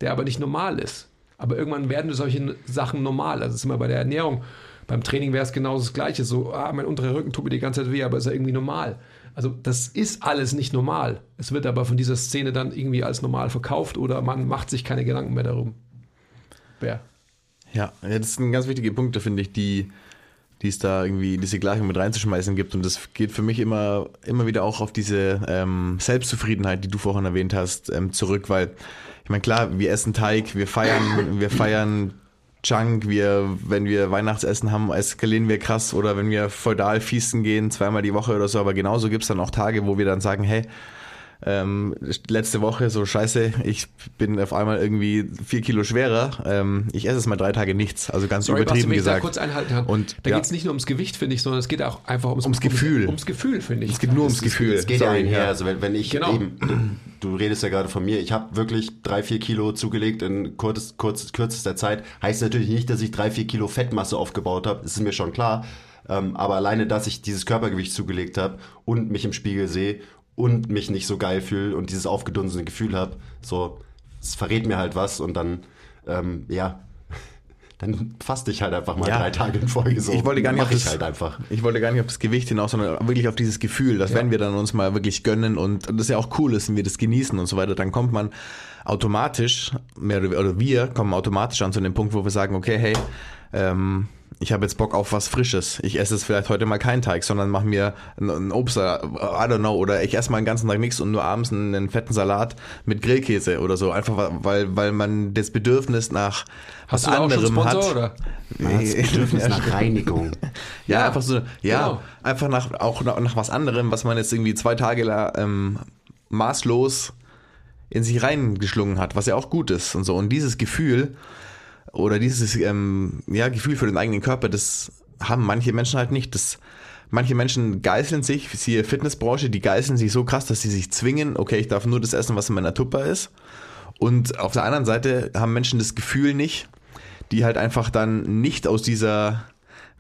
der 0.00 0.12
aber 0.12 0.24
nicht 0.24 0.40
normal 0.40 0.78
ist. 0.78 1.08
Aber 1.38 1.56
irgendwann 1.56 1.88
werden 1.88 2.12
solche 2.12 2.56
Sachen 2.66 3.02
normal. 3.02 3.42
Also 3.42 3.56
sind 3.56 3.70
wir 3.70 3.78
bei 3.78 3.86
der 3.86 3.98
Ernährung. 3.98 4.42
Beim 4.86 5.02
Training 5.02 5.32
wäre 5.32 5.44
es 5.44 5.52
genau 5.52 5.78
das 5.78 5.92
Gleiche. 5.92 6.24
So, 6.24 6.52
ah, 6.52 6.72
mein 6.72 6.84
unterer 6.84 7.14
Rücken 7.14 7.32
tut 7.32 7.44
mir 7.44 7.50
die 7.50 7.60
ganze 7.60 7.82
Zeit 7.82 7.92
weh, 7.92 8.02
aber 8.02 8.18
ist 8.18 8.26
ja 8.26 8.32
irgendwie 8.32 8.52
normal. 8.52 8.98
Also 9.34 9.48
das 9.62 9.88
ist 9.88 10.22
alles 10.22 10.52
nicht 10.52 10.72
normal. 10.72 11.20
Es 11.38 11.52
wird 11.52 11.64
aber 11.64 11.84
von 11.84 11.96
dieser 11.96 12.16
Szene 12.16 12.52
dann 12.52 12.72
irgendwie 12.72 13.04
als 13.04 13.22
normal 13.22 13.48
verkauft 13.48 13.96
oder 13.96 14.20
man 14.20 14.48
macht 14.48 14.68
sich 14.68 14.84
keine 14.84 15.04
Gedanken 15.04 15.32
mehr 15.32 15.44
darum. 15.44 15.74
Wer? 16.80 17.00
Ja, 17.72 17.92
das 18.02 18.34
sind 18.34 18.52
ganz 18.52 18.66
wichtige 18.66 18.92
Punkte, 18.92 19.20
finde 19.20 19.42
ich, 19.42 19.52
die 19.52 19.92
die 20.62 20.68
es 20.68 20.78
da 20.78 21.04
irgendwie 21.04 21.38
diese 21.38 21.58
Gleichung 21.58 21.86
mit 21.86 21.96
reinzuschmeißen 21.96 22.54
gibt. 22.54 22.74
Und 22.74 22.84
das 22.84 23.00
geht 23.14 23.32
für 23.32 23.42
mich 23.42 23.58
immer, 23.58 24.08
immer 24.26 24.46
wieder 24.46 24.62
auch 24.62 24.80
auf 24.80 24.92
diese 24.92 25.40
ähm, 25.48 25.98
Selbstzufriedenheit, 26.00 26.84
die 26.84 26.88
du 26.88 26.98
vorhin 26.98 27.24
erwähnt 27.24 27.54
hast, 27.54 27.90
ähm, 27.90 28.12
zurück, 28.12 28.50
weil 28.50 28.70
ich 29.24 29.30
meine, 29.30 29.40
klar, 29.40 29.78
wir 29.78 29.90
essen 29.90 30.12
Teig, 30.12 30.54
wir 30.54 30.66
feiern, 30.66 31.40
wir 31.40 31.50
feiern 31.50 32.14
Junk, 32.64 33.08
wir, 33.08 33.56
wenn 33.64 33.86
wir 33.86 34.10
Weihnachtsessen 34.10 34.70
haben, 34.70 34.92
eskalieren 34.92 35.48
wir 35.48 35.58
krass. 35.58 35.94
Oder 35.94 36.16
wenn 36.16 36.28
wir 36.28 36.50
feudal 36.50 37.00
fiesten 37.00 37.42
gehen, 37.42 37.70
zweimal 37.70 38.02
die 38.02 38.12
Woche 38.12 38.34
oder 38.34 38.48
so, 38.48 38.60
aber 38.60 38.74
genauso 38.74 39.08
gibt 39.08 39.22
es 39.22 39.28
dann 39.28 39.40
auch 39.40 39.50
Tage, 39.50 39.86
wo 39.86 39.96
wir 39.96 40.04
dann 40.04 40.20
sagen, 40.20 40.44
hey, 40.44 40.66
ähm, 41.42 41.94
letzte 42.28 42.60
Woche 42.60 42.90
so 42.90 43.06
scheiße, 43.06 43.52
ich 43.64 43.86
bin 44.18 44.38
auf 44.38 44.52
einmal 44.52 44.78
irgendwie 44.78 45.30
vier 45.44 45.62
Kilo 45.62 45.84
schwerer. 45.84 46.30
Ähm, 46.44 46.88
ich 46.92 47.08
esse 47.08 47.16
es 47.16 47.26
mal 47.26 47.36
drei 47.36 47.52
Tage 47.52 47.74
nichts, 47.74 48.10
also 48.10 48.28
ganz 48.28 48.46
Sorry, 48.46 48.62
übertrieben 48.62 48.88
Basti, 48.88 48.96
gesagt. 48.96 49.16
Da 49.16 49.20
kurz 49.20 49.38
einhalten 49.38 49.70
kann. 49.70 49.86
Und 49.86 50.16
da 50.22 50.30
ja. 50.30 50.36
geht 50.36 50.44
es 50.44 50.50
nicht 50.50 50.64
nur 50.64 50.72
ums 50.72 50.84
Gewicht, 50.84 51.16
finde 51.16 51.34
ich, 51.34 51.42
sondern 51.42 51.60
es 51.60 51.68
geht 51.68 51.82
auch 51.82 52.04
einfach 52.04 52.30
ums, 52.30 52.44
ums 52.44 52.60
Gefühl. 52.60 53.06
Ums 53.06 53.24
Gefühl, 53.24 53.62
finde 53.62 53.86
ich. 53.86 53.92
Es 53.92 53.98
geht 53.98 54.12
nur 54.12 54.24
ums 54.24 54.42
Gefühl. 54.42 54.74
Es 54.74 54.86
geht 54.86 55.00
ja 55.00 55.10
einher. 55.10 55.48
Also 55.48 55.64
wenn, 55.64 55.80
wenn 55.80 55.94
ich 55.94 56.10
genau. 56.10 56.34
eben, 56.34 57.00
du 57.20 57.36
redest 57.36 57.62
ja 57.62 57.70
gerade 57.70 57.88
von 57.88 58.04
mir, 58.04 58.20
ich 58.20 58.32
habe 58.32 58.54
wirklich 58.56 59.02
drei, 59.02 59.22
vier 59.22 59.40
Kilo 59.40 59.72
zugelegt 59.72 60.20
in 60.22 60.58
kurz, 60.58 60.94
kurz, 60.98 61.32
kürzester 61.32 61.74
Zeit. 61.74 62.04
Heißt 62.20 62.42
natürlich 62.42 62.68
nicht, 62.68 62.90
dass 62.90 63.00
ich 63.00 63.12
drei, 63.12 63.30
vier 63.30 63.46
Kilo 63.46 63.66
Fettmasse 63.66 64.18
aufgebaut 64.18 64.66
habe. 64.66 64.80
Das 64.82 64.92
ist 64.92 65.00
mir 65.00 65.12
schon 65.12 65.32
klar. 65.32 65.64
Ähm, 66.08 66.36
aber 66.36 66.56
alleine, 66.56 66.86
dass 66.86 67.06
ich 67.06 67.22
dieses 67.22 67.46
Körpergewicht 67.46 67.92
zugelegt 67.92 68.36
habe 68.36 68.58
und 68.84 69.10
mich 69.10 69.24
im 69.24 69.32
Spiegel 69.32 69.68
sehe 69.68 70.00
und 70.40 70.70
mich 70.70 70.90
nicht 70.90 71.06
so 71.06 71.18
geil 71.18 71.40
fühle 71.40 71.76
und 71.76 71.90
dieses 71.90 72.06
aufgedunsene 72.06 72.64
Gefühl 72.64 72.94
habe, 72.94 73.16
so, 73.42 73.80
es 74.20 74.34
verrät 74.34 74.66
mir 74.66 74.76
halt 74.76 74.94
was 74.94 75.20
und 75.20 75.34
dann, 75.34 75.60
ähm, 76.06 76.44
ja, 76.48 76.80
dann 77.78 78.14
faste 78.22 78.50
ich 78.50 78.62
halt 78.62 78.74
einfach 78.74 78.96
mal 78.96 79.08
ja. 79.08 79.18
drei 79.18 79.30
Tage 79.30 79.58
in 79.58 79.68
Folge 79.68 80.00
so. 80.00 80.12
Ich 80.12 80.24
wollte 80.24 80.42
gar 80.42 80.52
nicht 80.52 80.62
auf 80.62 80.70
das, 80.70 80.88
halt 80.88 81.02
einfach. 81.02 81.38
Ich 81.50 81.62
wollte 81.62 81.80
gar 81.80 81.92
nicht 81.92 82.00
auf 82.00 82.06
das 82.06 82.18
Gewicht 82.18 82.48
hinaus, 82.48 82.72
sondern 82.72 83.06
wirklich 83.06 83.28
auf 83.28 83.36
dieses 83.36 83.58
Gefühl, 83.58 83.98
dass 83.98 84.10
ja. 84.10 84.16
wenn 84.16 84.30
wir 84.30 84.38
dann 84.38 84.54
uns 84.54 84.72
mal 84.72 84.94
wirklich 84.94 85.22
gönnen 85.22 85.56
und 85.56 85.88
das 85.98 86.08
ja 86.08 86.18
auch 86.18 86.38
cool 86.38 86.54
ist 86.54 86.68
und 86.68 86.76
wir 86.76 86.82
das 86.82 86.98
genießen 86.98 87.38
und 87.38 87.46
so 87.46 87.56
weiter, 87.56 87.74
dann 87.74 87.92
kommt 87.92 88.12
man 88.12 88.30
automatisch, 88.84 89.72
mehr 89.98 90.22
oder 90.22 90.58
wir 90.58 90.88
kommen 90.88 91.14
automatisch 91.14 91.62
an 91.62 91.72
zu 91.72 91.80
dem 91.80 91.94
Punkt, 91.94 92.14
wo 92.14 92.24
wir 92.24 92.30
sagen, 92.30 92.54
okay, 92.54 92.78
hey, 92.78 92.94
ähm, 93.52 94.08
ich 94.38 94.52
habe 94.52 94.64
jetzt 94.64 94.78
Bock 94.78 94.94
auf 94.94 95.12
was 95.12 95.28
Frisches. 95.28 95.80
Ich 95.82 95.98
esse 95.98 96.14
jetzt 96.14 96.24
vielleicht 96.24 96.48
heute 96.48 96.64
mal 96.64 96.78
keinen 96.78 97.02
Teig, 97.02 97.24
sondern 97.24 97.50
mache 97.50 97.66
mir 97.66 97.94
einen 98.18 98.52
Obst, 98.52 98.76
I 98.76 98.80
don't 98.80 99.58
know, 99.58 99.74
oder 99.74 100.02
ich 100.02 100.16
esse 100.16 100.30
mal 100.30 100.40
den 100.40 100.44
ganzen 100.44 100.68
Tag 100.68 100.78
nichts 100.78 101.00
und 101.00 101.10
nur 101.10 101.24
abends 101.24 101.52
einen 101.52 101.90
fetten 101.90 102.14
Salat 102.14 102.56
mit 102.86 103.02
Grillkäse 103.02 103.60
oder 103.60 103.76
so. 103.76 103.90
Einfach 103.90 104.30
weil, 104.42 104.74
weil 104.76 104.92
man 104.92 105.34
das 105.34 105.50
Bedürfnis 105.50 106.12
nach 106.12 106.44
Hast 106.88 107.06
was 107.06 107.14
anderem 107.14 107.46
Sponsor, 107.46 107.64
hat. 107.64 107.90
Oder? 107.90 108.14
Das 108.58 108.94
Bedürfnis 108.94 109.48
nach 109.48 109.72
Reinigung. 109.72 110.32
Ja, 110.86 111.00
ja, 111.00 111.06
einfach 111.06 111.22
so, 111.22 111.40
ja, 111.62 111.88
genau. 111.88 112.02
einfach 112.22 112.48
nach, 112.48 112.72
auch 112.80 113.02
nach, 113.02 113.20
nach, 113.20 113.36
was 113.36 113.50
anderem, 113.50 113.90
was 113.90 114.04
man 114.04 114.16
jetzt 114.16 114.32
irgendwie 114.32 114.54
zwei 114.54 114.74
Tage 114.74 115.02
ähm, 115.36 115.78
maßlos 116.30 117.12
in 117.90 118.04
sich 118.04 118.22
reingeschlungen 118.22 118.98
hat, 118.98 119.16
was 119.16 119.26
ja 119.26 119.34
auch 119.34 119.50
gut 119.50 119.70
ist 119.70 119.94
und 119.94 120.04
so. 120.04 120.16
Und 120.16 120.30
dieses 120.30 120.56
Gefühl, 120.56 121.16
oder 121.92 122.18
dieses 122.18 122.56
ähm, 122.56 123.22
ja, 123.26 123.48
Gefühl 123.48 123.76
für 123.76 123.86
den 123.86 123.96
eigenen 123.96 124.20
Körper, 124.20 124.48
das 124.48 124.92
haben 125.20 125.44
manche 125.44 125.72
Menschen 125.72 125.98
halt 125.98 126.12
nicht. 126.12 126.34
Das, 126.34 126.58
manche 127.10 127.34
Menschen 127.34 127.82
geißeln 127.82 128.22
sich, 128.22 128.48
siehe 128.50 128.84
Fitnessbranche, 128.84 129.50
die 129.50 129.60
geißeln 129.60 129.98
sich 129.98 130.12
so 130.12 130.24
krass, 130.24 130.46
dass 130.46 130.62
sie 130.62 130.70
sich 130.70 130.90
zwingen, 130.90 131.36
okay, 131.36 131.56
ich 131.56 131.68
darf 131.68 131.86
nur 131.86 132.00
das 132.00 132.12
essen, 132.12 132.36
was 132.36 132.48
in 132.48 132.54
meiner 132.54 132.74
Tupper 132.74 133.04
ist. 133.04 133.30
Und 133.98 134.38
auf 134.38 134.52
der 134.52 134.64
anderen 134.64 134.84
Seite 134.84 135.30
haben 135.36 135.52
Menschen 135.52 135.78
das 135.78 135.94
Gefühl 135.94 136.34
nicht, 136.34 136.68
die 137.32 137.44
halt 137.44 137.56
einfach 137.56 137.90
dann 137.90 138.40
nicht 138.40 138.66
aus 138.66 138.82
dieser, 138.82 139.44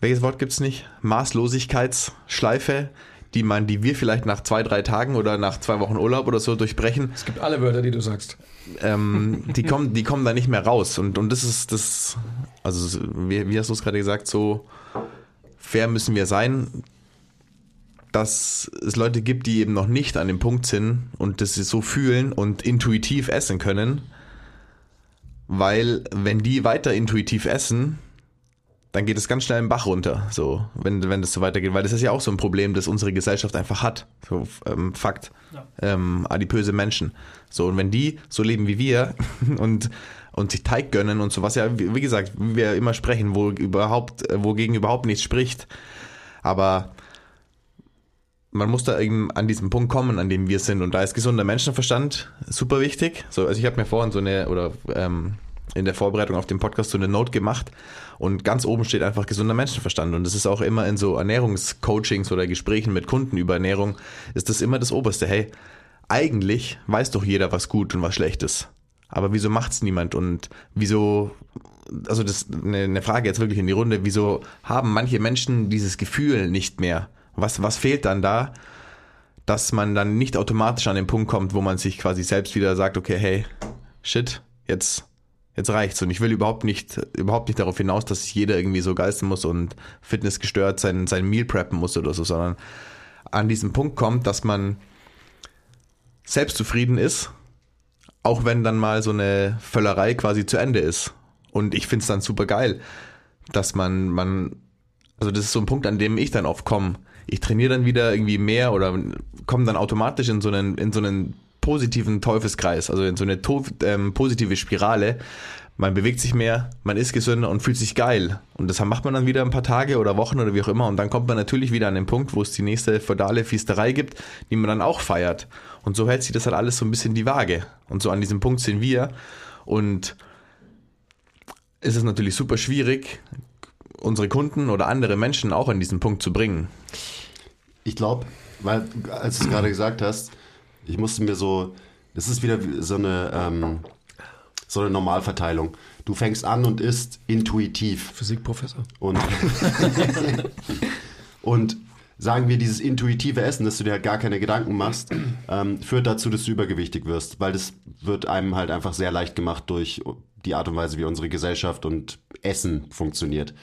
welches 0.00 0.22
Wort 0.22 0.38
gibt's 0.38 0.60
nicht? 0.60 0.88
Maßlosigkeitsschleife 1.02 2.88
die 3.34 3.42
man, 3.42 3.66
die 3.66 3.82
wir 3.82 3.94
vielleicht 3.94 4.26
nach 4.26 4.42
zwei, 4.42 4.62
drei 4.62 4.82
Tagen 4.82 5.14
oder 5.14 5.38
nach 5.38 5.60
zwei 5.60 5.78
Wochen 5.78 5.96
Urlaub 5.96 6.26
oder 6.26 6.40
so 6.40 6.56
durchbrechen. 6.56 7.10
Es 7.14 7.24
gibt 7.24 7.38
alle 7.38 7.60
Wörter, 7.60 7.82
die 7.82 7.90
du 7.90 8.00
sagst. 8.00 8.36
Ähm, 8.82 9.44
die 9.54 9.62
kommen, 9.62 9.94
die 9.94 10.02
kommen 10.02 10.24
da 10.24 10.32
nicht 10.32 10.48
mehr 10.48 10.64
raus. 10.64 10.98
Und, 10.98 11.16
und 11.16 11.30
das 11.30 11.44
ist 11.44 11.72
das, 11.72 12.16
also 12.62 13.00
wie, 13.14 13.48
wie 13.48 13.58
hast 13.58 13.68
du 13.68 13.72
es 13.72 13.82
gerade 13.82 13.98
gesagt, 13.98 14.26
so 14.26 14.66
fair 15.58 15.86
müssen 15.86 16.16
wir 16.16 16.26
sein, 16.26 16.82
dass 18.10 18.68
es 18.84 18.96
Leute 18.96 19.22
gibt, 19.22 19.46
die 19.46 19.60
eben 19.60 19.72
noch 19.72 19.86
nicht 19.86 20.16
an 20.16 20.26
dem 20.26 20.40
Punkt 20.40 20.66
sind 20.66 21.10
und 21.18 21.40
das 21.40 21.54
sie 21.54 21.62
so 21.62 21.80
fühlen 21.80 22.32
und 22.32 22.62
intuitiv 22.62 23.28
essen 23.28 23.58
können. 23.58 24.02
Weil 25.46 26.04
wenn 26.12 26.40
die 26.40 26.64
weiter 26.64 26.92
intuitiv 26.92 27.44
essen, 27.44 27.98
dann 28.92 29.06
geht 29.06 29.16
es 29.16 29.28
ganz 29.28 29.44
schnell 29.44 29.60
im 29.60 29.68
Bach 29.68 29.86
runter, 29.86 30.26
so, 30.30 30.66
wenn, 30.74 31.08
wenn 31.08 31.20
das 31.20 31.32
so 31.32 31.40
weitergeht. 31.40 31.72
Weil 31.72 31.84
das 31.84 31.92
ist 31.92 32.02
ja 32.02 32.10
auch 32.10 32.20
so 32.20 32.30
ein 32.30 32.36
Problem, 32.36 32.74
das 32.74 32.88
unsere 32.88 33.12
Gesellschaft 33.12 33.54
einfach 33.54 33.82
hat. 33.82 34.06
So, 34.28 34.48
ähm, 34.66 34.94
Fakt. 34.94 35.30
Ja. 35.52 35.64
Ähm, 35.80 36.26
adipöse 36.28 36.72
Menschen. 36.72 37.12
So, 37.50 37.68
und 37.68 37.76
wenn 37.76 37.92
die 37.92 38.18
so 38.28 38.42
leben 38.42 38.66
wie 38.66 38.78
wir 38.78 39.14
und, 39.58 39.90
und 40.32 40.50
sich 40.50 40.64
Teig 40.64 40.90
gönnen 40.90 41.20
und 41.20 41.32
so, 41.32 41.42
was 41.42 41.54
ja, 41.54 41.78
wie, 41.78 41.94
wie 41.94 42.00
gesagt, 42.00 42.32
wie 42.36 42.56
wir 42.56 42.74
immer 42.74 42.92
sprechen, 42.92 43.36
wo 43.36 43.50
überhaupt, 43.50 44.24
wogegen 44.34 44.74
überhaupt 44.74 45.06
nichts 45.06 45.22
spricht. 45.22 45.68
Aber 46.42 46.90
man 48.50 48.68
muss 48.68 48.82
da 48.82 48.98
eben 48.98 49.30
an 49.30 49.46
diesem 49.46 49.70
Punkt 49.70 49.88
kommen, 49.88 50.18
an 50.18 50.28
dem 50.28 50.48
wir 50.48 50.58
sind. 50.58 50.82
Und 50.82 50.94
da 50.94 51.02
ist 51.02 51.14
gesunder 51.14 51.44
Menschenverstand 51.44 52.32
super 52.48 52.80
wichtig. 52.80 53.24
So, 53.30 53.46
also 53.46 53.58
ich 53.58 53.66
habe 53.66 53.76
mir 53.76 53.86
vorhin 53.86 54.10
so 54.10 54.18
eine, 54.18 54.48
oder 54.48 54.72
ähm, 54.94 55.34
in 55.74 55.84
der 55.84 55.94
Vorbereitung 55.94 56.36
auf 56.36 56.46
den 56.46 56.58
Podcast 56.58 56.90
so 56.90 56.98
eine 56.98 57.08
Note 57.08 57.30
gemacht 57.30 57.70
und 58.18 58.44
ganz 58.44 58.64
oben 58.64 58.84
steht 58.84 59.02
einfach 59.02 59.26
gesunder 59.26 59.54
Menschenverstand 59.54 60.14
und 60.14 60.24
das 60.24 60.34
ist 60.34 60.46
auch 60.46 60.60
immer 60.60 60.86
in 60.86 60.96
so 60.96 61.16
Ernährungscoachings 61.16 62.32
oder 62.32 62.46
Gesprächen 62.46 62.92
mit 62.92 63.06
Kunden 63.06 63.36
über 63.36 63.54
Ernährung 63.54 63.96
ist 64.34 64.48
das 64.48 64.60
immer 64.60 64.78
das 64.78 64.92
Oberste. 64.92 65.26
Hey, 65.26 65.50
eigentlich 66.08 66.78
weiß 66.86 67.10
doch 67.12 67.24
jeder, 67.24 67.52
was 67.52 67.68
gut 67.68 67.94
und 67.94 68.02
was 68.02 68.14
schlecht 68.14 68.42
ist. 68.42 68.68
Aber 69.08 69.32
wieso 69.32 69.50
macht's 69.50 69.82
niemand 69.82 70.14
und 70.14 70.50
wieso 70.74 71.32
also 72.06 72.22
das 72.22 72.46
eine, 72.52 72.84
eine 72.84 73.02
Frage 73.02 73.28
jetzt 73.28 73.40
wirklich 73.40 73.58
in 73.58 73.66
die 73.66 73.72
Runde, 73.72 74.04
wieso 74.04 74.42
haben 74.62 74.92
manche 74.92 75.18
Menschen 75.18 75.70
dieses 75.70 75.98
Gefühl 75.98 76.48
nicht 76.48 76.80
mehr? 76.80 77.08
Was 77.34 77.62
was 77.62 77.76
fehlt 77.76 78.04
dann 78.04 78.22
da? 78.22 78.52
dass 79.50 79.72
man 79.72 79.96
dann 79.96 80.16
nicht 80.16 80.36
automatisch 80.36 80.86
an 80.86 80.94
den 80.94 81.08
Punkt 81.08 81.28
kommt, 81.28 81.54
wo 81.54 81.60
man 81.60 81.76
sich 81.76 81.98
quasi 81.98 82.22
selbst 82.22 82.54
wieder 82.54 82.76
sagt, 82.76 82.96
okay, 82.96 83.18
hey, 83.18 83.46
shit, 84.00 84.42
jetzt 84.68 85.09
jetzt 85.60 85.70
reicht's. 85.70 86.02
Und 86.02 86.10
ich 86.10 86.20
will 86.20 86.32
überhaupt 86.32 86.64
nicht, 86.64 87.00
überhaupt 87.16 87.48
nicht 87.48 87.58
darauf 87.58 87.76
hinaus, 87.76 88.04
dass 88.04 88.32
jeder 88.32 88.56
irgendwie 88.56 88.80
so 88.80 88.94
geisten 88.94 89.26
muss 89.26 89.44
und 89.44 89.76
fitnessgestört 90.02 90.80
sein, 90.80 91.06
sein 91.06 91.28
Meal 91.28 91.44
preppen 91.44 91.78
muss 91.78 91.96
oder 91.96 92.12
so, 92.14 92.24
sondern 92.24 92.56
an 93.30 93.48
diesen 93.48 93.72
Punkt 93.72 93.96
kommt, 93.96 94.26
dass 94.26 94.44
man 94.44 94.76
selbstzufrieden 96.24 96.98
ist, 96.98 97.30
auch 98.22 98.44
wenn 98.44 98.64
dann 98.64 98.76
mal 98.76 99.02
so 99.02 99.10
eine 99.10 99.58
Völlerei 99.60 100.14
quasi 100.14 100.46
zu 100.46 100.56
Ende 100.56 100.80
ist. 100.80 101.14
Und 101.52 101.74
ich 101.74 101.86
find's 101.86 102.06
dann 102.06 102.20
super 102.20 102.46
geil, 102.46 102.80
dass 103.52 103.74
man, 103.74 104.08
man, 104.08 104.56
also 105.18 105.30
das 105.30 105.44
ist 105.44 105.52
so 105.52 105.60
ein 105.60 105.66
Punkt, 105.66 105.86
an 105.86 105.98
dem 105.98 106.18
ich 106.18 106.30
dann 106.30 106.46
oft 106.46 106.64
komme. 106.64 106.94
Ich 107.26 107.40
trainiere 107.40 107.70
dann 107.70 107.84
wieder 107.84 108.12
irgendwie 108.12 108.38
mehr 108.38 108.72
oder 108.72 108.96
komme 109.46 109.64
dann 109.64 109.76
automatisch 109.76 110.28
in 110.28 110.40
so 110.40 110.48
einen, 110.48 110.76
in 110.78 110.92
so 110.92 111.00
einen 111.00 111.34
positiven 111.60 112.20
Teufelskreis, 112.20 112.90
also 112.90 113.04
in 113.04 113.16
so 113.16 113.24
eine 113.24 113.38
ähm, 113.84 114.14
positive 114.14 114.56
Spirale. 114.56 115.18
Man 115.76 115.94
bewegt 115.94 116.20
sich 116.20 116.34
mehr, 116.34 116.68
man 116.82 116.98
ist 116.98 117.14
gesünder 117.14 117.48
und 117.48 117.62
fühlt 117.62 117.78
sich 117.78 117.94
geil. 117.94 118.38
Und 118.54 118.68
das 118.68 118.80
macht 118.80 119.04
man 119.04 119.14
dann 119.14 119.26
wieder 119.26 119.42
ein 119.42 119.50
paar 119.50 119.62
Tage 119.62 119.98
oder 119.98 120.18
Wochen 120.18 120.38
oder 120.38 120.52
wie 120.52 120.60
auch 120.60 120.68
immer. 120.68 120.86
Und 120.86 120.98
dann 120.98 121.08
kommt 121.08 121.26
man 121.26 121.38
natürlich 121.38 121.72
wieder 121.72 121.88
an 121.88 121.94
den 121.94 122.04
Punkt, 122.04 122.34
wo 122.34 122.42
es 122.42 122.52
die 122.52 122.60
nächste 122.60 123.00
feudale 123.00 123.44
Fiesterei 123.44 123.92
gibt, 123.92 124.22
die 124.50 124.56
man 124.56 124.68
dann 124.68 124.82
auch 124.82 125.00
feiert. 125.00 125.48
Und 125.82 125.96
so 125.96 126.06
hält 126.08 126.22
sich 126.22 126.32
das 126.32 126.44
halt 126.44 126.54
alles 126.54 126.76
so 126.76 126.84
ein 126.84 126.90
bisschen 126.90 127.14
die 127.14 127.24
Waage. 127.24 127.64
Und 127.88 128.02
so 128.02 128.10
an 128.10 128.20
diesem 128.20 128.40
Punkt 128.40 128.60
sind 128.60 128.82
wir. 128.82 129.10
Und 129.64 130.16
es 131.80 131.96
ist 131.96 132.02
natürlich 132.02 132.34
super 132.34 132.58
schwierig, 132.58 133.20
unsere 133.98 134.28
Kunden 134.28 134.68
oder 134.68 134.86
andere 134.86 135.16
Menschen 135.16 135.52
auch 135.52 135.70
an 135.70 135.80
diesen 135.80 135.98
Punkt 135.98 136.22
zu 136.22 136.30
bringen. 136.30 136.68
Ich 137.84 137.96
glaube, 137.96 138.26
weil, 138.60 138.86
als 139.10 139.38
du 139.38 139.44
es 139.44 139.50
gerade 139.50 139.68
gesagt 139.68 140.02
hast, 140.02 140.30
ich 140.90 140.98
musste 140.98 141.22
mir 141.22 141.34
so, 141.34 141.74
das 142.14 142.28
ist 142.28 142.42
wieder 142.42 142.58
so 142.80 142.96
eine, 142.96 143.30
ähm, 143.32 143.80
so 144.66 144.80
eine 144.80 144.90
Normalverteilung. 144.90 145.76
Du 146.04 146.14
fängst 146.14 146.44
an 146.44 146.64
und 146.64 146.80
isst 146.80 147.20
intuitiv. 147.26 148.12
Physikprofessor. 148.12 148.82
Und, 148.98 149.18
und 151.42 151.76
sagen 152.18 152.48
wir, 152.48 152.58
dieses 152.58 152.80
intuitive 152.80 153.40
Essen, 153.40 153.64
dass 153.64 153.78
du 153.78 153.84
dir 153.84 153.92
halt 153.92 154.02
gar 154.02 154.18
keine 154.18 154.40
Gedanken 154.40 154.76
machst, 154.76 155.10
ähm, 155.48 155.80
führt 155.80 156.06
dazu, 156.06 156.28
dass 156.30 156.44
du 156.44 156.52
übergewichtig 156.52 157.04
wirst, 157.06 157.40
weil 157.40 157.52
das 157.52 157.72
wird 158.02 158.26
einem 158.26 158.56
halt 158.56 158.70
einfach 158.70 158.92
sehr 158.92 159.12
leicht 159.12 159.36
gemacht 159.36 159.64
durch 159.68 160.02
die 160.44 160.54
Art 160.54 160.68
und 160.68 160.76
Weise, 160.76 160.98
wie 160.98 161.04
unsere 161.04 161.28
Gesellschaft 161.28 161.84
und 161.84 162.18
Essen 162.42 162.90
funktioniert. 162.90 163.54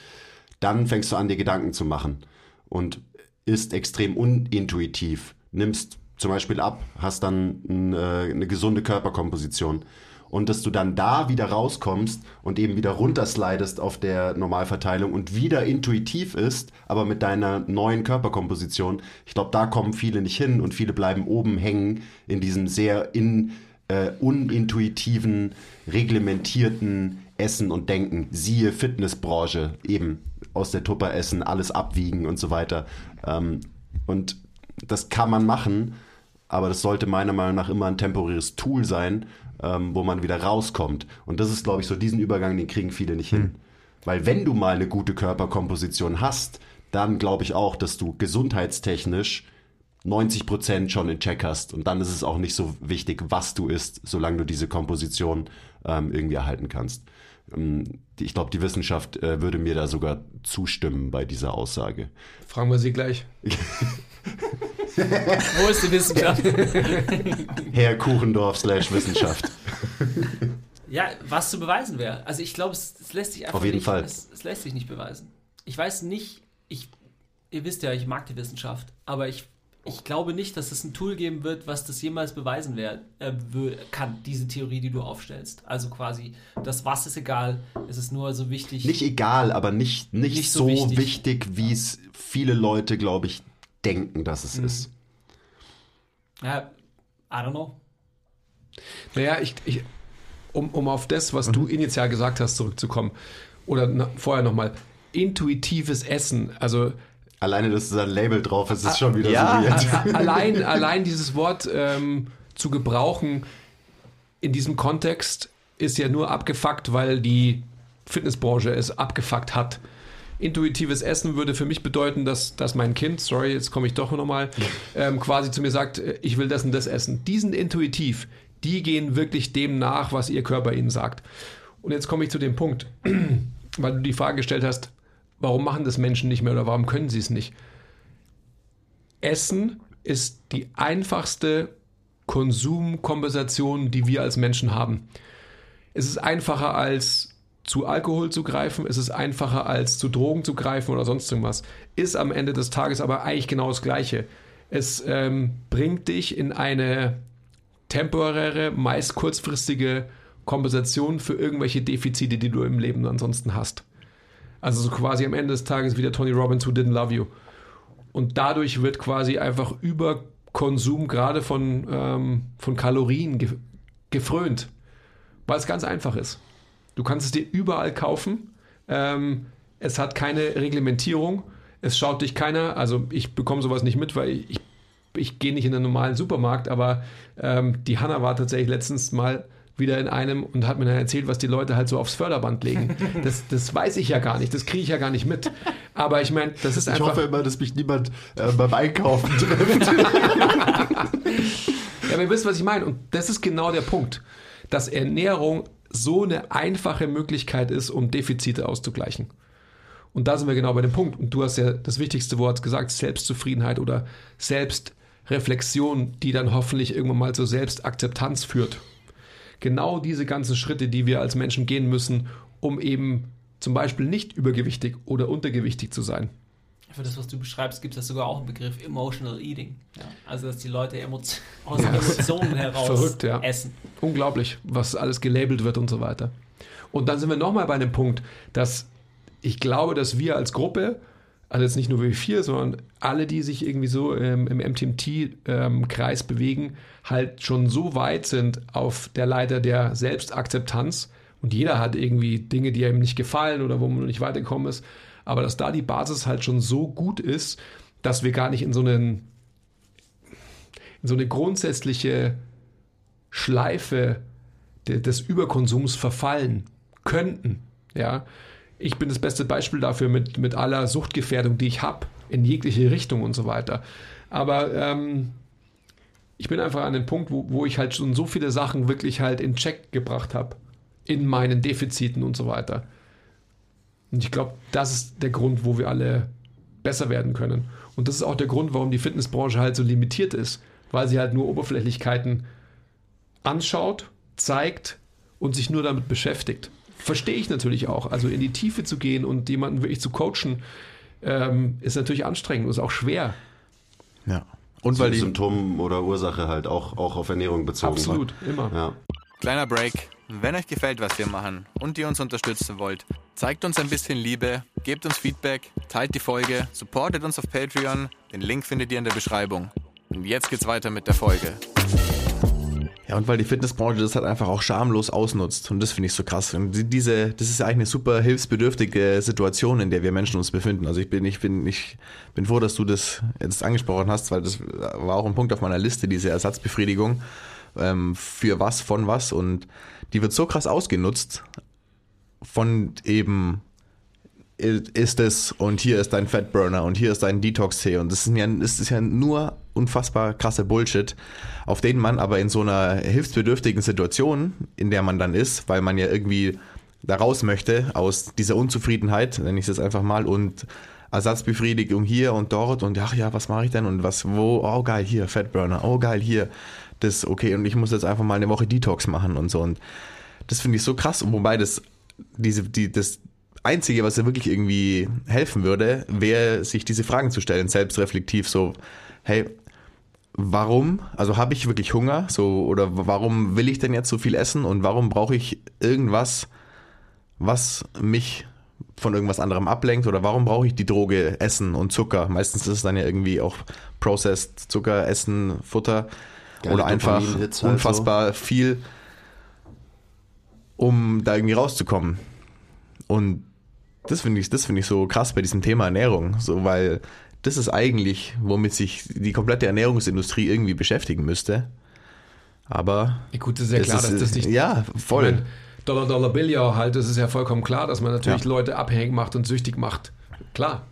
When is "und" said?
2.69-3.01, 10.29-10.49, 12.43-12.59, 15.13-15.35, 20.61-20.73, 27.71-27.89, 32.25-32.37, 34.07-34.37, 41.25-41.39, 51.73-51.87, 126.63-126.71, 131.81-131.91, 168.11-168.37, 190.43-190.67, 202.85-202.99, 210.13-210.27, 211.19-211.29, 235.77-235.89, 236.91-237.07, 251.41-251.53, 273.23-273.33, 282.23-282.37, 284.11-284.23, 287.95-288.07, 295.39-295.55, 299.23-299.47, 302.65-302.71, 304.81-304.99, 311.79-311.97, 320.09-320.25, 323.15-323.27, 325.71-325.79, 326.53-326.91, 339.31-339.67, 345.51-345.81, 346.83-346.97, 347.97-348.11, 360.25-360.65, 362.33-362.51, 362.83-362.97, 363.85-364.03, 367.55-367.65, 369.37-369.49, 369.61-369.79, 384.63-384.83, 391.75-391.91, 403.07-403.43, 419.37-419.47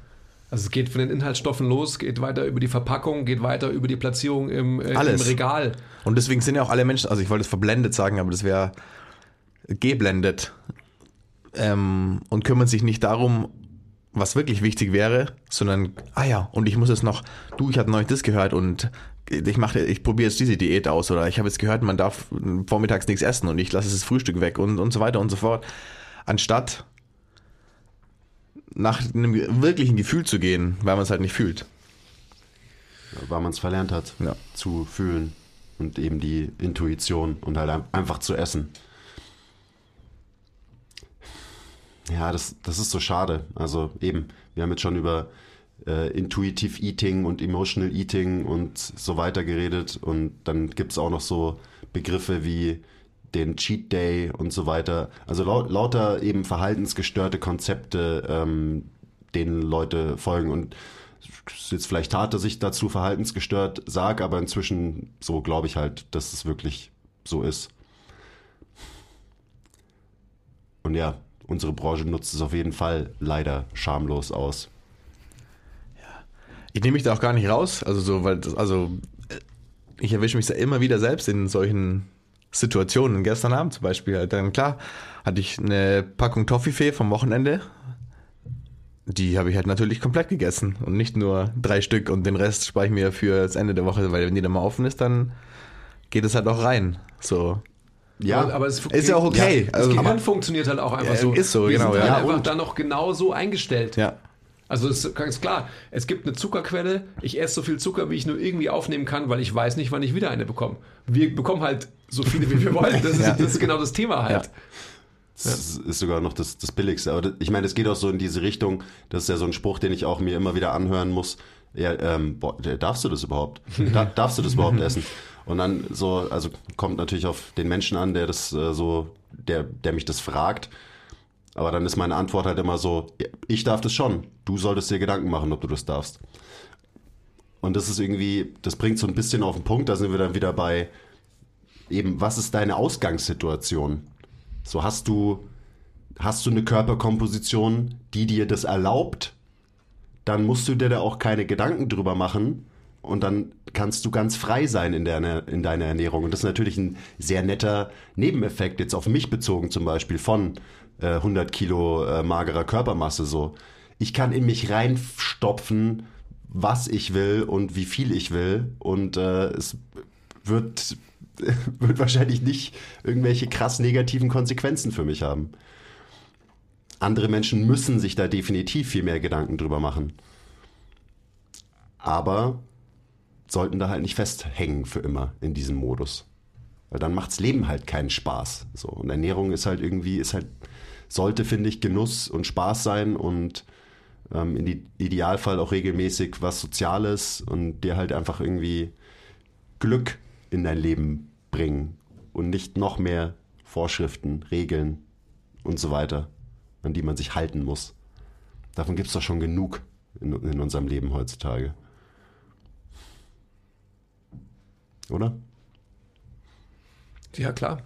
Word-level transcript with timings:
Also 0.49 0.65
es 0.65 0.71
geht 0.71 0.87
von 0.87 0.99
den 0.99 1.09
Inhaltsstoffen 1.09 1.67
los, 1.67 1.99
geht 1.99 2.21
weiter 2.21 2.45
über 2.45 2.61
die 2.61 2.69
Verpackung, 2.69 3.25
geht 3.25 3.43
weiter 3.43 3.69
über 3.69 3.89
die 3.89 3.97
Platzierung 3.97 4.49
im, 4.49 4.79
äh, 4.79 4.91
im 4.91 5.21
Regal. 5.21 5.73
Und 6.05 6.15
deswegen 6.15 6.39
sind 6.39 6.55
ja 6.55 6.61
auch 6.61 6.69
alle 6.69 6.85
Menschen, 6.85 7.09
also 7.09 7.21
ich 7.21 7.29
wollte 7.29 7.41
es 7.41 7.47
verblendet 7.47 7.93
sagen, 7.93 8.19
aber 8.19 8.31
das 8.31 8.43
wäre 8.43 8.71
geblendet 9.67 10.53
ähm, 11.55 12.21
und 12.29 12.45
kümmern 12.45 12.67
sich 12.67 12.83
nicht 12.83 13.03
darum, 13.03 13.49
was 14.15 14.35
wirklich 14.35 14.61
wichtig 14.61 14.91
wäre, 14.91 15.33
sondern, 15.49 15.93
ah 16.15 16.23
ja, 16.23 16.49
und 16.51 16.67
ich 16.67 16.77
muss 16.77 16.89
jetzt 16.89 17.03
noch, 17.03 17.23
du, 17.57 17.69
ich 17.69 17.77
habe 17.77 17.91
neulich 17.91 18.07
das 18.07 18.23
gehört 18.23 18.53
und 18.53 18.89
ich 19.29 19.57
mache, 19.57 19.79
ich 19.79 20.03
probiere 20.03 20.29
jetzt 20.29 20.39
diese 20.39 20.57
Diät 20.57 20.87
aus 20.87 21.11
oder 21.11 21.27
ich 21.27 21.37
habe 21.37 21.47
jetzt 21.47 21.59
gehört, 21.59 21.83
man 21.83 21.97
darf 21.97 22.27
vormittags 22.67 23.07
nichts 23.07 23.21
essen 23.21 23.47
und 23.47 23.57
ich 23.57 23.71
lasse 23.71 23.89
das 23.89 24.03
Frühstück 24.03 24.39
weg 24.39 24.59
und, 24.59 24.79
und 24.79 24.91
so 24.91 24.99
weiter 24.99 25.19
und 25.19 25.29
so 25.29 25.35
fort. 25.35 25.65
Anstatt 26.25 26.85
nach 28.73 29.01
einem 29.13 29.61
wirklichen 29.61 29.95
Gefühl 29.95 30.25
zu 30.25 30.39
gehen, 30.39 30.77
weil 30.81 30.95
man 30.95 31.03
es 31.03 31.09
halt 31.09 31.21
nicht 31.21 31.33
fühlt. 31.33 31.65
Weil 33.29 33.41
man 33.41 33.51
es 33.51 33.59
verlernt 33.59 33.91
hat 33.91 34.13
ja. 34.19 34.35
zu 34.53 34.85
fühlen 34.85 35.33
und 35.79 35.97
eben 35.97 36.19
die 36.19 36.51
Intuition 36.59 37.37
und 37.41 37.57
halt 37.57 37.83
einfach 37.91 38.19
zu 38.19 38.35
essen. 38.35 38.69
Ja, 42.11 42.31
das, 42.31 42.55
das 42.61 42.79
ist 42.79 42.91
so 42.91 42.99
schade. 42.99 43.45
Also 43.55 43.91
eben, 43.99 44.27
wir 44.53 44.63
haben 44.63 44.69
jetzt 44.69 44.81
schon 44.81 44.95
über 44.95 45.27
äh, 45.87 46.09
Intuitive 46.11 46.81
Eating 46.81 47.25
und 47.25 47.41
Emotional 47.41 47.93
Eating 47.93 48.45
und 48.45 48.77
so 48.77 49.17
weiter 49.17 49.43
geredet. 49.43 49.97
Und 50.01 50.33
dann 50.43 50.69
gibt 50.69 50.91
es 50.91 50.97
auch 50.97 51.09
noch 51.09 51.21
so 51.21 51.59
Begriffe 51.93 52.43
wie 52.43 52.83
den 53.33 53.57
Cheat 53.57 53.91
Day 53.91 54.31
und 54.31 54.53
so 54.53 54.65
weiter. 54.65 55.09
Also 55.27 55.43
lau 55.43 55.63
lauter 55.63 56.23
eben 56.23 56.45
verhaltensgestörte 56.45 57.39
Konzepte, 57.39 58.25
ähm, 58.29 58.89
denen 59.33 59.61
Leute 59.61 60.17
folgen. 60.17 60.51
Und 60.51 60.75
es 61.47 61.65
ist 61.65 61.71
jetzt 61.71 61.87
vielleicht 61.87 62.13
hart, 62.13 62.33
dass 62.33 62.43
ich 62.43 62.59
dazu 62.59 62.87
verhaltensgestört 62.87 63.83
sage, 63.87 64.23
aber 64.23 64.39
inzwischen 64.39 65.13
so 65.19 65.41
glaube 65.41 65.67
ich 65.67 65.75
halt, 65.75 66.05
dass 66.11 66.33
es 66.33 66.45
wirklich 66.45 66.91
so 67.25 67.41
ist. 67.41 67.69
Und 70.83 70.93
ja, 70.93 71.17
unsere 71.47 71.73
Branche 71.73 72.05
nutzt 72.05 72.33
es 72.33 72.41
auf 72.41 72.53
jeden 72.53 72.73
Fall 72.73 73.11
leider 73.19 73.65
schamlos 73.73 74.31
aus. 74.31 74.69
Ja. 75.97 76.23
Ich 76.73 76.81
nehme 76.81 76.93
mich 76.93 77.03
da 77.03 77.13
auch 77.13 77.19
gar 77.19 77.33
nicht 77.33 77.47
raus, 77.47 77.83
also 77.83 78.01
so, 78.01 78.23
weil 78.23 78.37
das, 78.37 78.55
also 78.55 78.91
ich 79.99 80.13
erwische 80.13 80.37
mich 80.37 80.45
da 80.45 80.53
immer 80.53 80.81
wieder 80.81 80.99
selbst 80.99 81.27
in 81.27 81.47
solchen 81.47 82.07
Situationen. 82.51 83.23
Gestern 83.23 83.53
Abend 83.53 83.73
zum 83.73 83.83
Beispiel, 83.83 84.17
halt 84.17 84.33
dann 84.33 84.53
klar, 84.53 84.77
hatte 85.23 85.41
ich 85.41 85.59
eine 85.59 86.03
Packung 86.03 86.45
Toffifee 86.45 86.91
vom 86.91 87.09
Wochenende. 87.09 87.61
Die 89.05 89.37
habe 89.37 89.51
ich 89.51 89.55
halt 89.55 89.67
natürlich 89.67 90.01
komplett 90.01 90.29
gegessen 90.29 90.77
und 90.83 90.93
nicht 90.93 91.15
nur 91.15 91.51
drei 91.61 91.81
Stück 91.81 92.09
und 92.09 92.25
den 92.25 92.35
Rest 92.35 92.65
spare 92.65 92.87
ich 92.87 92.91
mir 92.91 93.11
für 93.11 93.41
das 93.41 93.55
Ende 93.55 93.75
der 93.75 93.85
Woche, 93.85 94.11
weil 94.11 94.25
wenn 94.25 94.35
die 94.35 94.41
dann 94.41 94.51
mal 94.51 94.61
offen 94.61 94.85
ist, 94.85 94.99
dann 94.99 95.31
geht 96.09 96.25
es 96.25 96.33
halt 96.33 96.47
auch 96.47 96.63
rein. 96.63 96.97
So. 97.19 97.61
Ja, 98.19 98.41
aber, 98.41 98.53
aber 98.53 98.67
es 98.67 98.85
ist 98.85 99.09
ja 99.09 99.15
auch 99.17 99.25
okay. 99.25 99.65
Ja, 99.65 99.71
das 99.71 99.87
also, 99.87 99.95
Gehirn 99.95 100.19
funktioniert 100.19 100.67
halt 100.67 100.79
auch 100.79 100.93
einfach 100.93 101.13
ja, 101.13 101.19
so. 101.19 101.33
Ist 101.33 101.51
so, 101.51 101.67
Wir 101.67 101.77
genau. 101.77 101.91
Sind 101.91 102.05
ja, 102.05 102.17
einfach 102.17 102.41
dann 102.41 102.57
noch 102.57 102.75
genau 102.75 103.13
so 103.13 103.33
eingestellt. 103.33 103.97
Ja. 103.97 104.17
Also 104.67 104.89
es 104.89 105.05
ist 105.05 105.15
ganz 105.15 105.41
klar, 105.41 105.69
es 105.91 106.07
gibt 106.07 106.25
eine 106.25 106.33
Zuckerquelle, 106.33 107.03
ich 107.21 107.39
esse 107.39 107.55
so 107.55 107.61
viel 107.61 107.77
Zucker, 107.77 108.09
wie 108.09 108.15
ich 108.15 108.25
nur 108.25 108.39
irgendwie 108.39 108.69
aufnehmen 108.69 109.05
kann, 109.05 109.29
weil 109.29 109.39
ich 109.39 109.53
weiß 109.53 109.77
nicht, 109.77 109.91
wann 109.91 110.01
ich 110.01 110.15
wieder 110.15 110.31
eine 110.31 110.45
bekomme. 110.45 110.77
Wir 111.05 111.35
bekommen 111.35 111.61
halt 111.61 111.87
so 112.09 112.23
viele, 112.23 112.49
wie 112.49 112.61
wir 112.63 112.73
wollen. 112.73 113.01
Das 113.03 113.13
ist, 113.13 113.21
ja. 113.21 113.33
das 113.33 113.53
ist 113.53 113.59
genau 113.59 113.77
das 113.77 113.91
Thema 113.91 114.23
halt. 114.23 114.49
Das 115.43 115.77
ist 115.77 115.99
sogar 115.99 116.21
noch 116.21 116.33
das, 116.33 116.57
das 116.57 116.71
Billigste. 116.71 117.11
Aber 117.11 117.21
das, 117.21 117.33
ich 117.39 117.51
meine, 117.51 117.67
es 117.67 117.75
geht 117.75 117.87
auch 117.87 117.95
so 117.95 118.09
in 118.09 118.17
diese 118.17 118.41
Richtung. 118.41 118.83
Das 119.09 119.23
ist 119.23 119.29
ja 119.29 119.37
so 119.37 119.45
ein 119.45 119.53
Spruch, 119.53 119.77
den 119.79 119.91
ich 119.91 120.05
auch 120.05 120.19
mir 120.19 120.35
immer 120.37 120.55
wieder 120.55 120.73
anhören 120.73 121.11
muss. 121.11 121.37
Ja, 121.73 121.91
ähm, 121.99 122.39
boah, 122.39 122.57
darfst 122.79 123.03
du 123.03 123.09
das 123.09 123.23
überhaupt? 123.23 123.61
Da, 123.93 124.05
darfst 124.05 124.37
du 124.37 124.41
das 124.41 124.53
überhaupt 124.53 124.79
essen? 124.79 125.05
Und 125.45 125.59
dann 125.59 125.85
so, 125.91 126.27
also 126.29 126.49
kommt 126.75 126.97
natürlich 126.97 127.27
auf 127.27 127.53
den 127.57 127.67
Menschen 127.67 127.97
an, 127.97 128.13
der 128.13 128.27
das 128.27 128.51
äh, 128.51 128.73
so, 128.73 129.15
der, 129.31 129.63
der 129.63 129.93
mich 129.93 130.05
das 130.05 130.19
fragt. 130.19 130.69
Aber 131.53 131.71
dann 131.71 131.85
ist 131.85 131.95
meine 131.95 132.15
Antwort 132.15 132.45
halt 132.45 132.59
immer 132.59 132.77
so, 132.77 133.07
ich 133.47 133.63
darf 133.63 133.79
das 133.81 133.93
schon. 133.93 134.27
Du 134.43 134.57
solltest 134.57 134.91
dir 134.91 134.99
Gedanken 134.99 135.29
machen, 135.29 135.53
ob 135.53 135.61
du 135.61 135.67
das 135.67 135.85
darfst. 135.85 136.19
Und 137.61 137.75
das 137.75 137.89
ist 137.89 137.99
irgendwie, 137.99 138.53
das 138.61 138.75
bringt 138.75 138.99
so 138.99 139.07
ein 139.07 139.15
bisschen 139.15 139.41
auf 139.41 139.55
den 139.55 139.63
Punkt, 139.63 139.89
da 139.89 139.95
sind 139.95 140.11
wir 140.11 140.17
dann 140.17 140.35
wieder 140.35 140.53
bei 140.53 140.89
eben, 141.89 142.19
was 142.19 142.37
ist 142.37 142.53
deine 142.53 142.75
Ausgangssituation? 142.75 144.07
So 144.63 144.83
hast 144.83 145.07
du, 145.07 145.47
hast 146.19 146.45
du 146.45 146.51
eine 146.51 146.63
Körperkomposition, 146.63 147.95
die 148.13 148.25
dir 148.25 148.45
das 148.47 148.63
erlaubt, 148.63 149.33
dann 150.25 150.43
musst 150.43 150.67
du 150.67 150.75
dir 150.75 150.89
da 150.89 150.99
auch 150.99 151.19
keine 151.19 151.45
Gedanken 151.45 151.87
drüber 151.87 152.15
machen 152.15 152.65
und 153.05 153.23
dann 153.23 153.51
kannst 153.73 154.05
du 154.05 154.11
ganz 154.11 154.35
frei 154.35 154.67
sein 154.67 154.93
in, 154.93 155.05
der, 155.05 155.47
in 155.47 155.63
deiner 155.63 155.85
Ernährung. 155.85 156.23
Und 156.23 156.31
das 156.31 156.41
ist 156.41 156.45
natürlich 156.45 156.77
ein 156.77 156.97
sehr 157.19 157.43
netter 157.43 157.91
Nebeneffekt, 158.15 158.79
jetzt 158.79 158.93
auf 158.93 159.07
mich 159.07 159.29
bezogen 159.29 159.71
zum 159.71 159.85
Beispiel 159.85 160.17
von 160.17 160.55
äh, 161.01 161.07
100 161.07 161.51
Kilo 161.51 162.05
äh, 162.05 162.23
magerer 162.23 162.63
Körpermasse 162.63 163.25
so. 163.25 163.55
Ich 163.99 164.13
kann 164.13 164.31
in 164.31 164.45
mich 164.45 164.69
reinstopfen, 164.69 166.07
was 166.47 166.87
ich 166.87 167.13
will 167.13 167.43
und 167.43 167.75
wie 167.75 167.85
viel 167.85 168.11
ich 168.11 168.31
will 168.31 168.73
und 168.79 169.17
äh, 169.17 169.47
es 169.47 169.77
wird, 170.43 170.97
wird 171.79 171.99
wahrscheinlich 171.99 172.41
nicht 172.41 172.75
irgendwelche 173.03 173.47
krass 173.47 173.79
negativen 173.79 174.29
Konsequenzen 174.29 174.91
für 174.91 175.03
mich 175.03 175.21
haben. 175.21 175.51
Andere 176.99 177.27
Menschen 177.27 177.67
müssen 177.67 177.99
sich 177.99 178.15
da 178.15 178.27
definitiv 178.27 178.89
viel 178.89 179.03
mehr 179.03 179.19
Gedanken 179.19 179.57
drüber 179.57 179.79
machen. 179.79 180.13
Aber 181.97 182.59
sollten 183.55 183.79
da 183.79 183.87
halt 183.87 184.01
nicht 184.01 184.15
festhängen 184.15 184.83
für 184.83 184.99
immer 184.99 185.31
in 185.39 185.53
diesem 185.53 185.77
Modus. 185.77 186.25
Weil 186.89 186.99
dann 186.99 187.15
macht's 187.15 187.39
Leben 187.39 187.69
halt 187.69 187.87
keinen 187.87 188.09
Spaß. 188.09 188.67
So. 188.73 188.89
Und 188.89 189.09
Ernährung 189.09 189.53
ist 189.53 189.65
halt 189.65 189.79
irgendwie, 189.79 190.17
ist 190.17 190.33
halt, 190.33 190.47
sollte, 191.07 191.45
finde 191.45 191.69
ich, 191.69 191.79
Genuss 191.79 192.27
und 192.27 192.45
Spaß 192.45 192.83
sein 192.83 193.15
und 193.15 193.63
ähm, 194.33 194.57
im 194.57 194.87
Idealfall 194.97 195.57
auch 195.59 195.71
regelmäßig 195.71 196.41
was 196.41 196.59
Soziales 196.59 197.39
und 197.39 197.79
dir 197.79 197.95
halt 197.95 198.11
einfach 198.11 198.41
irgendwie 198.41 198.91
Glück 199.79 200.17
in 200.49 200.65
dein 200.65 200.77
Leben 200.77 201.31
bringen 201.49 201.97
und 202.33 202.49
nicht 202.49 202.77
noch 202.77 202.99
mehr 202.99 203.35
Vorschriften, 203.63 204.43
Regeln 204.51 204.97
und 205.63 205.79
so 205.79 205.91
weiter, 205.91 206.27
an 206.83 206.93
die 206.93 207.03
man 207.03 207.15
sich 207.15 207.35
halten 207.35 207.63
muss. 207.63 207.95
Davon 208.75 208.97
gibt 208.97 209.07
es 209.07 209.13
doch 209.13 209.21
schon 209.21 209.39
genug 209.39 209.81
in, 210.19 210.33
in 210.43 210.59
unserem 210.59 210.89
Leben 210.89 211.13
heutzutage. 211.13 211.73
Oder? 215.09 215.35
Ja, 217.35 217.51
klar. 217.51 217.81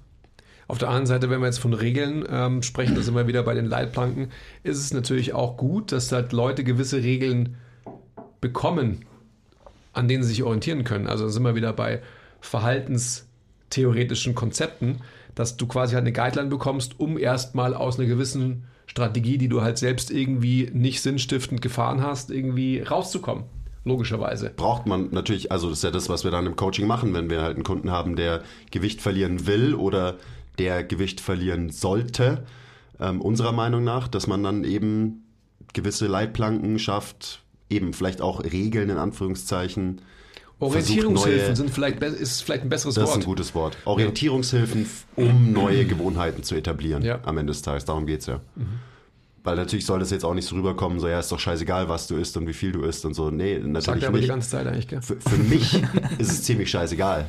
Auf 0.67 0.78
der 0.78 0.89
anderen 0.89 1.07
Seite, 1.07 1.30
wenn 1.32 1.39
wir 1.39 1.47
jetzt 1.47 1.59
von 1.59 1.74
Regeln 1.74 2.24
ähm, 2.30 2.61
sprechen, 2.61 2.93
da 2.93 3.01
sind 3.01 3.15
wir 3.15 3.26
wieder 3.26 3.41
bei 3.41 3.55
den 3.55 3.65
Leitplanken, 3.65 4.30
ist 4.61 4.78
es 4.78 4.93
natürlich 4.93 5.34
auch 5.34 5.57
gut, 5.57 5.91
dass 5.91 6.11
halt 6.11 6.32
Leute 6.32 6.63
gewisse 6.63 7.01
Regeln 7.01 7.57
bekommen, 8.39 9.05
an 9.93 10.07
denen 10.07 10.22
sie 10.22 10.30
sich 10.30 10.43
orientieren 10.43 10.84
können. 10.84 11.07
Also 11.07 11.26
da 11.26 11.32
sind 11.32 11.43
wir 11.43 11.55
wieder 11.55 11.74
bei 11.74 12.03
verhaltenstheoretischen 12.41 14.36
Konzepten, 14.36 14.99
dass 15.34 15.57
du 15.57 15.65
quasi 15.65 15.95
halt 15.95 16.03
eine 16.03 16.13
Guideline 16.13 16.49
bekommst, 16.49 16.99
um 16.99 17.17
erstmal 17.17 17.74
aus 17.74 17.97
einer 17.97 18.07
gewissen 18.07 18.65
Strategie, 18.86 19.39
die 19.39 19.49
du 19.49 19.61
halt 19.61 19.78
selbst 19.78 20.11
irgendwie 20.11 20.70
nicht 20.72 21.01
sinnstiftend 21.01 21.61
gefahren 21.61 22.03
hast, 22.03 22.30
irgendwie 22.30 22.82
rauszukommen. 22.82 23.45
Logischerweise. 23.86 24.52
Braucht 24.56 24.86
man 24.86 25.10
natürlich, 25.12 25.52
also 25.52 25.70
das 25.70 25.80
ist 25.80 25.84
ja 25.84 25.92
das, 25.92 26.10
was 26.10 26.24
wir 26.24 26.32
dann 26.32 26.46
im 26.46 26.56
Coaching 26.56 26.86
machen, 26.86 27.14
wenn 27.14 27.30
wir 27.30 27.42
halt 27.42 27.56
einen 27.56 27.64
Kunden 27.64 27.92
haben, 27.92 28.16
der 28.16 28.44
Gewicht 28.72 29.02
verlieren 29.02 29.48
will 29.48 29.74
oder 29.74 30.18
der 30.58 30.84
Gewicht 30.84 31.22
verlieren 31.22 31.70
sollte, 31.70 32.46
ähm, 33.00 33.22
unserer 33.22 33.54
Meinung 33.54 33.84
nach, 33.84 34.08
dass 34.08 34.28
man 34.28 34.44
dann 34.44 34.64
eben 34.64 35.24
gewisse 35.74 36.08
Leitplanken 36.08 36.78
schafft, 36.80 37.42
eben 37.70 37.94
vielleicht 37.94 38.22
auch 38.22 38.44
Regeln 38.44 38.90
in 38.90 38.98
Anführungszeichen. 38.98 40.02
Orientierungshilfen 40.60 41.48
neue, 41.48 41.56
sind 41.56 41.70
vielleicht, 41.70 42.02
ist 42.04 42.44
vielleicht 42.44 42.64
ein 42.64 42.70
besseres 42.70 42.96
das 42.96 43.04
Wort. 43.04 43.10
Das 43.12 43.18
ist 43.18 43.24
ein 43.24 43.30
gutes 43.30 43.56
Wort. 43.56 43.78
Orientierungshilfen, 43.86 44.90
um 45.16 45.54
neue 45.54 45.86
Gewohnheiten 45.86 46.44
zu 46.44 46.56
etablieren 46.56 47.04
ja. 47.04 47.20
am 47.24 47.38
Ende 47.38 47.54
des 47.54 47.62
Tages. 47.62 47.86
Darum 47.86 48.06
geht 48.06 48.22
es 48.22 48.26
ja. 48.26 48.42
Mhm. 48.56 48.80
Weil 49.44 49.56
natürlich 49.56 49.86
soll 49.86 50.00
das 50.00 50.12
jetzt 50.12 50.26
auch 50.26 50.34
nicht 50.34 50.46
so 50.48 50.56
rüberkommen, 50.56 51.00
so 51.00 51.08
ja, 51.08 51.20
ist 51.20 51.32
doch 51.32 51.40
scheißegal, 51.40 51.88
was 51.88 52.08
du 52.08 52.18
isst 52.18 52.36
und 52.38 52.48
wie 52.48 52.54
viel 52.54 52.72
du 52.72 52.84
isst 52.84 53.06
und 53.06 53.14
so. 53.14 53.30
Nee, 53.32 53.58
natürlich 53.60 53.86
Sagt 53.86 54.04
aber 54.04 54.18
nicht. 54.18 54.24
die 54.26 54.28
ganze 54.30 54.50
Zeit 54.50 54.68
eigentlich, 54.68 54.88
gell? 54.88 55.02
Für, 55.02 55.20
für 55.20 55.38
mich 55.38 55.82
ist 56.18 56.32
es 56.32 56.44
ziemlich 56.44 56.70
scheißegal. 56.70 57.28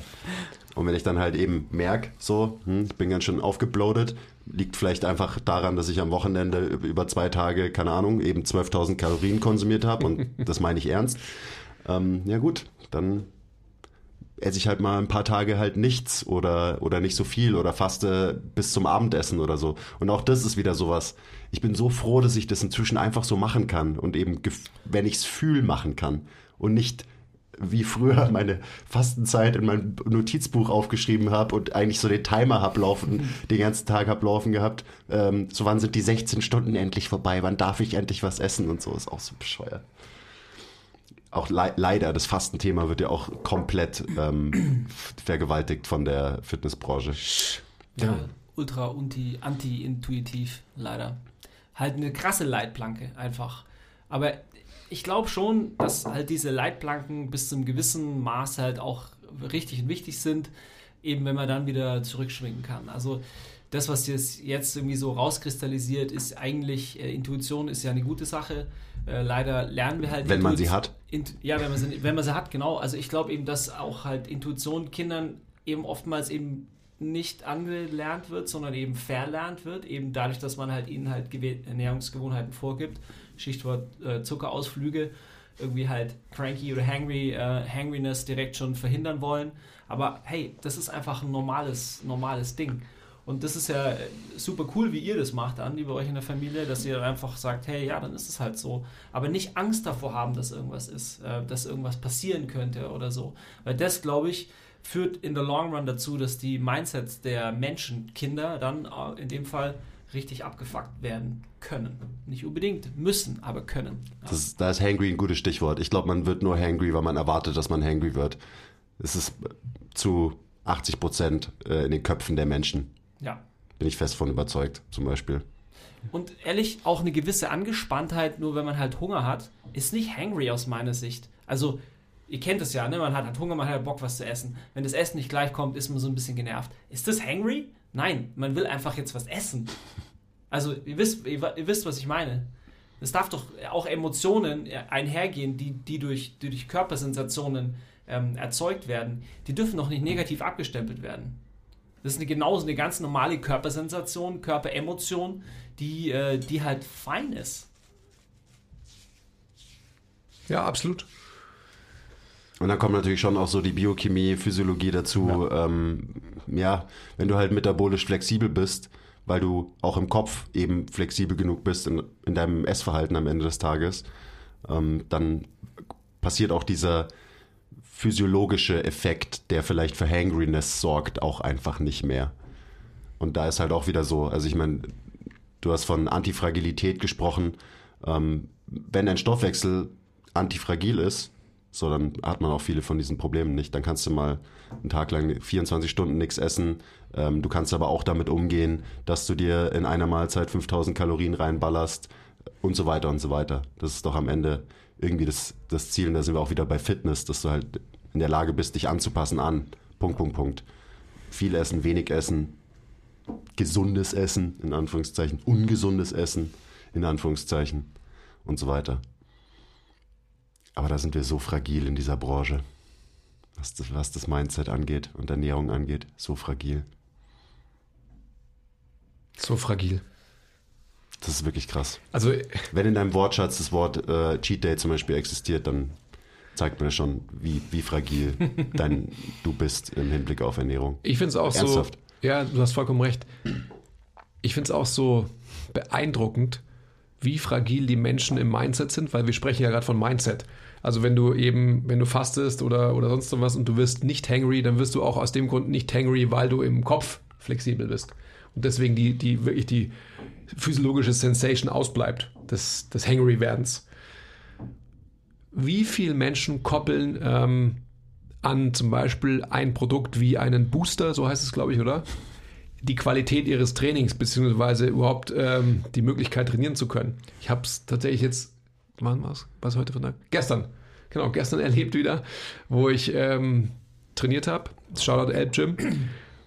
Und 0.75 0.87
wenn 0.87 0.95
ich 0.95 1.03
dann 1.03 1.19
halt 1.19 1.37
eben 1.37 1.67
merke, 1.71 2.11
so, 2.19 2.61
hm, 2.65 2.85
ich 2.85 2.97
bin 2.97 3.11
ganz 3.11 3.25
schön 3.25 3.41
aufgebloatet, 3.41 4.15
liegt 4.47 4.77
vielleicht 4.77 5.05
einfach 5.05 5.39
daran, 5.41 5.77
dass 5.77 5.89
ich 5.89 6.01
am 6.01 6.11
Wochenende 6.11 6.61
über 6.67 7.07
zwei 7.07 7.29
Tage, 7.29 7.71
keine 7.71 7.91
Ahnung, 7.91 8.21
eben 8.21 8.43
12.000 8.43 8.97
Kalorien 8.97 9.41
konsumiert 9.41 9.85
habe 9.85 10.07
und 10.07 10.27
das 10.39 10.61
meine 10.61 10.79
ich 10.79 10.87
ernst. 10.87 11.19
Ähm, 11.89 12.23
ja 12.25 12.39
gut, 12.39 12.67
dann 12.91 13.25
esse 14.41 14.59
ich 14.59 14.69
halt 14.69 14.81
mal 14.81 14.99
ein 14.99 15.09
paar 15.09 15.25
Tage 15.25 15.59
halt 15.59 15.77
nichts 15.77 16.27
oder, 16.27 16.79
oder 16.81 17.01
nicht 17.01 17.15
so 17.15 17.25
viel 17.25 17.55
oder 17.55 17.73
faste 17.73 18.43
bis 18.55 18.73
zum 18.73 18.87
Abendessen 18.87 19.39
oder 19.39 19.57
so. 19.57 19.77
Und 19.99 20.09
auch 20.11 20.23
das 20.23 20.45
ist 20.45 20.57
wieder 20.57 20.75
sowas. 20.75 21.15
Ich 21.51 21.61
bin 21.61 21.75
so 21.75 21.89
froh, 21.89 22.21
dass 22.21 22.37
ich 22.37 22.47
das 22.47 22.63
inzwischen 22.63 22.97
einfach 22.97 23.25
so 23.25 23.37
machen 23.37 23.67
kann 23.67 23.99
und 23.99 24.17
eben, 24.17 24.41
wenn 24.85 25.07
ich 25.07 25.15
es 25.15 25.25
fühl, 25.25 25.63
machen 25.63 25.97
kann 25.97 26.23
und 26.59 26.75
nicht 26.75 27.05
wie 27.59 27.85
früher 27.85 28.29
meine 28.33 28.61
Fastenzeit 28.87 29.57
in 29.57 29.67
meinem 29.67 29.97
Notizbuch 30.05 30.71
aufgeschrieben 30.71 31.31
habe 31.31 31.55
und 31.57 31.75
eigentlich 31.75 32.01
so 32.01 32.09
den 32.09 32.25
Timer 32.25 32.63
hab 32.63 32.77
laufen, 32.77 33.29
den 33.51 33.59
ganzen 33.59 33.87
Tag 33.87 34.09
hab 34.09 34.23
laufen 34.23 34.53
gehabt. 34.53 34.85
Ähm, 35.09 35.49
so 35.53 35.65
wann 35.65 35.81
sind 35.81 35.95
die 35.95 36.01
16 36.01 36.43
Stunden 36.43 36.77
endlich 36.77 37.09
vorbei? 37.09 37.43
Wann 37.43 37.57
darf 37.57 37.81
ich 37.81 37.95
endlich 37.95 38.23
was 38.23 38.39
essen 38.39 38.71
und 38.71 38.81
so 38.81 38.95
ist 38.95 39.09
auch 39.09 39.21
so 39.21 39.35
bescheuert 39.39 39.85
auch 41.31 41.49
le 41.49 41.73
leider, 41.77 42.13
das 42.13 42.27
Fastenthema 42.27 42.89
wird 42.89 43.01
ja 43.01 43.09
auch 43.09 43.43
komplett 43.43 44.05
ähm, 44.19 44.87
vergewaltigt 45.25 45.87
von 45.87 46.05
der 46.05 46.41
Fitnessbranche. 46.43 47.15
Ja, 47.97 48.17
ultra 48.57 48.95
anti-intuitiv, 49.41 50.63
leider. 50.77 51.17
Halt 51.81 51.97
eine 51.97 52.13
krasse 52.13 52.45
Leitplanke 52.45 53.11
einfach. 53.17 53.65
Aber 54.09 54.35
ich 54.91 55.03
glaube 55.03 55.29
schon, 55.29 55.77
dass 55.79 56.05
halt 56.05 56.31
diese 56.31 56.51
Leitplanken 56.51 57.31
bis 57.31 57.49
zum 57.49 57.65
gewissen 57.65 58.21
Maß 58.23 58.59
halt 58.59 58.79
auch 58.79 59.07
richtig 59.53 59.83
und 59.83 59.89
wichtig 59.89 60.21
sind, 60.21 60.51
eben 61.03 61.25
wenn 61.25 61.35
man 61.35 61.49
dann 61.49 61.67
wieder 61.67 62.03
zurückschwingen 62.03 62.63
kann. 62.63 62.89
Also 62.89 63.23
das, 63.71 63.89
was 63.89 64.07
jetzt 64.09 64.77
irgendwie 64.77 64.97
so 64.97 65.13
rauskristallisiert, 65.13 66.11
ist 66.11 66.37
eigentlich, 66.37 67.01
äh, 67.01 67.15
Intuition 67.15 67.69
ist 67.69 67.83
ja 67.85 67.93
eine 67.93 68.03
gute 68.03 68.27
Sache. 68.27 68.67
Äh, 69.07 69.23
leider 69.23 69.67
lernen 69.69 70.03
wir 70.03 70.11
halt. 70.11 70.29
Wenn 70.29 70.43
man 70.43 70.57
sie 70.57 70.71
hat. 70.71 70.93
Int 71.11 71.35
ja, 71.43 71.61
wenn 71.61 71.71
man, 71.71 71.79
sie, 71.79 72.03
wenn 72.03 72.15
man 72.15 72.25
sie 72.25 72.35
hat, 72.35 72.51
genau. 72.51 72.77
Also 72.77 72.97
ich 72.97 73.09
glaube 73.09 73.33
eben, 73.33 73.45
dass 73.45 73.71
auch 73.71 74.05
halt 74.05 74.27
Intuition 74.27 74.91
Kindern 74.91 75.41
eben 75.67 75.85
oftmals 75.85 76.31
eben 76.31 76.67
nicht 77.01 77.45
angelernt 77.45 78.31
wird, 78.31 78.49
sondern 78.49 78.75
eben 78.75 78.95
verlernt 78.95 79.65
wird, 79.65 79.85
eben 79.87 80.13
dadurch, 80.13 80.39
dass 80.39 80.57
man 80.57 80.71
halt 80.71 80.89
ihnen 80.89 81.11
halt 81.11 81.33
Ernährungsgewohnheiten 81.33 82.53
vorgibt. 82.53 83.01
Stichwort 83.37 83.89
äh, 84.05 84.23
Zuckerausflüge, 84.23 85.11
irgendwie 85.59 85.89
halt 85.89 86.15
cranky 86.31 86.73
oder 86.73 86.87
hangry, 86.87 87.33
äh, 87.33 87.63
Hangriness 87.67 88.27
direkt 88.27 88.57
schon 88.57 88.75
verhindern 88.75 89.21
wollen. 89.23 89.53
Aber 89.89 90.21
hey, 90.25 90.55
das 90.61 90.77
ist 90.77 90.91
einfach 90.91 91.23
ein 91.23 91.33
normales, 91.33 92.05
normales 92.05 92.55
Ding. 92.55 92.83
Und 93.27 93.45
das 93.45 93.57
ist 93.57 93.69
ja 93.69 93.97
super 94.37 94.67
cool, 94.75 94.93
wie 94.93 94.99
ihr 94.99 95.17
das 95.17 95.33
macht, 95.33 95.61
Andi, 95.61 95.85
bei 95.85 95.93
euch 95.93 96.09
in 96.09 96.15
der 96.15 96.23
Familie, 96.23 96.67
dass 96.67 96.85
ihr 96.85 97.01
einfach 97.03 97.37
sagt, 97.37 97.69
hey, 97.69 97.87
ja, 97.87 98.01
dann 98.01 98.15
ist 98.15 98.29
es 98.29 98.41
halt 98.41 98.59
so. 98.59 98.85
Aber 99.13 99.29
nicht 99.29 99.57
Angst 99.57 99.87
davor 99.87 100.15
haben, 100.15 100.35
dass 100.35 100.53
irgendwas 100.53 100.89
ist, 100.89 101.23
äh, 101.23 101.45
dass 101.47 101.65
irgendwas 101.65 101.97
passieren 101.97 102.47
könnte 102.47 102.91
oder 102.91 103.11
so. 103.11 103.35
Weil 103.65 103.77
das, 103.77 104.03
glaube 104.03 104.31
ich, 104.31 104.51
führt 104.83 105.19
in 105.19 105.35
der 105.35 105.43
Long 105.43 105.75
Run 105.75 105.87
dazu, 105.87 106.17
dass 106.17 106.39
die 106.39 106.59
Mindsets 106.59 107.21
der 107.21 107.53
Menschen, 107.53 108.13
Kinder, 108.15 108.59
dann 108.59 108.87
äh, 108.87 109.21
in 109.21 109.29
dem 109.29 109.45
Fall 109.45 109.75
richtig 110.15 110.45
abgefuckt 110.45 111.03
werden 111.03 111.45
können. 111.61 111.99
Nicht 112.27 112.45
unbedingt 112.45 112.97
müssen, 112.99 113.43
aber 113.43 113.63
können. 113.63 114.05
Das, 114.29 114.57
da 114.57 114.71
ist 114.71 114.81
hangry 114.81 115.11
ein 115.11 115.17
gutes 115.17 115.39
Stichwort. 115.39 115.79
Ich 115.79 115.91
glaube, 115.91 116.09
man 116.09 116.27
wird 116.27 116.43
nur 116.43 116.59
hangry, 116.59 116.93
weil 116.93 117.03
man 117.03 117.17
erwartet, 117.17 117.57
dass 117.57 117.69
man 117.69 117.85
hangry 117.85 118.15
wird. 118.15 118.39
Es 118.99 119.15
ist 119.15 119.35
zu 119.95 120.39
80 120.65 121.01
Prozent 121.01 121.53
äh, 121.67 121.85
in 121.85 121.91
den 121.91 122.03
Köpfen 122.03 122.37
der 122.37 122.47
Menschen. 122.47 122.91
Ja. 123.21 123.41
Bin 123.79 123.89
ich 123.89 123.97
fest 123.97 124.15
von 124.17 124.29
überzeugt, 124.29 124.83
zum 124.91 125.05
Beispiel. 125.05 125.43
Und 126.13 126.33
ehrlich, 126.45 126.79
auch 126.85 127.01
eine 127.01 127.13
gewisse 127.13 127.51
Angespanntheit, 127.51 128.41
nur 128.41 128.55
wenn 128.55 128.65
man 128.65 128.79
halt 128.79 129.01
Hunger 129.01 129.27
hat, 129.27 129.51
ist 129.73 129.93
nicht 129.93 130.17
hangry 130.17 130.51
aus 130.51 130.67
meiner 130.67 130.95
Sicht. 130.95 131.29
Also, 131.47 131.79
ihr 132.31 132.41
kennt 132.41 132.63
es 132.63 132.73
ja, 132.73 132.89
ne? 132.89 132.99
man 132.99 133.15
hat, 133.15 133.27
hat 133.27 133.39
Hunger, 133.39 133.57
man 133.57 133.69
hat 133.69 133.85
Bock, 133.85 134.01
was 134.01 134.17
zu 134.17 134.25
essen. 134.25 134.57
Wenn 134.73 134.85
das 134.85 134.93
Essen 134.93 135.17
nicht 135.17 135.29
gleich 135.29 135.53
kommt, 135.53 135.77
ist 135.77 135.89
man 135.89 135.99
so 135.99 136.09
ein 136.09 136.15
bisschen 136.15 136.37
genervt. 136.37 136.71
Ist 136.89 137.09
das 137.09 137.25
hangry? 137.25 137.69
Nein, 137.93 138.33
man 138.37 138.55
will 138.55 138.67
einfach 138.67 138.97
jetzt 138.97 139.15
was 139.15 139.27
essen. 139.27 139.69
Also 140.49 140.75
ihr 140.85 140.97
wisst, 140.97 141.27
ihr, 141.27 141.57
ihr 141.57 141.67
wisst, 141.67 141.85
was 141.87 141.99
ich 141.99 142.07
meine. 142.07 142.47
Es 143.01 143.13
darf 143.13 143.29
doch 143.29 143.47
auch 143.71 143.87
Emotionen 143.87 144.69
einhergehen, 144.91 145.57
die, 145.57 145.73
die, 145.73 145.99
durch, 145.99 146.39
die 146.39 146.51
durch 146.51 146.69
Körpersensationen 146.69 147.75
ähm, 148.07 148.37
erzeugt 148.37 148.87
werden. 148.87 149.25
Die 149.47 149.55
dürfen 149.55 149.77
doch 149.77 149.89
nicht 149.89 150.03
negativ 150.03 150.43
abgestempelt 150.43 151.03
werden. 151.03 151.41
Das 152.03 152.13
ist 152.13 152.19
eine, 152.19 152.27
genauso 152.27 152.65
eine 152.65 152.75
ganz 152.75 153.01
normale 153.01 153.41
Körpersensation, 153.41 154.41
Körperemotion, 154.41 155.43
die, 155.79 156.13
äh, 156.13 156.39
die 156.39 156.63
halt 156.63 156.85
fein 156.85 157.33
ist. 157.33 157.69
Ja, 160.49 160.65
absolut. 160.65 161.07
Und 162.61 162.69
dann 162.69 162.79
kommt 162.79 162.95
natürlich 162.95 163.21
schon 163.21 163.39
auch 163.39 163.49
so 163.49 163.63
die 163.63 163.73
Biochemie, 163.73 164.37
Physiologie 164.37 164.91
dazu. 164.91 165.49
Ja, 165.51 165.65
ähm, 165.65 166.11
ja 166.47 166.87
wenn 167.17 167.27
du 167.27 167.37
halt 167.37 167.53
metabolisch 167.53 168.05
flexibel 168.05 168.51
bist, 168.51 168.91
weil 169.25 169.41
du 169.41 169.75
auch 169.81 169.97
im 169.97 170.11
Kopf 170.11 170.45
eben 170.53 170.87
flexibel 170.87 171.37
genug 171.37 171.65
bist 171.65 171.87
in, 171.87 172.03
in 172.27 172.35
deinem 172.35 172.67
Essverhalten 172.67 173.17
am 173.17 173.27
Ende 173.27 173.47
des 173.47 173.59
Tages, 173.59 174.05
ähm, 174.69 175.05
dann 175.09 175.47
passiert 176.21 176.53
auch 176.53 176.63
dieser 176.63 177.09
physiologische 177.83 178.85
Effekt, 178.85 179.51
der 179.51 179.63
vielleicht 179.63 179.97
für 179.97 180.09
Hangriness 180.09 180.83
sorgt, 180.83 181.23
auch 181.23 181.41
einfach 181.41 181.81
nicht 181.81 182.05
mehr. 182.05 182.33
Und 183.19 183.39
da 183.39 183.49
ist 183.49 183.59
halt 183.61 183.73
auch 183.73 183.87
wieder 183.87 184.05
so, 184.05 184.27
also 184.27 184.47
ich 184.47 184.55
meine, 184.55 184.83
du 185.63 185.73
hast 185.73 185.85
von 185.85 186.09
Antifragilität 186.09 187.01
gesprochen. 187.01 187.55
Ähm, 188.07 188.49
wenn 188.67 189.07
dein 189.07 189.17
Stoffwechsel 189.17 189.89
antifragil 190.35 190.99
ist, 190.99 191.33
so, 191.73 191.89
dann 191.89 192.13
hat 192.23 192.41
man 192.41 192.51
auch 192.51 192.61
viele 192.61 192.83
von 192.83 192.99
diesen 192.99 193.17
Problemen 193.17 193.55
nicht. 193.55 193.75
Dann 193.75 193.83
kannst 193.83 194.05
du 194.07 194.11
mal 194.11 194.41
einen 194.71 194.89
Tag 194.89 195.11
lang 195.13 195.41
24 195.41 195.91
Stunden 195.91 196.19
nichts 196.19 196.37
essen. 196.39 196.79
Ähm, 197.15 197.43
du 197.43 197.49
kannst 197.49 197.73
aber 197.73 197.89
auch 197.89 198.03
damit 198.03 198.29
umgehen, 198.29 198.83
dass 199.07 199.27
du 199.27 199.35
dir 199.35 199.73
in 199.73 199.87
einer 199.87 200.07
Mahlzeit 200.07 200.51
5000 200.51 200.97
Kalorien 200.97 201.35
reinballerst 201.35 202.09
und 202.61 202.75
so 202.75 202.87
weiter 202.87 203.09
und 203.09 203.21
so 203.21 203.31
weiter. 203.31 203.63
Das 203.79 203.95
ist 203.95 204.05
doch 204.05 204.17
am 204.17 204.29
Ende 204.29 204.65
irgendwie 204.99 205.27
das, 205.27 205.55
das 205.69 205.91
Ziel. 205.91 206.09
Und 206.09 206.15
da 206.15 206.23
sind 206.23 206.35
wir 206.35 206.41
auch 206.41 206.51
wieder 206.51 206.67
bei 206.67 206.79
Fitness, 206.79 207.25
dass 207.25 207.43
du 207.43 207.51
halt 207.51 207.81
in 208.13 208.21
der 208.21 208.29
Lage 208.29 208.53
bist, 208.53 208.75
dich 208.75 208.89
anzupassen 208.89 209.39
an. 209.39 209.67
Punkt, 210.01 210.19
Punkt, 210.19 210.35
Punkt. 210.35 210.65
Viel 211.31 211.55
essen, 211.55 211.85
wenig 211.85 212.11
essen, 212.11 212.55
gesundes 213.55 214.13
Essen, 214.13 214.59
in 214.63 214.73
Anführungszeichen, 214.73 215.39
ungesundes 215.45 216.11
Essen, 216.11 216.53
in 216.93 217.05
Anführungszeichen 217.05 217.93
und 218.45 218.59
so 218.59 218.67
weiter. 218.67 219.01
Aber 220.75 220.89
da 220.89 220.99
sind 220.99 221.15
wir 221.15 221.25
so 221.25 221.39
fragil 221.39 221.87
in 221.87 221.97
dieser 221.97 222.17
Branche, 222.17 222.61
was 223.57 223.75
das, 223.75 223.93
was 223.93 224.13
das 224.13 224.27
Mindset 224.27 224.69
angeht 224.69 225.11
und 225.15 225.31
Ernährung 225.31 225.71
angeht, 225.71 226.07
so 226.17 226.37
fragil. 226.37 226.85
So 229.37 229.57
fragil. 229.57 230.01
Das 231.21 231.29
ist 231.29 231.45
wirklich 231.45 231.69
krass. 231.69 232.01
Also, 232.13 232.33
wenn 232.73 232.87
in 232.87 232.95
deinem 232.95 233.13
Wortschatz 233.13 233.59
das 233.59 233.73
Wort 233.73 234.09
äh, 234.09 234.41
Cheat 234.41 234.65
Day 234.65 234.77
zum 234.77 234.91
Beispiel 234.91 235.17
existiert, 235.17 235.67
dann 235.67 235.91
zeigt 236.55 236.81
mir 236.81 236.91
schon, 236.91 237.23
wie, 237.33 237.61
wie 237.71 237.83
fragil 237.83 238.35
dein, 238.75 239.09
du 239.43 239.53
bist 239.53 239.91
im 239.91 240.11
Hinblick 240.11 240.43
auf 240.43 240.57
Ernährung. 240.59 240.99
Ich 241.03 241.19
finde 241.19 241.31
es 241.31 241.37
auch 241.37 241.55
Ernsthaft. 241.55 241.95
so. 241.95 242.27
Ja, 242.27 242.45
du 242.45 242.61
hast 242.61 242.73
vollkommen 242.73 243.01
recht. 243.01 243.27
Ich 244.43 244.55
finde 244.55 244.69
es 244.69 244.71
auch 244.71 244.87
so 244.87 245.27
beeindruckend, 245.73 246.63
wie 247.21 247.39
fragil 247.39 247.87
die 247.87 247.97
Menschen 247.97 248.39
im 248.39 248.51
Mindset 248.51 248.93
sind, 248.93 249.13
weil 249.13 249.27
wir 249.27 249.33
sprechen 249.33 249.63
ja 249.63 249.71
gerade 249.71 249.85
von 249.85 249.99
Mindset. 249.99 250.45
Also 250.83 251.03
wenn 251.03 251.15
du 251.15 251.35
eben, 251.35 251.83
wenn 251.87 251.99
du 251.99 252.07
fastest 252.07 252.63
oder, 252.63 252.95
oder 252.95 253.11
sonst 253.11 253.39
was 253.41 253.57
und 253.57 253.69
du 253.69 253.77
wirst 253.77 254.05
nicht 254.05 254.29
hangry, 254.31 254.63
dann 254.63 254.79
wirst 254.79 254.95
du 254.95 255.03
auch 255.03 255.17
aus 255.19 255.33
dem 255.33 255.49
Grund 255.49 255.69
nicht 255.69 255.93
hangry, 255.93 256.31
weil 256.31 256.49
du 256.49 256.63
im 256.63 256.85
Kopf 256.85 257.21
flexibel 257.39 257.87
bist. 257.89 258.15
Und 258.55 258.65
deswegen 258.65 258.95
die, 258.95 259.15
die 259.17 259.45
wirklich 259.45 259.67
die 259.67 259.93
physiologische 260.57 261.13
Sensation 261.13 261.69
ausbleibt, 261.69 262.31
des, 262.51 262.89
des 262.89 263.07
Hangry-Werdens. 263.07 263.87
Wie 265.53 265.85
viele 265.85 266.15
Menschen 266.15 266.63
koppeln 266.63 267.19
ähm, 267.23 267.77
an 268.43 268.73
zum 268.73 268.91
Beispiel 268.91 269.45
ein 269.45 269.75
Produkt 269.75 270.19
wie 270.19 270.39
einen 270.39 270.71
Booster, 270.71 271.15
so 271.15 271.29
heißt 271.29 271.43
es, 271.43 271.53
glaube 271.53 271.75
ich, 271.75 271.81
oder? 271.81 272.03
Die 272.83 272.95
Qualität 272.95 273.47
ihres 273.47 273.75
Trainings, 273.75 274.15
beziehungsweise 274.15 274.87
überhaupt 274.87 275.33
ähm, 275.37 275.85
die 275.95 276.03
Möglichkeit 276.03 276.49
trainieren 276.49 276.77
zu 276.77 276.89
können. 276.89 277.19
Ich 277.41 277.51
habe 277.51 277.63
es 277.63 277.85
tatsächlich 277.87 278.23
jetzt, 278.23 278.53
wann 278.99 279.23
war 279.23 279.33
es? 279.33 279.47
Was 279.61 279.77
heute 279.77 279.93
von 279.93 280.03
der? 280.03 280.15
Gestern. 280.31 280.67
Genau, 281.11 281.31
gestern 281.31 281.61
erlebt 281.61 281.95
wieder, 281.95 282.23
wo 282.69 282.89
ich 282.89 283.15
ähm, 283.15 283.71
trainiert 284.15 284.47
habe. 284.47 284.71
Shoutout 284.99 285.33
Elb 285.33 285.53
Gym. 285.53 285.77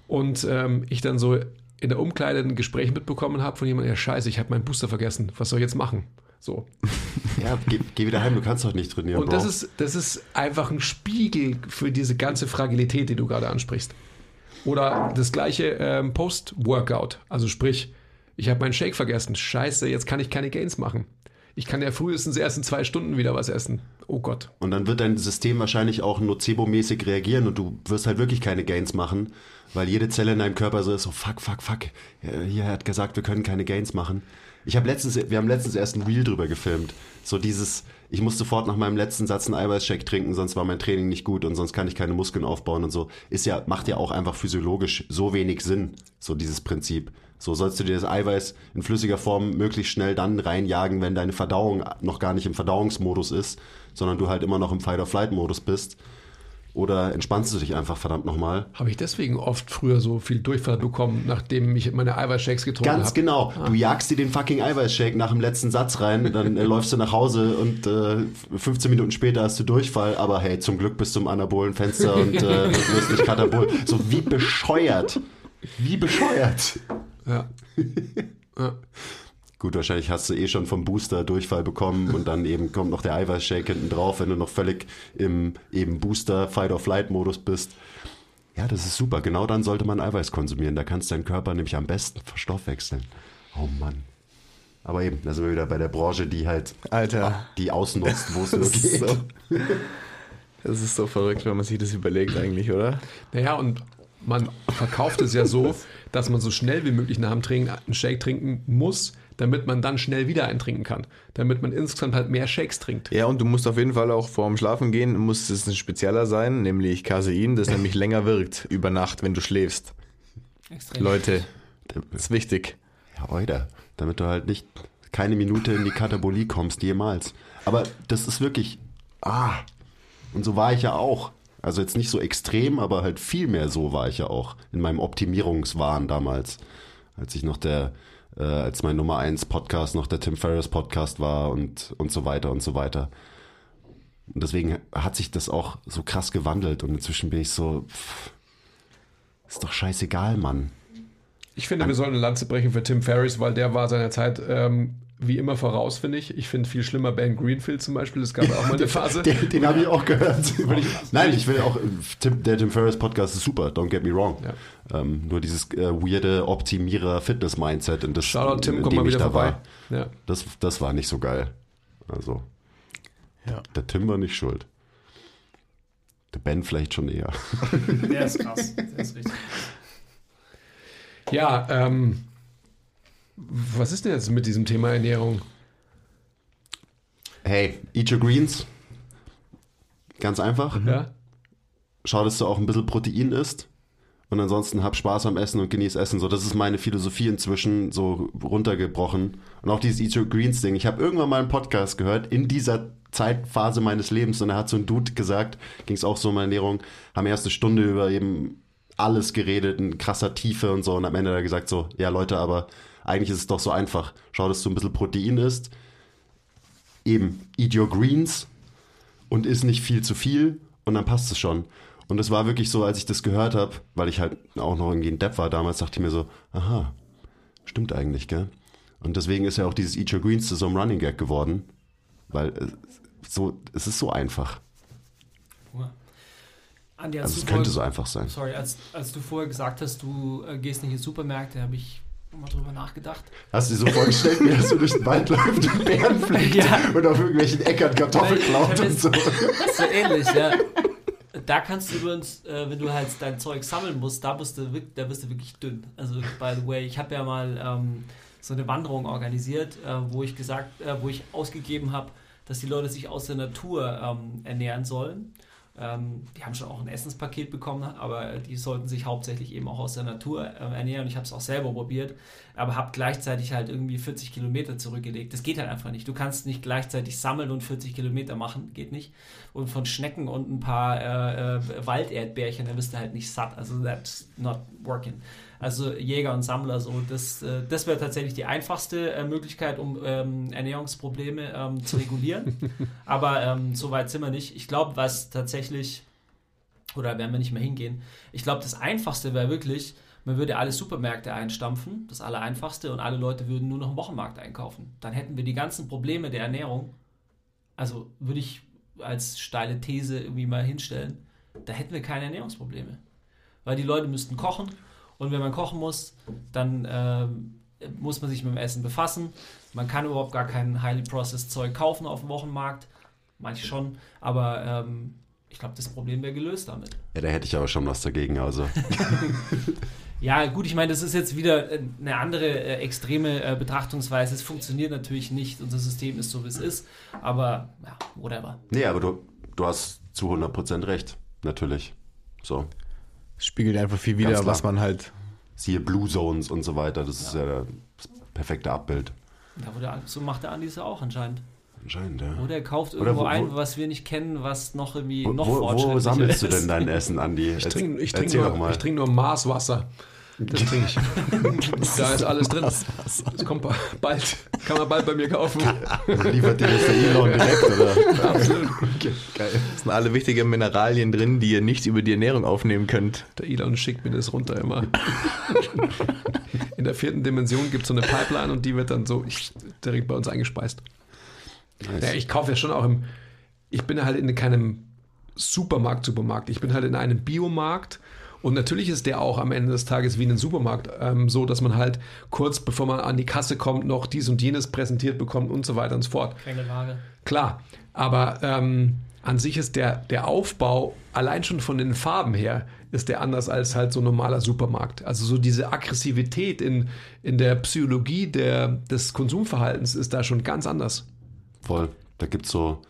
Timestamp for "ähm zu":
291.55-291.95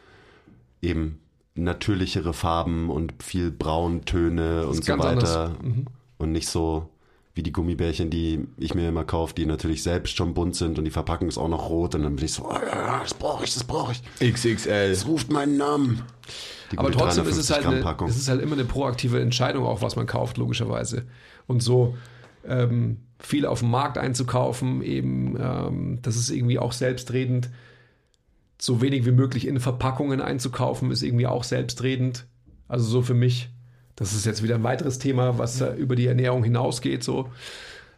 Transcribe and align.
eben 0.81 1.19
natürlichere 1.55 2.33
Farben 2.33 2.89
und 2.89 3.13
viel 3.21 3.51
Brauntöne 3.51 4.67
und 4.67 4.83
so 4.83 4.97
weiter. 4.97 5.55
Mhm. 5.61 5.85
Und 6.17 6.31
nicht 6.31 6.47
so 6.47 6.89
wie 7.35 7.43
die 7.43 7.51
Gummibärchen, 7.51 8.09
die 8.09 8.47
ich 8.57 8.75
mir 8.75 8.89
immer 8.89 9.05
kaufe, 9.05 9.33
die 9.33 9.45
natürlich 9.45 9.81
selbst 9.81 10.15
schon 10.15 10.33
bunt 10.33 10.55
sind 10.55 10.77
und 10.77 10.85
die 10.85 10.91
Verpackung 10.91 11.27
ist 11.27 11.39
auch 11.39 11.47
noch 11.47 11.69
rot 11.69 11.95
und 11.95 12.03
dann 12.03 12.15
bin 12.15 12.25
ich 12.25 12.33
so, 12.33 12.47
oh, 12.47 12.53
das 13.01 13.15
brauche 13.15 13.43
ich, 13.43 13.53
das 13.53 13.63
brauche 13.63 13.93
ich. 13.93 14.33
XXL. 14.33 14.91
Es 14.91 15.07
ruft 15.07 15.31
meinen 15.31 15.57
Namen. 15.57 16.03
Die 16.71 16.77
Aber 16.77 16.91
trotzdem 16.91 17.27
ist 17.27 17.37
es 17.37 17.47
350 17.47 17.85
halt, 17.85 17.99
eine, 17.99 18.09
es 18.09 18.17
ist 18.17 18.29
halt 18.29 18.41
immer 18.41 18.53
eine 18.53 18.65
proaktive 18.65 19.19
Entscheidung, 19.19 19.65
auch 19.65 19.81
was 19.81 19.95
man 19.95 20.05
kauft, 20.05 20.37
logischerweise. 20.37 21.05
Und 21.47 21.63
so 21.63 21.95
ähm, 22.47 22.97
viel 23.19 23.45
auf 23.45 23.59
dem 23.59 23.71
Markt 23.71 23.97
einzukaufen, 23.97 24.81
eben, 24.83 25.35
ähm, 25.39 25.99
das 26.01 26.15
ist 26.15 26.29
irgendwie 26.29 26.59
auch 26.59 26.71
selbstredend. 26.71 27.49
So 28.64 28.80
wenig 28.80 29.05
wie 29.05 29.11
möglich 29.11 29.45
in 29.45 29.59
Verpackungen 29.59 30.22
einzukaufen, 30.22 30.89
ist 30.89 31.03
irgendwie 31.03 31.28
auch 31.28 31.43
selbstredend. 31.43 32.28
Also 32.70 32.86
so 32.86 33.01
für 33.01 33.14
mich. 33.14 33.49
Das 33.97 34.14
ist 34.14 34.26
jetzt 34.26 34.41
wieder 34.41 34.55
ein 34.55 34.64
weiteres 34.64 34.99
Thema, 34.99 35.38
was 35.38 35.59
äh, 35.59 35.74
über 35.74 35.97
die 35.97 36.07
Ernährung 36.07 36.45
hinausgeht. 36.45 37.03
So. 37.03 37.30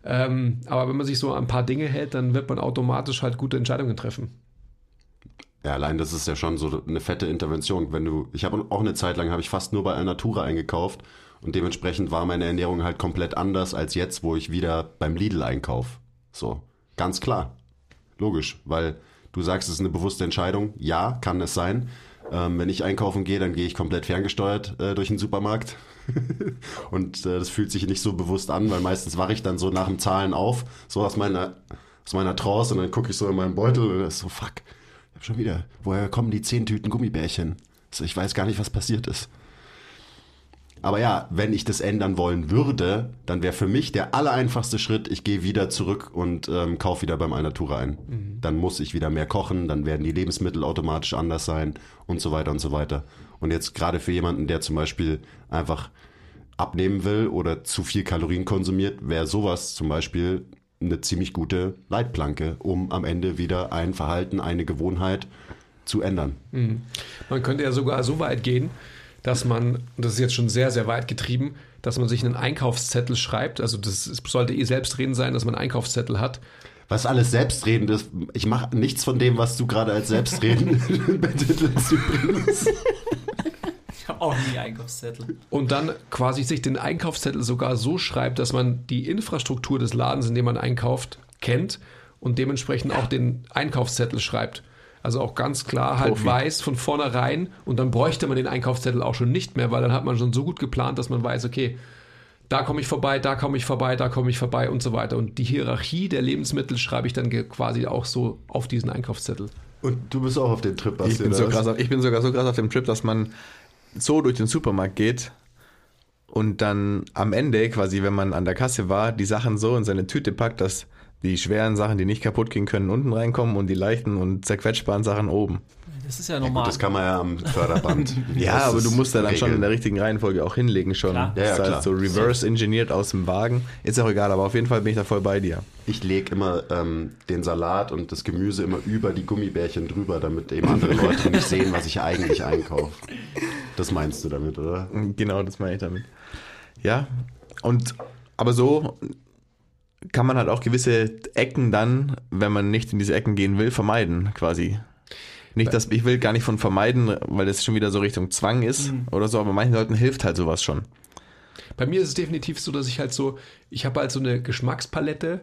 Ähm, 0.03 0.61
aber 0.66 0.89
wenn 0.89 0.95
man 0.97 1.05
sich 1.05 1.20
so 1.20 1.36
an 1.36 1.43
ein 1.43 1.47
paar 1.47 1.61
Dinge 1.61 1.86
hält, 1.86 2.16
dann 2.16 2.34
wird 2.34 2.49
man 2.49 2.57
automatisch 2.57 3.22
halt 3.22 3.38
gute 3.38 3.57
Entscheidungen 3.57 3.95
treffen. 3.95 4.39
Ja, 5.63 5.74
allein 5.74 5.99
das 5.99 6.13
ist 6.13 6.28
ja 6.28 6.36
schon 6.36 6.57
so 6.57 6.82
eine 6.88 6.99
fette 6.99 7.28
Intervention. 7.28 7.93
Wenn 7.93 8.03
du, 8.03 8.28
ich 8.34 8.43
habe 8.43 8.66
auch 8.70 8.80
eine 8.80 8.95
Zeit 8.95 9.18
lang 9.18 9.30
habe 9.30 9.41
ich 9.41 9.49
fast 9.51 9.72
nur 9.72 9.84
bei 9.84 9.93
Alnatura 9.93 10.41
eingekauft 10.41 11.03
und 11.41 11.53
dementsprechend 11.53 12.09
war 12.09 12.26
meine 12.26 12.45
Ernährung 12.45 12.84
halt 12.84 12.97
komplett 12.97 13.38
anders 13.38 13.76
als 13.76 13.93
jetzt, 13.93 14.24
wo 14.24 14.36
ich 14.36 14.49
wieder 14.49 14.82
beim 14.97 15.16
Lidl 15.16 15.43
einkaufe. 15.43 15.99
So, 16.32 16.63
ganz 16.97 17.22
klar, 17.22 17.55
logisch, 18.18 18.59
weil 18.66 18.95
du 19.36 19.41
sagst, 19.41 19.67
es 19.67 19.75
ist 19.75 19.79
eine 19.81 19.89
bewusste 19.89 20.23
Entscheidung. 20.23 20.73
Ja, 20.77 21.19
kann 21.21 21.41
es 21.41 21.53
sein. 21.53 21.89
Ähm, 22.31 22.57
wenn 22.57 22.69
ich 22.69 22.83
einkaufen 22.83 23.23
gehe, 23.23 23.38
dann 23.38 23.53
gehe 23.53 23.67
ich 23.67 23.75
komplett 23.75 24.05
ferngesteuert 24.05 24.79
äh, 24.79 24.95
durch 24.95 25.09
den 25.09 25.17
Supermarkt. 25.17 25.75
und 26.91 27.25
äh, 27.25 27.39
das 27.39 27.49
fühlt 27.49 27.71
sich 27.71 27.86
nicht 27.86 28.01
so 28.01 28.13
bewusst 28.13 28.49
an, 28.49 28.69
weil 28.71 28.79
meistens 28.79 29.17
wache 29.17 29.33
ich 29.33 29.43
dann 29.43 29.57
so 29.57 29.69
nach 29.69 29.88
dem 29.88 29.99
Zahlen 29.99 30.33
auf, 30.33 30.65
so 30.88 31.03
aus 31.03 31.17
meiner, 31.17 31.55
aus 32.05 32.13
meiner 32.13 32.36
Trance 32.36 32.73
und 32.73 32.79
dann 32.79 32.91
gucke 32.91 33.11
ich 33.11 33.17
so 33.17 33.27
in 33.27 33.36
meinen 33.36 33.55
Beutel 33.55 33.83
und 33.83 33.99
das 33.99 34.15
ist 34.15 34.19
so, 34.21 34.29
fuck, 34.29 34.53
ich 34.57 35.15
hab 35.15 35.23
schon 35.23 35.38
wieder, 35.38 35.65
woher 35.83 36.07
kommen 36.07 36.31
die 36.31 36.41
zehn 36.41 36.65
Tüten 36.65 36.89
Gummibärchen? 36.89 37.57
Ich 37.99 38.15
weiß 38.15 38.33
gar 38.33 38.45
nicht, 38.45 38.59
was 38.59 38.69
passiert 38.69 39.07
ist. 39.07 39.29
Aber 40.82 40.99
ja, 40.99 41.28
wenn 41.32 41.51
ich 41.51 41.65
das 41.65 41.82
ändern 41.82 42.17
wollen 42.17 42.51
würde, 42.51 43.09
dann 43.26 43.41
wäre 43.41 43.53
für 43.53 43.67
mich 43.67 43.91
der 43.91 44.13
allereinfachste 44.13 44.78
Schritt, 44.78 45.07
ich 45.07 45.23
gehe 45.23 45.41
wieder 45.41 45.69
zurück 45.69 46.11
und 46.13 46.47
ähm, 46.47 46.78
kaufe 46.78 47.01
wieder 47.01 47.17
beim 47.17 47.34
Alnatura 47.34 47.80
ein. 47.80 47.97
Mhm. 48.07 48.38
Dann 48.41 48.57
muss 48.57 48.80
ich 48.80 48.93
wieder 48.93 49.09
mehr 49.09 49.26
kochen, 49.26 49.67
dann 49.67 49.86
werden 49.86 50.03
die 50.03 50.11
Lebensmittel 50.11 50.63
automatisch 50.63 51.15
anders 51.15 51.45
sein 51.45 51.73
und 52.05 52.21
so 52.21 52.32
weiter 52.32 52.51
und 52.51 52.59
so 52.59 52.71
weiter. 52.71 53.03
Und 53.39 53.51
jetzt 53.51 53.73
gerade 53.73 53.99
für 53.99 54.11
jemanden, 54.11 54.47
der 54.47 54.61
zum 54.61 54.76
Beispiel 54.76 55.21
einfach 55.49 55.89
abnehmen 56.57 57.03
will 57.03 57.28
oder 57.28 57.63
zu 57.63 57.84
viel 57.84 58.03
Kalorien 58.03 58.45
konsumiert, 58.45 58.99
wäre 59.01 59.28
sowas 59.28 59.76
zum 59.76 59.89
Beispiel 59.89 60.45
eine 60.82 61.01
ziemlich 61.01 61.34
gute 61.34 61.76
Leitplanke, 61.89 62.57
um 62.59 62.91
am 62.91 63.05
Ende 63.05 63.38
wieder 63.38 63.73
ein 63.73 63.93
Verhalten, 63.93 64.39
eine 64.39 64.65
Gewohnheit 64.65 65.28
zu 65.86 66.01
ändern. 66.01 66.36
Mhm. 66.51 66.82
Man 67.30 67.43
könnte 67.43 67.63
ja 67.63 67.71
sogar 67.71 68.03
so 68.03 68.19
weit 68.19 68.43
gehen, 68.43 68.69
dass 69.26 69.43
man, 69.43 69.80
das 69.97 70.13
ist 70.13 70.19
jetzt 70.19 70.36
schon 70.36 70.49
sehr, 70.49 70.69
sehr 70.69 70.86
weit 70.86 71.07
getrieben, 71.07 71.55
dass 71.82 71.97
man 71.97 72.07
sich 72.07 72.23
einen 72.23 72.36
Einkaufszettel 72.36 73.15
schreibt. 73.15 73.59
Also 73.59 73.76
das 73.76 74.03
sollte 74.03 74.53
eh 74.53 74.63
selbstredend 74.65 75.15
sein, 75.15 75.34
dass 75.34 75.45
man 75.45 75.55
einen 75.55 75.63
Einkaufszettel 75.63 76.19
hat. 76.19 76.39
Was 76.89 77.07
alles 77.07 77.32
selbstredend 77.32 77.89
ist, 77.89 78.11
ich 78.34 78.45
mache 78.45 78.78
nichts 78.78 79.03
von 79.03 79.17
dem, 79.17 79.39
was 79.39 79.57
du 79.57 79.65
gerade 79.65 79.93
als 79.93 80.09
selbstredend 80.09 80.80
betitelst 81.21 81.91
übrigens. 81.91 82.67
Ich 83.97 84.07
habe 84.07 84.21
auch 84.21 84.36
nie 84.51 84.59
Einkaufszettel. 84.59 85.38
Und 85.49 85.71
dann 85.71 85.93
quasi 86.11 86.43
sich 86.43 86.61
den 86.61 86.78
Einkaufszettel 86.78 87.41
sogar 87.41 87.78
so 87.78 87.97
schreibt, 87.97 88.38
dass 88.38 88.53
man 88.53 88.86
die 88.86 89.09
Infrastruktur 89.09 89.80
des 89.80 89.95
Ladens, 89.95 90.30
in 90.30 90.36
dem 90.36 90.45
man 90.45 90.57
einkauft, 90.57 91.17
kennt 91.41 91.80
und 92.19 92.38
dementsprechend 92.38 92.93
auch 92.93 93.07
den 93.07 93.43
Einkaufszettel 93.49 94.19
schreibt. 94.19 94.61
Also 95.05 95.21
auch 95.21 95.35
ganz 95.35 95.65
klar 95.65 95.99
halt 95.99 96.15
Profi. 96.15 96.25
weiß 96.25 96.61
von 96.61 96.75
vornherein 96.75 97.49
und 97.63 97.77
dann 97.77 97.91
bräuchte 97.91 98.27
man 98.27 98.35
den 98.35 98.47
Einkaufszettel 98.47 99.03
auch 99.03 99.15
schon 99.15 99.31
nicht 99.31 99.55
mehr, 99.55 99.71
weil 99.71 99.81
dann 99.81 99.93
hat 99.93 100.03
man 100.03 100.17
schon 100.17 100.33
so 100.33 100.43
gut 100.43 100.59
geplant, 100.59 100.97
dass 100.97 101.09
man 101.09 101.23
weiß, 101.23 101.45
okay, 101.45 101.77
da 102.49 102.63
komme 102.63 102.81
ich 102.81 102.87
vorbei, 102.87 103.19
da 103.19 103.35
komme 103.35 103.57
ich 103.57 103.65
vorbei, 103.65 103.95
da 103.95 104.09
komme 104.09 104.29
ich 104.29 104.37
vorbei 104.37 104.69
und 104.69 104.81
so 104.81 104.93
weiter. 104.93 105.17
Und 105.17 105.37
die 105.37 105.43
Hierarchie 105.43 106.09
der 106.09 106.21
Lebensmittel 106.21 106.77
schreibe 106.77 107.07
ich 107.07 107.13
dann 107.13 107.29
quasi 107.49 107.85
auch 107.85 108.05
so 108.05 108.39
auf 108.47 108.67
diesen 108.67 108.89
Einkaufszettel. 108.89 109.49
Und 109.81 110.13
du 110.13 110.21
bist 110.21 110.39
auch 110.39 110.49
auf 110.49 110.61
dem 110.61 110.75
Trip, 110.75 110.99
ich 111.05 111.19
bin, 111.19 111.33
so 111.33 111.47
krass, 111.47 111.67
ich 111.77 111.89
bin 111.89 112.01
sogar 112.01 112.23
so 112.23 112.31
krass 112.31 112.45
auf 112.45 112.55
dem 112.55 112.71
Trip, 112.71 112.85
dass 112.85 113.03
man 113.03 113.33
so 113.95 114.21
durch 114.21 114.35
den 114.35 114.47
Supermarkt 114.47 114.95
geht 114.95 115.31
und 116.25 116.61
dann 116.61 117.05
am 117.13 117.33
Ende 117.33 117.69
quasi, 117.69 118.01
wenn 118.01 118.13
man 118.13 118.33
an 118.33 118.45
der 118.45 118.55
Kasse 118.55 118.89
war, 118.89 119.11
die 119.11 119.25
Sachen 119.25 119.59
so 119.59 119.77
in 119.77 119.83
seine 119.83 120.07
Tüte 120.07 120.31
packt, 120.31 120.61
dass 120.61 120.87
die 121.26 121.38
schweren 121.38 121.76
Sachen, 121.76 121.97
die 121.97 122.05
nicht 122.05 122.21
kaputt 122.21 122.49
gehen 122.49 122.65
können, 122.65 122.89
unten 122.89 123.11
reinkommen 123.11 123.57
und 123.57 123.67
die 123.67 123.73
leichten 123.73 124.17
und 124.17 124.45
zerquetschbaren 124.45 125.03
Sachen 125.03 125.30
oben. 125.30 125.61
Das 126.05 126.19
ist 126.19 126.28
ja 126.28 126.39
normal. 126.39 126.53
Ja, 126.53 126.59
gut, 126.59 126.67
das 126.67 126.80
kann 126.80 126.93
man 126.93 127.01
ja 127.01 127.19
am 127.19 127.39
Förderband. 127.39 128.15
ja, 128.36 128.57
aber 128.65 128.80
du 128.80 128.91
musst 128.91 129.15
ja 129.15 129.23
dann 129.23 129.36
schon 129.38 129.51
in 129.53 129.61
der 129.61 129.71
richtigen 129.71 129.99
Reihenfolge 129.99 130.43
auch 130.45 130.53
hinlegen 130.53 130.93
schon. 130.93 131.11
Klar. 131.11 131.34
Ja, 131.36 131.43
ja, 131.43 131.49
das 131.49 131.59
heißt 131.59 131.69
klar. 131.69 131.82
so 131.82 131.91
reverse 131.91 132.45
engineert 132.45 132.91
aus 132.91 133.09
dem 133.09 133.26
Wagen. 133.26 133.63
Ist 133.84 133.99
auch 133.99 134.07
egal, 134.07 134.32
aber 134.32 134.43
auf 134.43 134.53
jeden 134.53 134.67
Fall 134.67 134.82
bin 134.82 134.91
ich 134.91 134.97
da 134.97 135.03
voll 135.03 135.21
bei 135.21 135.39
dir. 135.39 135.63
Ich 135.88 136.03
lege 136.03 136.32
immer 136.32 136.63
ähm, 136.69 137.11
den 137.28 137.43
Salat 137.43 137.91
und 137.91 138.11
das 138.11 138.23
Gemüse 138.23 138.63
immer 138.63 138.78
über 138.86 139.13
die 139.13 139.26
Gummibärchen 139.26 139.88
drüber, 139.88 140.19
damit 140.19 140.51
eben 140.51 140.67
andere 140.67 140.93
Leute 141.05 141.32
nicht 141.32 141.47
sehen, 141.47 141.73
was 141.73 141.88
ich 141.88 142.01
eigentlich 142.01 142.43
einkaufe. 142.43 142.93
Das 143.76 143.91
meinst 143.91 144.23
du 144.23 144.30
damit, 144.30 144.59
oder? 144.59 144.88
Genau, 145.15 145.41
das 145.41 145.57
meine 145.57 145.73
ich 145.73 145.80
damit. 145.80 146.03
Ja, 146.84 147.07
und 147.63 147.95
aber 148.38 148.53
so 148.53 148.99
kann 150.11 150.25
man 150.25 150.37
halt 150.37 150.49
auch 150.49 150.61
gewisse 150.61 151.19
Ecken 151.35 151.71
dann, 151.71 152.15
wenn 152.31 152.51
man 152.51 152.71
nicht 152.71 152.93
in 152.93 152.99
diese 152.99 153.15
Ecken 153.15 153.35
gehen 153.35 153.57
will, 153.57 153.71
vermeiden, 153.71 154.33
quasi. 154.33 154.79
Nicht, 155.55 155.73
dass 155.73 155.89
ich 155.89 156.03
will 156.03 156.17
gar 156.17 156.33
nicht 156.33 156.43
von 156.43 156.57
vermeiden, 156.57 157.15
weil 157.27 157.45
das 157.45 157.63
schon 157.63 157.75
wieder 157.75 157.89
so 157.89 157.99
Richtung 157.99 158.29
Zwang 158.29 158.61
ist 158.63 158.91
mhm. 158.91 159.07
oder 159.11 159.29
so, 159.29 159.39
aber 159.39 159.53
manchen 159.53 159.73
Leuten 159.73 159.95
hilft 159.95 160.25
halt 160.25 160.35
sowas 160.35 160.61
schon. 160.61 160.81
Bei 161.77 161.85
mir 161.85 162.01
ist 162.01 162.09
es 162.09 162.13
definitiv 162.13 162.59
so, 162.59 162.71
dass 162.71 162.87
ich 162.87 162.99
halt 162.99 163.13
so, 163.13 163.39
ich 163.69 163.85
habe 163.85 164.01
halt 164.01 164.11
so 164.11 164.19
eine 164.19 164.41
Geschmackspalette, 164.41 165.41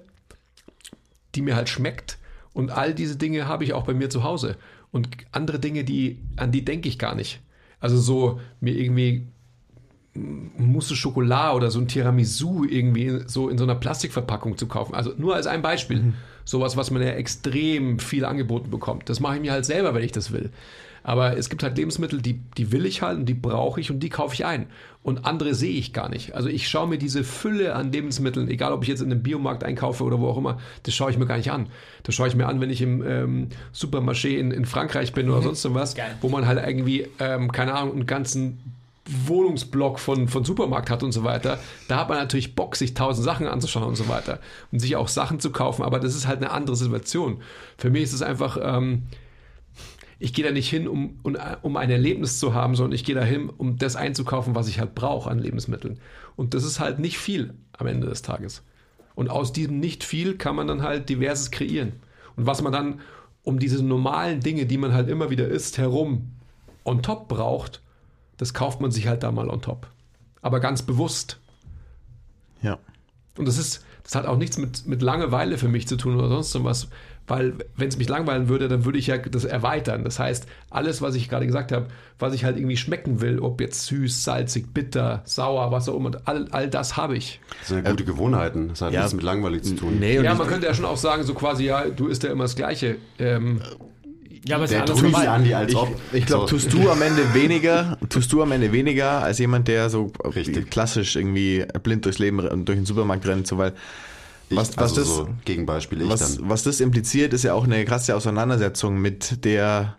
die 1.34 1.42
mir 1.42 1.56
halt 1.56 1.70
schmeckt 1.70 2.18
und 2.52 2.70
all 2.70 2.94
diese 2.94 3.16
Dinge 3.16 3.48
habe 3.48 3.64
ich 3.64 3.72
auch 3.72 3.84
bei 3.84 3.94
mir 3.94 4.10
zu 4.10 4.22
Hause 4.22 4.56
und 4.90 5.08
andere 5.32 5.58
Dinge, 5.58 5.84
die 5.84 6.20
an 6.36 6.52
die 6.52 6.64
denke 6.64 6.88
ich 6.88 6.98
gar 6.98 7.14
nicht. 7.14 7.40
Also 7.80 7.98
so 7.98 8.40
mir 8.60 8.74
irgendwie 8.74 9.26
Mousse 10.14 10.94
Schokolade 10.94 11.56
oder 11.56 11.70
so 11.70 11.80
ein 11.80 11.88
Tiramisu 11.88 12.64
irgendwie 12.64 13.20
so 13.26 13.48
in 13.48 13.56
so 13.56 13.64
einer 13.64 13.74
Plastikverpackung 13.74 14.58
zu 14.58 14.66
kaufen. 14.66 14.94
Also 14.94 15.12
nur 15.16 15.34
als 15.34 15.46
ein 15.46 15.62
Beispiel. 15.62 16.00
Mhm. 16.00 16.14
Sowas, 16.44 16.76
was 16.76 16.90
man 16.90 17.02
ja 17.02 17.10
extrem 17.10 18.00
viel 18.00 18.24
angeboten 18.24 18.68
bekommt. 18.70 19.08
Das 19.08 19.20
mache 19.20 19.36
ich 19.36 19.40
mir 19.40 19.52
halt 19.52 19.64
selber, 19.64 19.94
wenn 19.94 20.02
ich 20.02 20.12
das 20.12 20.32
will. 20.32 20.50
Aber 21.04 21.36
es 21.36 21.48
gibt 21.48 21.62
halt 21.62 21.76
Lebensmittel, 21.76 22.20
die, 22.20 22.40
die 22.56 22.70
will 22.70 22.86
ich 22.86 23.02
halt 23.02 23.18
und 23.18 23.26
die 23.26 23.34
brauche 23.34 23.80
ich 23.80 23.90
und 23.90 24.00
die 24.00 24.08
kaufe 24.08 24.34
ich 24.34 24.44
ein. 24.44 24.66
Und 25.02 25.24
andere 25.24 25.54
sehe 25.54 25.72
ich 25.72 25.92
gar 25.92 26.08
nicht. 26.08 26.34
Also 26.34 26.48
ich 26.48 26.68
schaue 26.68 26.86
mir 26.86 26.98
diese 26.98 27.24
Fülle 27.24 27.74
an 27.74 27.90
Lebensmitteln, 27.90 28.48
egal 28.48 28.72
ob 28.72 28.82
ich 28.82 28.88
jetzt 28.88 29.02
in 29.02 29.10
einem 29.10 29.22
Biomarkt 29.22 29.64
einkaufe 29.64 30.04
oder 30.04 30.20
wo 30.20 30.28
auch 30.28 30.38
immer, 30.38 30.58
das 30.84 30.94
schaue 30.94 31.10
ich 31.10 31.18
mir 31.18 31.26
gar 31.26 31.38
nicht 31.38 31.50
an. 31.50 31.68
Das 32.04 32.14
schaue 32.14 32.28
ich 32.28 32.36
mir 32.36 32.46
an, 32.46 32.60
wenn 32.60 32.70
ich 32.70 32.82
im 32.82 33.04
ähm, 33.04 33.48
Supermarché 33.74 34.36
in, 34.36 34.52
in 34.52 34.64
Frankreich 34.64 35.12
bin 35.12 35.28
oder 35.28 35.42
sonst 35.54 35.74
was, 35.74 35.96
wo 36.20 36.28
man 36.28 36.46
halt 36.46 36.64
irgendwie, 36.64 37.08
ähm, 37.18 37.50
keine 37.50 37.74
Ahnung, 37.74 37.94
einen 37.94 38.06
ganzen 38.06 38.60
Wohnungsblock 39.04 39.98
von, 39.98 40.28
von 40.28 40.44
Supermarkt 40.44 40.88
hat 40.88 41.02
und 41.02 41.12
so 41.12 41.24
weiter, 41.24 41.58
da 41.88 41.98
hat 41.98 42.08
man 42.08 42.18
natürlich 42.18 42.54
Bock, 42.54 42.76
sich 42.76 42.94
tausend 42.94 43.24
Sachen 43.24 43.48
anzuschauen 43.48 43.84
und 43.84 43.96
so 43.96 44.08
weiter 44.08 44.38
und 44.70 44.78
sich 44.78 44.94
auch 44.96 45.08
Sachen 45.08 45.40
zu 45.40 45.50
kaufen, 45.50 45.82
aber 45.82 45.98
das 45.98 46.14
ist 46.14 46.26
halt 46.26 46.38
eine 46.38 46.52
andere 46.52 46.76
Situation. 46.76 47.42
Für 47.78 47.90
mich 47.90 48.04
ist 48.04 48.12
es 48.12 48.22
einfach, 48.22 48.58
ähm, 48.62 49.02
ich 50.20 50.32
gehe 50.32 50.44
da 50.44 50.52
nicht 50.52 50.70
hin, 50.70 50.86
um, 50.86 51.18
um, 51.24 51.36
um 51.62 51.76
ein 51.76 51.90
Erlebnis 51.90 52.38
zu 52.38 52.54
haben, 52.54 52.76
sondern 52.76 52.94
ich 52.94 53.04
gehe 53.04 53.16
da 53.16 53.24
hin, 53.24 53.50
um 53.50 53.76
das 53.76 53.96
einzukaufen, 53.96 54.54
was 54.54 54.68
ich 54.68 54.78
halt 54.78 54.94
brauche 54.94 55.28
an 55.28 55.40
Lebensmitteln. 55.40 55.98
Und 56.36 56.54
das 56.54 56.62
ist 56.62 56.78
halt 56.78 57.00
nicht 57.00 57.18
viel 57.18 57.54
am 57.72 57.88
Ende 57.88 58.06
des 58.06 58.22
Tages. 58.22 58.62
Und 59.16 59.30
aus 59.30 59.52
diesem 59.52 59.80
nicht 59.80 60.04
viel 60.04 60.36
kann 60.38 60.54
man 60.54 60.68
dann 60.68 60.82
halt 60.82 61.08
diverses 61.08 61.50
kreieren. 61.50 61.94
Und 62.36 62.46
was 62.46 62.62
man 62.62 62.72
dann 62.72 63.00
um 63.42 63.58
diese 63.58 63.84
normalen 63.84 64.40
Dinge, 64.40 64.66
die 64.66 64.78
man 64.78 64.92
halt 64.94 65.08
immer 65.08 65.28
wieder 65.28 65.48
isst, 65.48 65.76
herum 65.76 66.30
on 66.84 67.02
top 67.02 67.26
braucht, 67.26 67.82
das 68.36 68.54
kauft 68.54 68.80
man 68.80 68.90
sich 68.90 69.06
halt 69.06 69.22
da 69.22 69.32
mal 69.32 69.48
on 69.48 69.62
top. 69.62 69.86
Aber 70.40 70.60
ganz 70.60 70.82
bewusst. 70.82 71.38
Ja. 72.62 72.78
Und 73.36 73.46
das 73.46 73.58
ist, 73.58 73.84
das 74.04 74.14
hat 74.14 74.26
auch 74.26 74.36
nichts 74.36 74.58
mit, 74.58 74.86
mit 74.86 75.02
Langeweile 75.02 75.58
für 75.58 75.68
mich 75.68 75.88
zu 75.88 75.96
tun 75.96 76.16
oder 76.16 76.28
sonst 76.28 76.64
was, 76.64 76.88
weil 77.28 77.54
wenn 77.76 77.88
es 77.88 77.96
mich 77.96 78.08
langweilen 78.08 78.48
würde, 78.48 78.68
dann 78.68 78.84
würde 78.84 78.98
ich 78.98 79.06
ja 79.06 79.16
das 79.16 79.44
erweitern. 79.44 80.04
Das 80.04 80.18
heißt, 80.18 80.46
alles, 80.70 81.00
was 81.02 81.14
ich 81.14 81.28
gerade 81.28 81.46
gesagt 81.46 81.70
habe, 81.70 81.86
was 82.18 82.34
ich 82.34 82.44
halt 82.44 82.56
irgendwie 82.56 82.76
schmecken 82.76 83.20
will, 83.20 83.38
ob 83.38 83.60
jetzt 83.60 83.86
süß, 83.86 84.24
salzig, 84.24 84.74
bitter, 84.74 85.22
sauer, 85.24 85.70
was 85.70 85.88
auch 85.88 85.96
immer, 85.96 86.10
all, 86.24 86.48
all 86.50 86.68
das 86.68 86.96
habe 86.96 87.16
ich. 87.16 87.40
Das 87.60 87.68
sind 87.68 87.84
ja 87.84 87.90
gute 87.90 88.04
Gewohnheiten. 88.04 88.68
Das 88.68 88.82
hat 88.82 88.92
ja. 88.92 89.00
nichts 89.00 89.14
mit 89.14 89.22
langweilig 89.22 89.62
zu 89.62 89.76
tun. 89.76 89.98
Nee, 90.00 90.20
ja, 90.20 90.34
man 90.34 90.48
könnte 90.48 90.66
ja 90.66 90.74
schon 90.74 90.84
auch 90.84 90.96
sagen, 90.96 91.22
so 91.22 91.34
quasi, 91.34 91.64
ja, 91.64 91.88
du 91.88 92.08
isst 92.08 92.24
ja 92.24 92.30
immer 92.30 92.44
das 92.44 92.56
Gleiche. 92.56 92.96
Ähm, 93.18 93.62
ja, 94.44 94.56
aber 94.56 94.66
der 94.66 94.78
ja 94.78 94.84
alles 94.84 95.14
Andi 95.14 95.54
als 95.54 95.74
ob. 95.74 95.96
Ich, 96.12 96.20
ich 96.20 96.26
glaube, 96.26 96.48
so. 96.48 96.56
tust 96.56 96.72
du 96.72 96.90
am 96.90 97.00
Ende 97.02 97.34
weniger, 97.34 97.98
tust 98.08 98.32
du 98.32 98.42
am 98.42 98.52
Ende 98.52 98.72
weniger 98.72 99.22
als 99.22 99.38
jemand, 99.38 99.68
der 99.68 99.88
so 99.90 100.12
Richtig. 100.24 100.70
klassisch 100.70 101.16
irgendwie 101.16 101.64
blind 101.82 102.04
durchs 102.04 102.18
Leben 102.18 102.40
und 102.40 102.66
durch 102.66 102.78
den 102.78 102.86
Supermarkt 102.86 103.26
rennt, 103.26 103.46
so 103.46 103.58
weil 103.58 103.72
was, 104.50 104.70
ich, 104.70 104.76
was 104.76 104.98
also 104.98 105.00
das 105.00 105.08
so 105.08 105.28
Gegenbeispiel 105.44 106.02
ich 106.02 106.08
was, 106.08 106.36
dann. 106.36 106.48
was 106.50 106.62
das 106.62 106.80
impliziert, 106.80 107.32
ist 107.32 107.44
ja 107.44 107.54
auch 107.54 107.64
eine 107.64 107.84
krasse 107.84 108.16
Auseinandersetzung 108.16 108.98
mit 108.98 109.44
der 109.44 109.96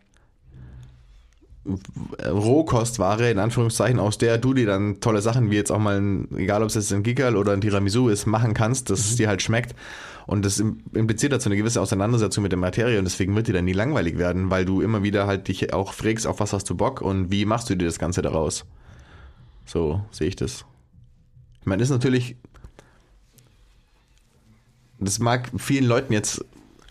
Rohkostware, 1.65 3.31
in 3.31 3.39
Anführungszeichen, 3.39 3.99
aus 3.99 4.17
der 4.17 4.37
du 4.37 4.53
dir 4.53 4.65
dann 4.65 4.99
tolle 4.99 5.21
Sachen, 5.21 5.49
wie 5.49 5.55
jetzt 5.55 5.71
auch 5.71 5.79
mal, 5.79 5.99
ein, 5.99 6.27
egal 6.35 6.61
ob 6.61 6.67
es 6.67 6.75
jetzt 6.75 6.91
ein 6.91 7.03
Gigal 7.03 7.37
oder 7.37 7.53
ein 7.53 7.61
Tiramisu 7.61 8.09
ist, 8.09 8.25
machen 8.25 8.53
kannst, 8.53 8.89
dass 8.89 8.99
mhm. 8.99 9.09
es 9.09 9.15
dir 9.15 9.27
halt 9.29 9.41
schmeckt. 9.41 9.75
Und 10.25 10.45
das 10.45 10.59
impliziert 10.59 11.33
dazu 11.33 11.49
eine 11.49 11.57
gewisse 11.57 11.81
Auseinandersetzung 11.81 12.43
mit 12.43 12.51
der 12.51 12.59
Materie 12.59 12.97
und 12.97 13.05
deswegen 13.05 13.35
wird 13.35 13.47
dir 13.47 13.53
dann 13.53 13.65
nie 13.65 13.73
langweilig 13.73 14.17
werden, 14.17 14.49
weil 14.49 14.63
du 14.63 14.81
immer 14.81 15.03
wieder 15.03 15.27
halt 15.27 15.49
dich 15.49 15.73
auch 15.73 15.93
fragst, 15.93 16.27
auf 16.27 16.39
was 16.39 16.53
hast 16.53 16.69
du 16.69 16.75
Bock 16.75 17.01
und 17.01 17.29
wie 17.29 17.45
machst 17.45 17.69
du 17.69 17.75
dir 17.75 17.85
das 17.85 17.99
Ganze 17.99 18.21
daraus. 18.21 18.65
So 19.65 20.01
sehe 20.11 20.27
ich 20.27 20.35
das. 20.37 20.65
Ich 21.61 21.67
meine, 21.67 21.83
ist 21.83 21.89
natürlich 21.89 22.37
das 25.03 25.19
mag 25.19 25.49
vielen 25.57 25.85
Leuten 25.85 26.13
jetzt 26.13 26.43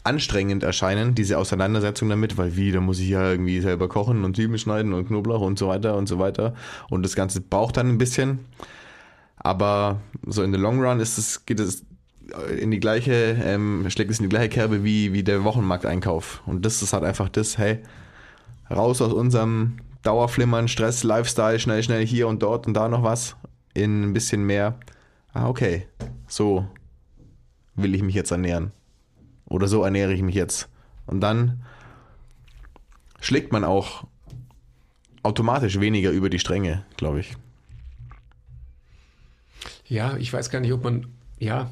anstrengend 0.05 0.63
erscheinen, 0.63 1.15
diese 1.15 1.39
Auseinandersetzung 1.39 2.09
damit, 2.09 2.37
weil 2.37 2.57
wie, 2.57 2.73
da 2.73 2.81
muss 2.81 2.99
ich 2.99 3.09
ja 3.09 3.31
irgendwie 3.31 3.61
selber 3.61 3.89
kochen 3.89 4.25
und 4.25 4.37
Zwiebeln 4.37 4.59
schneiden 4.59 4.93
und 4.93 5.07
Knoblauch 5.07 5.41
und 5.41 5.59
so 5.59 5.69
weiter 5.69 5.97
und 5.97 6.09
so 6.09 6.19
weiter. 6.19 6.55
Und 6.91 7.05
das 7.05 7.15
Ganze 7.15 7.41
braucht 7.41 7.77
dann 7.77 7.89
ein 7.89 7.99
bisschen. 7.99 8.41
Aber 9.37 10.01
so 10.27 10.43
in 10.43 10.53
the 10.53 10.59
long 10.59 10.81
run 10.81 11.01
ist 11.01 11.19
es, 11.19 11.47
geht 11.47 11.61
es 11.61 11.85
in 12.59 12.71
die 12.71 12.81
gleiche, 12.81 13.37
ähm, 13.45 13.85
schlägt 13.89 14.11
es 14.11 14.19
in 14.19 14.25
die 14.25 14.29
gleiche 14.29 14.49
Kerbe 14.49 14.85
wie, 14.85 15.13
wie 15.13 15.23
der 15.23 15.45
Wochenmarkteinkauf. 15.45 16.43
Und 16.47 16.65
das 16.65 16.83
ist 16.83 16.93
halt 16.93 17.05
einfach 17.05 17.29
das, 17.29 17.59
hey, 17.59 17.81
raus 18.71 19.03
aus 19.03 19.13
unserem 19.13 19.79
Dauerflimmern, 20.03 20.69
Stress, 20.69 21.05
Lifestyle, 21.05 21.59
schnell, 21.59 21.83
schnell 21.83 22.07
hier 22.07 22.29
und 22.29 22.43
dort 22.43 22.67
und 22.67 22.75
da 22.75 22.89
noch 22.89 23.03
was, 23.03 23.37
in 23.75 24.03
ein 24.03 24.13
bisschen 24.13 24.45
mehr, 24.45 24.79
ah, 25.33 25.49
okay, 25.49 25.87
so 26.27 26.67
will 27.75 27.95
ich 27.95 28.03
mich 28.03 28.15
jetzt 28.15 28.31
ernähren. 28.31 28.73
Oder 29.53 29.69
so 29.69 29.85
ernähre 29.85 30.15
ich 30.15 30.23
mich 30.23 30.35
jetzt. 30.35 30.69
Und 31.07 31.21
dann 31.21 31.61
schlägt 33.21 33.53
man 33.53 33.65
auch 33.65 34.05
automatisch 35.23 35.79
weniger 35.79 36.11
über 36.11 36.31
die 36.31 36.39
Stränge, 36.39 36.85
glaube 36.97 37.21
ich. 37.21 37.37
Ja, 39.87 40.17
ich 40.17 40.33
weiß 40.33 40.49
gar 40.49 40.61
nicht, 40.61 40.73
ob 40.73 40.83
man, 40.85 41.07
ja, 41.39 41.71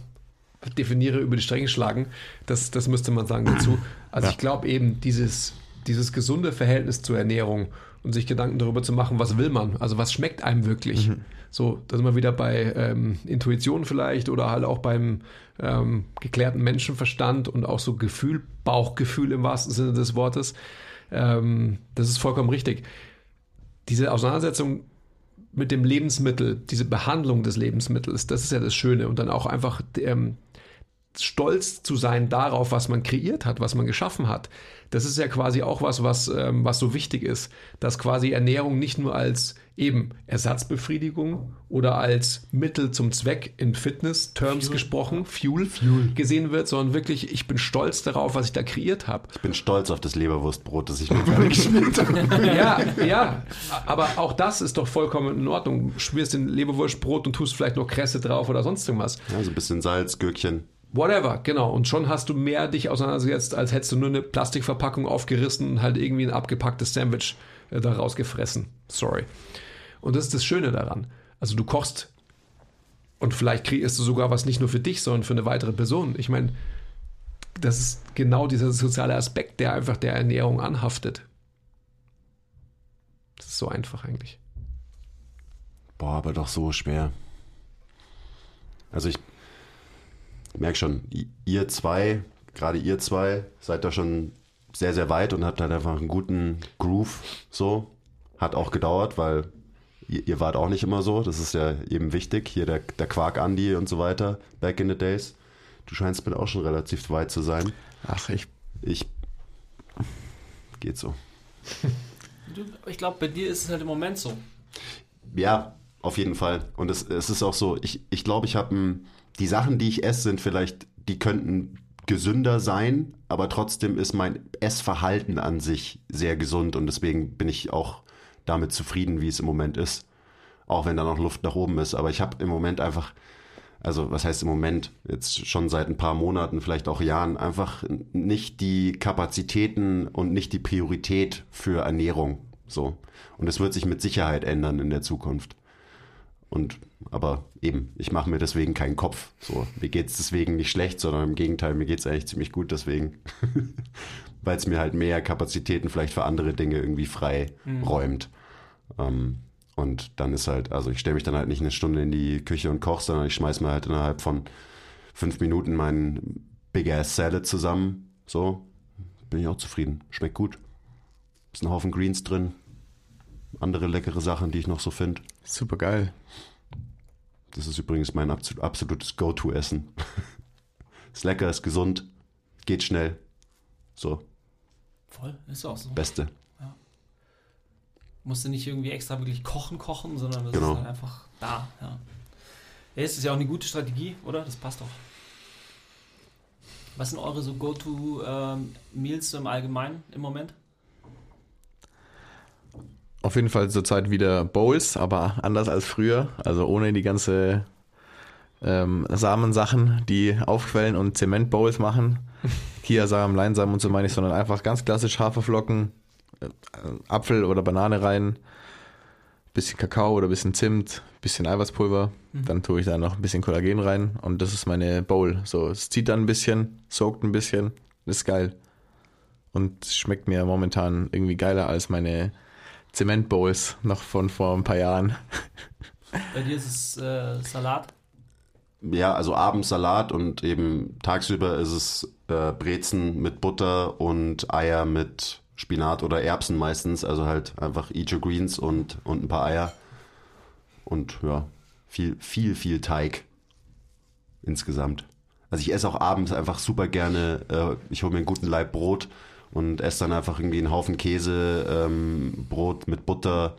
definiere 0.76 1.20
über 1.20 1.36
die 1.36 1.42
Stränge 1.42 1.68
schlagen. 1.68 2.08
Das, 2.44 2.70
das 2.70 2.86
müsste 2.86 3.12
man 3.12 3.26
sagen 3.26 3.46
dazu. 3.46 3.78
Also 4.12 4.26
Ja. 4.26 4.32
ich 4.32 4.38
glaube 4.38 4.68
eben, 4.68 5.00
dieses, 5.00 5.54
dieses 5.86 6.12
gesunde 6.12 6.52
Verhältnis 6.52 7.00
zur 7.00 7.16
Ernährung 7.16 7.68
und 8.02 8.12
sich 8.12 8.26
Gedanken 8.26 8.58
darüber 8.58 8.82
zu 8.82 8.92
machen, 8.92 9.18
was 9.18 9.38
will 9.38 9.48
man, 9.48 9.76
also 9.78 9.96
was 9.96 10.12
schmeckt 10.12 10.42
einem 10.44 10.66
wirklich. 10.66 11.10
So, 11.50 11.80
da 11.88 11.96
sind 11.96 12.04
wir 12.04 12.14
wieder 12.14 12.32
bei 12.32 12.72
ähm, 12.76 13.18
Intuition 13.24 13.84
vielleicht 13.86 14.28
oder 14.28 14.50
halt 14.50 14.64
auch 14.64 14.78
beim 14.78 15.22
ähm, 15.62 16.06
geklärten 16.20 16.62
Menschenverstand 16.62 17.48
und 17.48 17.64
auch 17.64 17.78
so 17.78 17.96
Gefühl, 17.96 18.42
Bauchgefühl 18.64 19.32
im 19.32 19.42
wahrsten 19.42 19.72
Sinne 19.72 19.92
des 19.92 20.14
Wortes. 20.14 20.54
Ähm, 21.10 21.78
das 21.94 22.08
ist 22.08 22.18
vollkommen 22.18 22.48
richtig. 22.48 22.84
Diese 23.88 24.12
Auseinandersetzung 24.12 24.84
mit 25.52 25.70
dem 25.70 25.84
Lebensmittel, 25.84 26.56
diese 26.56 26.84
Behandlung 26.84 27.42
des 27.42 27.56
Lebensmittels, 27.56 28.26
das 28.26 28.44
ist 28.44 28.52
ja 28.52 28.60
das 28.60 28.74
Schöne. 28.74 29.08
Und 29.08 29.18
dann 29.18 29.28
auch 29.28 29.46
einfach 29.46 29.80
ähm, 29.98 30.36
stolz 31.24 31.82
zu 31.82 31.96
sein 31.96 32.28
darauf, 32.28 32.72
was 32.72 32.88
man 32.88 33.02
kreiert 33.02 33.44
hat, 33.46 33.60
was 33.60 33.74
man 33.74 33.86
geschaffen 33.86 34.28
hat. 34.28 34.48
Das 34.90 35.04
ist 35.04 35.18
ja 35.18 35.28
quasi 35.28 35.62
auch 35.62 35.82
was, 35.82 36.02
was, 36.02 36.28
ähm, 36.28 36.64
was 36.64 36.78
so 36.78 36.94
wichtig 36.94 37.22
ist, 37.22 37.50
dass 37.78 37.98
quasi 37.98 38.32
Ernährung 38.32 38.78
nicht 38.78 38.98
nur 38.98 39.14
als 39.14 39.54
eben 39.80 40.10
Ersatzbefriedigung 40.26 41.54
oder 41.68 41.96
als 41.96 42.48
Mittel 42.52 42.90
zum 42.90 43.12
Zweck 43.12 43.54
in 43.56 43.74
Fitness-Terms 43.74 44.66
Fuel. 44.66 44.72
gesprochen, 44.74 45.24
Fuel, 45.24 45.68
gesehen 46.14 46.50
wird, 46.50 46.68
sondern 46.68 46.92
wirklich, 46.92 47.32
ich 47.32 47.46
bin 47.46 47.56
stolz 47.56 48.02
darauf, 48.02 48.34
was 48.34 48.46
ich 48.46 48.52
da 48.52 48.62
kreiert 48.62 49.08
habe. 49.08 49.28
Ich 49.32 49.40
bin 49.40 49.54
stolz 49.54 49.90
auf 49.90 50.00
das 50.00 50.16
Leberwurstbrot, 50.16 50.90
das 50.90 51.00
ich 51.00 51.10
mir 51.10 51.22
gerade 51.22 51.48
geschmiert 51.48 51.98
habe. 51.98 52.46
Ja, 52.46 52.80
ja, 53.04 53.42
aber 53.86 54.08
auch 54.16 54.34
das 54.34 54.60
ist 54.60 54.76
doch 54.76 54.86
vollkommen 54.86 55.38
in 55.38 55.48
Ordnung. 55.48 55.92
Schmierst 55.96 56.34
den 56.34 56.48
Leberwurstbrot 56.48 57.26
und 57.26 57.32
tust 57.32 57.56
vielleicht 57.56 57.76
noch 57.76 57.86
Kresse 57.86 58.20
drauf 58.20 58.50
oder 58.50 58.62
sonst 58.62 58.86
irgendwas. 58.86 59.18
Ja, 59.32 59.42
so 59.42 59.50
ein 59.50 59.54
bisschen 59.54 59.80
Salz, 59.80 60.18
Gürkchen. 60.18 60.64
Whatever, 60.92 61.38
genau. 61.42 61.72
Und 61.72 61.86
schon 61.86 62.08
hast 62.08 62.28
du 62.28 62.34
mehr 62.34 62.66
dich 62.66 62.88
auseinandergesetzt, 62.88 63.54
als 63.54 63.72
hättest 63.72 63.92
du 63.92 63.96
nur 63.96 64.08
eine 64.08 64.22
Plastikverpackung 64.22 65.06
aufgerissen 65.06 65.70
und 65.70 65.82
halt 65.82 65.96
irgendwie 65.96 66.26
ein 66.26 66.32
abgepacktes 66.32 66.94
Sandwich 66.94 67.36
äh, 67.70 67.80
da 67.80 67.92
rausgefressen. 67.92 68.66
Sorry. 68.88 69.24
Und 70.00 70.16
das 70.16 70.24
ist 70.24 70.34
das 70.34 70.44
Schöne 70.44 70.72
daran. 70.72 71.06
Also 71.38 71.54
du 71.54 71.64
kochst 71.64 72.12
und 73.20 73.34
vielleicht 73.34 73.64
kreierst 73.64 73.98
du 73.98 74.02
sogar 74.02 74.30
was 74.30 74.46
nicht 74.46 74.60
nur 74.60 74.68
für 74.68 74.80
dich, 74.80 75.02
sondern 75.02 75.22
für 75.22 75.34
eine 75.34 75.44
weitere 75.44 75.72
Person. 75.72 76.14
Ich 76.18 76.28
meine, 76.28 76.54
das 77.60 77.78
ist 77.78 78.14
genau 78.14 78.46
dieser 78.46 78.72
soziale 78.72 79.14
Aspekt, 79.14 79.60
der 79.60 79.74
einfach 79.74 79.96
der 79.96 80.14
Ernährung 80.14 80.60
anhaftet. 80.60 81.22
Das 83.36 83.46
ist 83.46 83.58
so 83.58 83.68
einfach 83.68 84.04
eigentlich. 84.04 84.38
Boah, 85.98 86.14
aber 86.14 86.32
doch 86.32 86.48
so 86.48 86.72
schwer. 86.72 87.12
Also 88.90 89.08
ich 89.08 89.18
merke 90.58 90.76
schon, 90.76 91.02
ihr 91.44 91.68
zwei, 91.68 92.22
gerade 92.54 92.78
ihr 92.78 92.98
zwei, 92.98 93.44
seid 93.60 93.84
da 93.84 93.92
schon 93.92 94.32
sehr, 94.74 94.94
sehr 94.94 95.08
weit 95.08 95.32
und 95.32 95.44
habt 95.44 95.60
halt 95.60 95.72
einfach 95.72 95.96
einen 95.96 96.08
guten 96.08 96.58
Groove 96.78 97.20
so. 97.50 97.90
Hat 98.38 98.54
auch 98.54 98.70
gedauert, 98.70 99.18
weil 99.18 99.52
ihr, 100.08 100.26
ihr 100.26 100.40
wart 100.40 100.56
auch 100.56 100.68
nicht 100.68 100.82
immer 100.82 101.02
so. 101.02 101.22
Das 101.22 101.38
ist 101.38 101.54
ja 101.54 101.74
eben 101.88 102.12
wichtig. 102.12 102.48
Hier 102.48 102.66
der, 102.66 102.80
der 102.80 103.06
Quark 103.06 103.38
Andy 103.38 103.74
und 103.74 103.88
so 103.88 103.98
weiter, 103.98 104.38
back 104.60 104.80
in 104.80 104.88
the 104.88 104.96
days. 104.96 105.34
Du 105.86 105.94
scheinst 105.94 106.24
mit 106.24 106.34
auch 106.34 106.48
schon 106.48 106.62
relativ 106.62 107.10
weit 107.10 107.30
zu 107.30 107.42
sein. 107.42 107.72
Ach, 108.06 108.28
ich 108.28 108.46
Ich. 108.82 109.06
Geht 110.80 110.96
so. 110.96 111.14
Ich 112.86 112.98
glaube, 112.98 113.16
bei 113.20 113.28
dir 113.28 113.48
ist 113.48 113.64
es 113.64 113.70
halt 113.70 113.80
im 113.80 113.86
Moment 113.86 114.18
so. 114.18 114.36
Ja, 115.36 115.76
auf 116.02 116.18
jeden 116.18 116.34
Fall. 116.34 116.68
Und 116.76 116.90
es, 116.90 117.02
es 117.02 117.30
ist 117.30 117.44
auch 117.44 117.54
so, 117.54 117.76
ich, 117.80 118.00
ich 118.10 118.24
glaube, 118.24 118.46
ich 118.46 118.56
habe 118.56 118.74
die 119.38 119.46
Sachen, 119.46 119.78
die 119.78 119.88
ich 119.88 120.04
esse, 120.04 120.22
sind 120.22 120.40
vielleicht, 120.40 120.86
die 121.08 121.18
könnten 121.18 121.78
gesünder 122.06 122.60
sein, 122.60 123.14
aber 123.28 123.48
trotzdem 123.48 123.98
ist 123.98 124.14
mein 124.14 124.40
Essverhalten 124.60 125.38
an 125.38 125.60
sich 125.60 126.00
sehr 126.08 126.36
gesund 126.36 126.74
und 126.74 126.86
deswegen 126.86 127.36
bin 127.36 127.48
ich 127.48 127.72
auch 127.72 128.02
damit 128.44 128.72
zufrieden, 128.72 129.20
wie 129.20 129.28
es 129.28 129.40
im 129.40 129.46
Moment 129.46 129.76
ist. 129.76 130.06
Auch 130.66 130.86
wenn 130.86 130.96
da 130.96 131.04
noch 131.04 131.18
Luft 131.18 131.42
nach 131.42 131.54
oben 131.54 131.78
ist. 131.78 131.94
Aber 131.94 132.10
ich 132.10 132.20
habe 132.20 132.42
im 132.42 132.48
Moment 132.48 132.80
einfach, 132.80 133.12
also 133.80 134.10
was 134.10 134.24
heißt 134.24 134.42
im 134.42 134.48
Moment, 134.48 134.92
jetzt 135.08 135.46
schon 135.46 135.68
seit 135.68 135.88
ein 135.88 135.96
paar 135.96 136.14
Monaten, 136.14 136.60
vielleicht 136.60 136.88
auch 136.88 137.00
Jahren, 137.00 137.36
einfach 137.36 137.84
nicht 138.12 138.60
die 138.60 138.92
Kapazitäten 138.92 140.08
und 140.08 140.32
nicht 140.32 140.52
die 140.52 140.58
Priorität 140.58 141.44
für 141.50 141.82
Ernährung. 141.82 142.46
So. 142.66 142.96
Und 143.36 143.48
es 143.48 143.60
wird 143.60 143.74
sich 143.74 143.84
mit 143.84 144.00
Sicherheit 144.00 144.44
ändern 144.44 144.78
in 144.78 144.90
der 144.90 145.02
Zukunft. 145.02 145.56
Und 146.50 146.78
aber 147.10 147.44
eben, 147.62 147.92
ich 147.96 148.12
mache 148.12 148.28
mir 148.28 148.38
deswegen 148.38 148.74
keinen 148.74 148.96
Kopf. 148.96 149.30
So, 149.40 149.66
mir 149.80 149.88
geht's 149.88 150.16
deswegen 150.16 150.56
nicht 150.56 150.70
schlecht, 150.70 151.00
sondern 151.00 151.30
im 151.30 151.34
Gegenteil, 151.34 151.74
mir 151.74 151.86
geht's 151.86 152.06
eigentlich 152.06 152.26
ziemlich 152.26 152.52
gut 152.52 152.72
deswegen. 152.72 153.18
Weil 154.42 154.56
es 154.56 154.66
mir 154.66 154.78
halt 154.78 154.94
mehr 154.94 155.22
Kapazitäten 155.22 155.88
vielleicht 155.88 156.12
für 156.12 156.24
andere 156.24 156.52
Dinge 156.52 156.76
irgendwie 156.76 157.06
frei 157.06 157.52
räumt. 157.84 158.30
Ähm, 158.98 159.38
und 159.76 160.12
dann 160.16 160.32
ist 160.32 160.48
halt, 160.48 160.72
also 160.72 160.90
ich 160.90 160.98
stelle 160.98 161.14
mich 161.14 161.22
dann 161.22 161.36
halt 161.36 161.48
nicht 161.48 161.60
eine 161.60 161.70
Stunde 161.70 162.02
in 162.02 162.10
die 162.10 162.44
Küche 162.44 162.70
und 162.70 162.80
koche, 162.80 163.02
sondern 163.02 163.26
ich 163.26 163.34
schmeiß 163.34 163.60
mir 163.60 163.70
halt 163.70 163.86
innerhalb 163.86 164.20
von 164.20 164.44
fünf 165.14 165.40
Minuten 165.40 165.74
meinen 165.74 166.50
Big 166.72 166.90
Ass 166.90 167.16
Salad 167.16 167.46
zusammen. 167.46 168.12
So, 168.26 168.66
bin 169.28 169.40
ich 169.40 169.46
auch 169.46 169.56
zufrieden. 169.56 170.02
Schmeckt 170.10 170.34
gut. 170.34 170.58
Ist 171.52 171.62
ein 171.62 171.70
Haufen 171.70 171.90
Greens 171.90 172.24
drin. 172.24 172.52
Andere 173.58 173.86
leckere 173.88 174.20
Sachen, 174.20 174.50
die 174.52 174.58
ich 174.58 174.66
noch 174.66 174.80
so 174.80 174.90
finde. 174.90 175.22
super 175.44 175.76
geil. 175.76 176.12
Das 177.52 177.66
ist 177.66 177.78
übrigens 177.78 178.14
mein 178.14 178.30
absol- 178.30 178.60
absolutes 178.60 179.16
Go-To-Essen. 179.16 179.88
ist 181.12 181.24
lecker, 181.24 181.50
ist 181.50 181.62
gesund, 181.62 182.04
geht 182.66 182.82
schnell. 182.84 183.18
So, 183.94 184.24
Voll, 185.08 185.36
ist 185.48 185.64
auch 185.64 185.76
so. 185.76 185.90
Beste. 185.90 186.28
Musst 188.22 188.44
du 188.44 188.48
nicht 188.50 188.66
irgendwie 188.66 188.90
extra 188.92 189.18
wirklich 189.18 189.42
kochen, 189.42 189.78
kochen, 189.78 190.18
sondern 190.18 190.44
das 190.44 190.52
Genau. 190.52 190.72
ist 190.74 190.78
dann 190.78 190.86
einfach 190.86 191.24
da. 191.40 191.66
Ja. 191.80 191.98
ja, 192.94 193.02
es 193.02 193.16
ist 193.18 193.24
ja 193.24 193.32
auch 193.32 193.36
eine 193.36 193.46
gute 193.46 193.66
Strategie, 193.66 194.14
oder? 194.24 194.44
Das 194.44 194.54
passt 194.56 194.80
doch. 194.82 194.86
Was 196.96 197.10
sind 197.10 197.18
eure 197.18 197.42
so 197.42 197.54
Go-To-Meals 197.54 199.30
so 199.30 199.38
im 199.38 199.46
Allgemeinen 199.46 200.02
im 200.12 200.20
Moment? 200.20 200.52
Auf 203.30 203.36
jeden 203.36 203.48
Fall 203.48 203.70
zurzeit 203.70 204.10
wieder 204.10 204.44
Bowls, 204.44 204.96
aber 204.96 205.36
anders 205.42 205.68
als 205.68 205.84
früher. 205.84 206.30
Also 206.44 206.66
ohne 206.66 206.92
die 206.92 207.02
ganze 207.02 207.64
ähm, 208.60 209.06
Samensachen, 209.08 210.02
die 210.08 210.36
aufquellen 210.44 210.96
und 210.96 211.16
Zementbowls 211.16 211.78
machen. 211.78 212.18
Kiasamen, 212.82 213.36
Leinsamen 213.36 213.72
und 213.72 213.78
so 213.78 213.88
meine 213.88 214.08
ich, 214.08 214.14
sondern 214.14 214.32
einfach 214.32 214.64
ganz 214.64 214.84
klassisch 214.84 215.20
Haferflocken, 215.20 215.92
äh, 216.40 216.48
Apfel 217.06 217.44
oder 217.44 217.62
Banane 217.62 218.02
rein, 218.02 218.36
bisschen 219.54 219.78
Kakao 219.78 220.12
oder 220.14 220.26
bisschen 220.26 220.52
Zimt, 220.52 221.00
bisschen 221.20 221.46
Eiweißpulver. 221.46 222.10
Dann 222.32 222.64
tue 222.64 222.80
ich 222.80 222.86
da 222.86 222.98
noch 222.98 223.14
ein 223.14 223.22
bisschen 223.22 223.42
Kollagen 223.42 223.78
rein 223.78 224.18
und 224.22 224.42
das 224.42 224.52
ist 224.52 224.66
meine 224.66 225.04
Bowl. 225.04 225.40
So, 225.44 225.68
es 225.68 225.88
zieht 225.88 226.08
dann 226.08 226.22
ein 226.22 226.26
bisschen, 226.26 226.82
soakt 226.88 227.22
ein 227.22 227.30
bisschen, 227.30 227.70
ist 228.06 228.24
geil. 228.24 228.56
Und 229.52 229.84
schmeckt 229.84 230.26
mir 230.26 230.44
momentan 230.44 231.08
irgendwie 231.12 231.36
geiler 231.36 231.68
als 231.68 231.90
meine 231.90 232.32
Zementbowls 232.92 233.76
noch 233.82 234.00
von 234.00 234.28
vor 234.28 234.56
ein 234.56 234.64
paar 234.64 234.76
Jahren. 234.76 235.16
Bei 236.34 236.42
dir 236.42 236.56
ist 236.56 236.66
es 236.66 236.96
äh, 236.96 237.40
Salat. 237.42 237.92
Ja, 238.82 239.14
also 239.14 239.34
abends 239.34 239.68
Salat 239.68 240.10
und 240.10 240.42
eben 240.42 240.98
tagsüber 241.02 241.58
ist 241.58 241.72
es 241.72 242.12
äh, 242.28 242.52
Brezen 242.52 243.20
mit 243.20 243.40
Butter 243.40 244.00
und 244.00 244.52
Eier 244.52 244.84
mit 244.86 245.42
Spinat 245.54 246.02
oder 246.02 246.22
Erbsen 246.22 246.56
meistens. 246.56 247.04
Also 247.04 247.26
halt 247.26 247.52
einfach 247.60 247.90
Eat 247.90 248.12
Your 248.12 248.20
Greens 248.20 248.58
und, 248.58 248.98
und 249.04 249.22
ein 249.22 249.28
paar 249.28 249.44
Eier. 249.44 249.72
Und 250.84 251.18
ja, 251.22 251.46
viel, 251.86 252.16
viel, 252.18 252.54
viel 252.54 252.80
Teig 252.80 253.24
insgesamt. 254.42 255.04
Also 255.50 255.62
ich 255.62 255.72
esse 255.72 255.88
auch 255.88 256.00
abends 256.00 256.32
einfach 256.32 256.58
super 256.58 256.88
gerne, 256.88 257.44
äh, 257.48 257.76
ich 257.90 258.02
hole 258.02 258.12
mir 258.12 258.18
einen 258.18 258.26
guten 258.26 258.46
Laib 258.46 258.72
Brot 258.72 259.08
und 259.52 259.80
esse 259.80 260.00
dann 260.00 260.12
einfach 260.12 260.38
irgendwie 260.38 260.58
einen 260.58 260.70
Haufen 260.70 260.96
Käse, 260.96 261.66
ähm, 261.68 262.46
Brot 262.48 262.86
mit 262.88 263.06
Butter, 263.06 263.56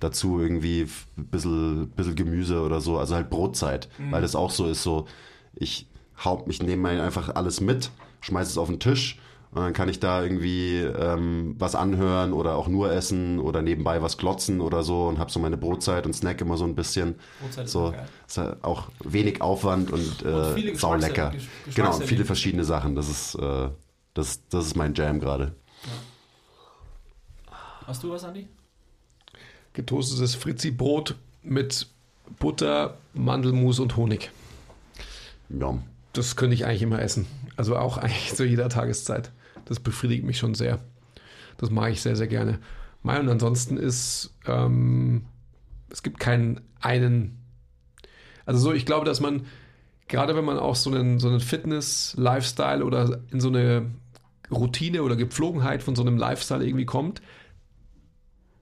dazu 0.00 0.40
irgendwie 0.40 0.86
ein 1.16 1.24
bisschen, 1.26 1.88
bisschen 1.90 2.14
Gemüse 2.16 2.60
oder 2.60 2.80
so, 2.80 2.98
also 2.98 3.14
halt 3.14 3.30
Brotzeit, 3.30 3.88
weil 4.10 4.22
das 4.22 4.34
auch 4.34 4.50
so 4.50 4.66
ist, 4.66 4.82
so 4.82 5.06
ich 5.54 5.86
hau, 6.24 6.44
ich 6.48 6.62
nehme 6.62 6.88
einfach 7.02 7.34
alles 7.34 7.60
mit, 7.60 7.90
schmeiße 8.20 8.50
es 8.50 8.58
auf 8.58 8.68
den 8.68 8.80
Tisch 8.80 9.18
und 9.52 9.62
dann 9.62 9.72
kann 9.72 9.88
ich 9.88 10.00
da 10.00 10.22
irgendwie 10.22 10.78
ähm, 10.78 11.54
was 11.58 11.74
anhören 11.76 12.32
oder 12.32 12.56
auch 12.56 12.66
nur 12.68 12.90
essen 12.92 13.38
oder 13.38 13.62
nebenbei 13.62 14.02
was 14.02 14.18
klotzen 14.18 14.60
oder 14.60 14.82
so 14.82 15.06
und 15.06 15.18
habe 15.18 15.30
so 15.30 15.38
meine 15.40 15.56
Brotzeit 15.56 16.06
und 16.06 16.12
snack 16.12 16.40
immer 16.40 16.56
so 16.56 16.64
ein 16.64 16.74
bisschen. 16.74 17.14
Brotzeit 17.40 17.64
ist 17.66 17.72
so 17.72 17.94
ist 18.26 18.36
halt 18.38 18.64
auch 18.64 18.88
wenig 19.04 19.40
Aufwand 19.42 19.90
und, 19.92 20.22
äh, 20.24 20.28
Und 20.28 20.54
viele 20.54 20.74
sau 20.76 20.90
Geschmacks- 20.94 21.00
lecker. 21.06 21.28
Gesch- 21.28 21.32
Genau, 21.32 21.40
Geschmackserlebnisse. 21.66 22.08
viele 22.08 22.24
verschiedene 22.24 22.64
Sachen. 22.64 22.96
Das 22.96 23.08
ist, 23.08 23.36
äh, 23.36 23.68
das, 24.14 24.46
das 24.48 24.66
ist 24.66 24.76
mein 24.76 24.94
Jam 24.94 25.20
gerade. 25.20 25.54
Hast 27.86 28.02
du 28.02 28.10
was, 28.10 28.24
Andi? 28.24 28.48
Getoastetes 29.74 30.36
Fritzi-Brot 30.36 31.16
mit 31.42 31.88
Butter, 32.38 32.96
Mandelmus 33.12 33.78
und 33.80 33.96
Honig. 33.96 34.30
Ja. 35.50 35.78
Das 36.12 36.36
könnte 36.36 36.54
ich 36.54 36.64
eigentlich 36.64 36.82
immer 36.82 37.02
essen. 37.02 37.26
Also 37.56 37.76
auch 37.76 37.98
eigentlich 37.98 38.34
zu 38.34 38.44
jeder 38.44 38.68
Tageszeit. 38.68 39.32
Das 39.64 39.80
befriedigt 39.80 40.24
mich 40.24 40.38
schon 40.38 40.54
sehr. 40.54 40.78
Das 41.58 41.70
mag 41.70 41.92
ich 41.92 42.00
sehr, 42.00 42.16
sehr 42.16 42.28
gerne. 42.28 42.60
Mein 43.02 43.20
und 43.20 43.28
ansonsten 43.28 43.76
ist, 43.76 44.32
ähm, 44.46 45.24
es 45.90 46.02
gibt 46.02 46.18
keinen 46.18 46.60
einen. 46.80 47.38
Also 48.46 48.60
so, 48.60 48.72
ich 48.72 48.86
glaube, 48.86 49.04
dass 49.04 49.20
man, 49.20 49.46
gerade 50.08 50.36
wenn 50.36 50.44
man 50.44 50.58
auch 50.58 50.76
so 50.76 50.90
einen, 50.90 51.18
so 51.18 51.28
einen 51.28 51.40
Fitness-Lifestyle 51.40 52.84
oder 52.84 53.20
in 53.30 53.40
so 53.40 53.48
eine 53.48 53.90
Routine 54.50 55.02
oder 55.02 55.16
Gepflogenheit 55.16 55.82
von 55.82 55.96
so 55.96 56.02
einem 56.02 56.16
Lifestyle 56.16 56.64
irgendwie 56.64 56.86
kommt, 56.86 57.22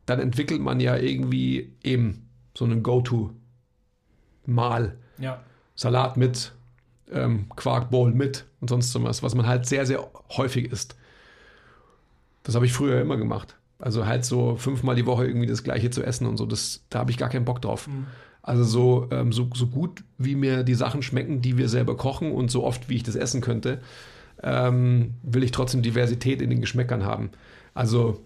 dann 0.06 0.18
entwickelt 0.20 0.60
man 0.60 0.80
ja 0.80 0.96
irgendwie 0.96 1.72
eben 1.82 2.28
so 2.56 2.64
einen 2.64 2.82
Go-To-Mal. 2.82 3.36
Ja. 5.18 5.42
Salat 5.74 6.16
mit, 6.16 6.52
ähm, 7.10 7.46
Quarkbowl 7.56 8.12
mit 8.12 8.46
und 8.60 8.68
sonst 8.68 8.92
so 8.92 9.02
was, 9.02 9.22
was 9.22 9.34
man 9.34 9.46
halt 9.46 9.66
sehr, 9.66 9.86
sehr 9.86 10.08
häufig 10.36 10.70
isst. 10.70 10.96
Das 12.42 12.54
habe 12.54 12.66
ich 12.66 12.72
früher 12.72 13.00
immer 13.00 13.16
gemacht. 13.16 13.56
Also 13.78 14.06
halt 14.06 14.24
so 14.24 14.56
fünfmal 14.56 14.94
die 14.94 15.06
Woche 15.06 15.26
irgendwie 15.26 15.46
das 15.46 15.64
gleiche 15.64 15.90
zu 15.90 16.02
essen 16.04 16.26
und 16.26 16.36
so, 16.36 16.46
das, 16.46 16.84
da 16.88 17.00
habe 17.00 17.10
ich 17.10 17.18
gar 17.18 17.28
keinen 17.28 17.44
Bock 17.44 17.60
drauf. 17.60 17.88
Also 18.42 18.64
so, 18.64 19.08
ähm, 19.10 19.32
so, 19.32 19.48
so 19.54 19.66
gut, 19.68 20.04
wie 20.18 20.34
mir 20.34 20.62
die 20.64 20.74
Sachen 20.74 21.02
schmecken, 21.02 21.42
die 21.42 21.58
wir 21.58 21.68
selber 21.68 21.96
kochen 21.96 22.32
und 22.32 22.50
so 22.50 22.64
oft, 22.64 22.88
wie 22.88 22.96
ich 22.96 23.02
das 23.02 23.16
essen 23.16 23.40
könnte, 23.40 23.80
ähm, 24.42 25.14
will 25.22 25.42
ich 25.42 25.52
trotzdem 25.52 25.82
Diversität 25.82 26.42
in 26.42 26.50
den 26.50 26.60
Geschmäckern 26.60 27.04
haben. 27.04 27.30
Also, 27.74 28.20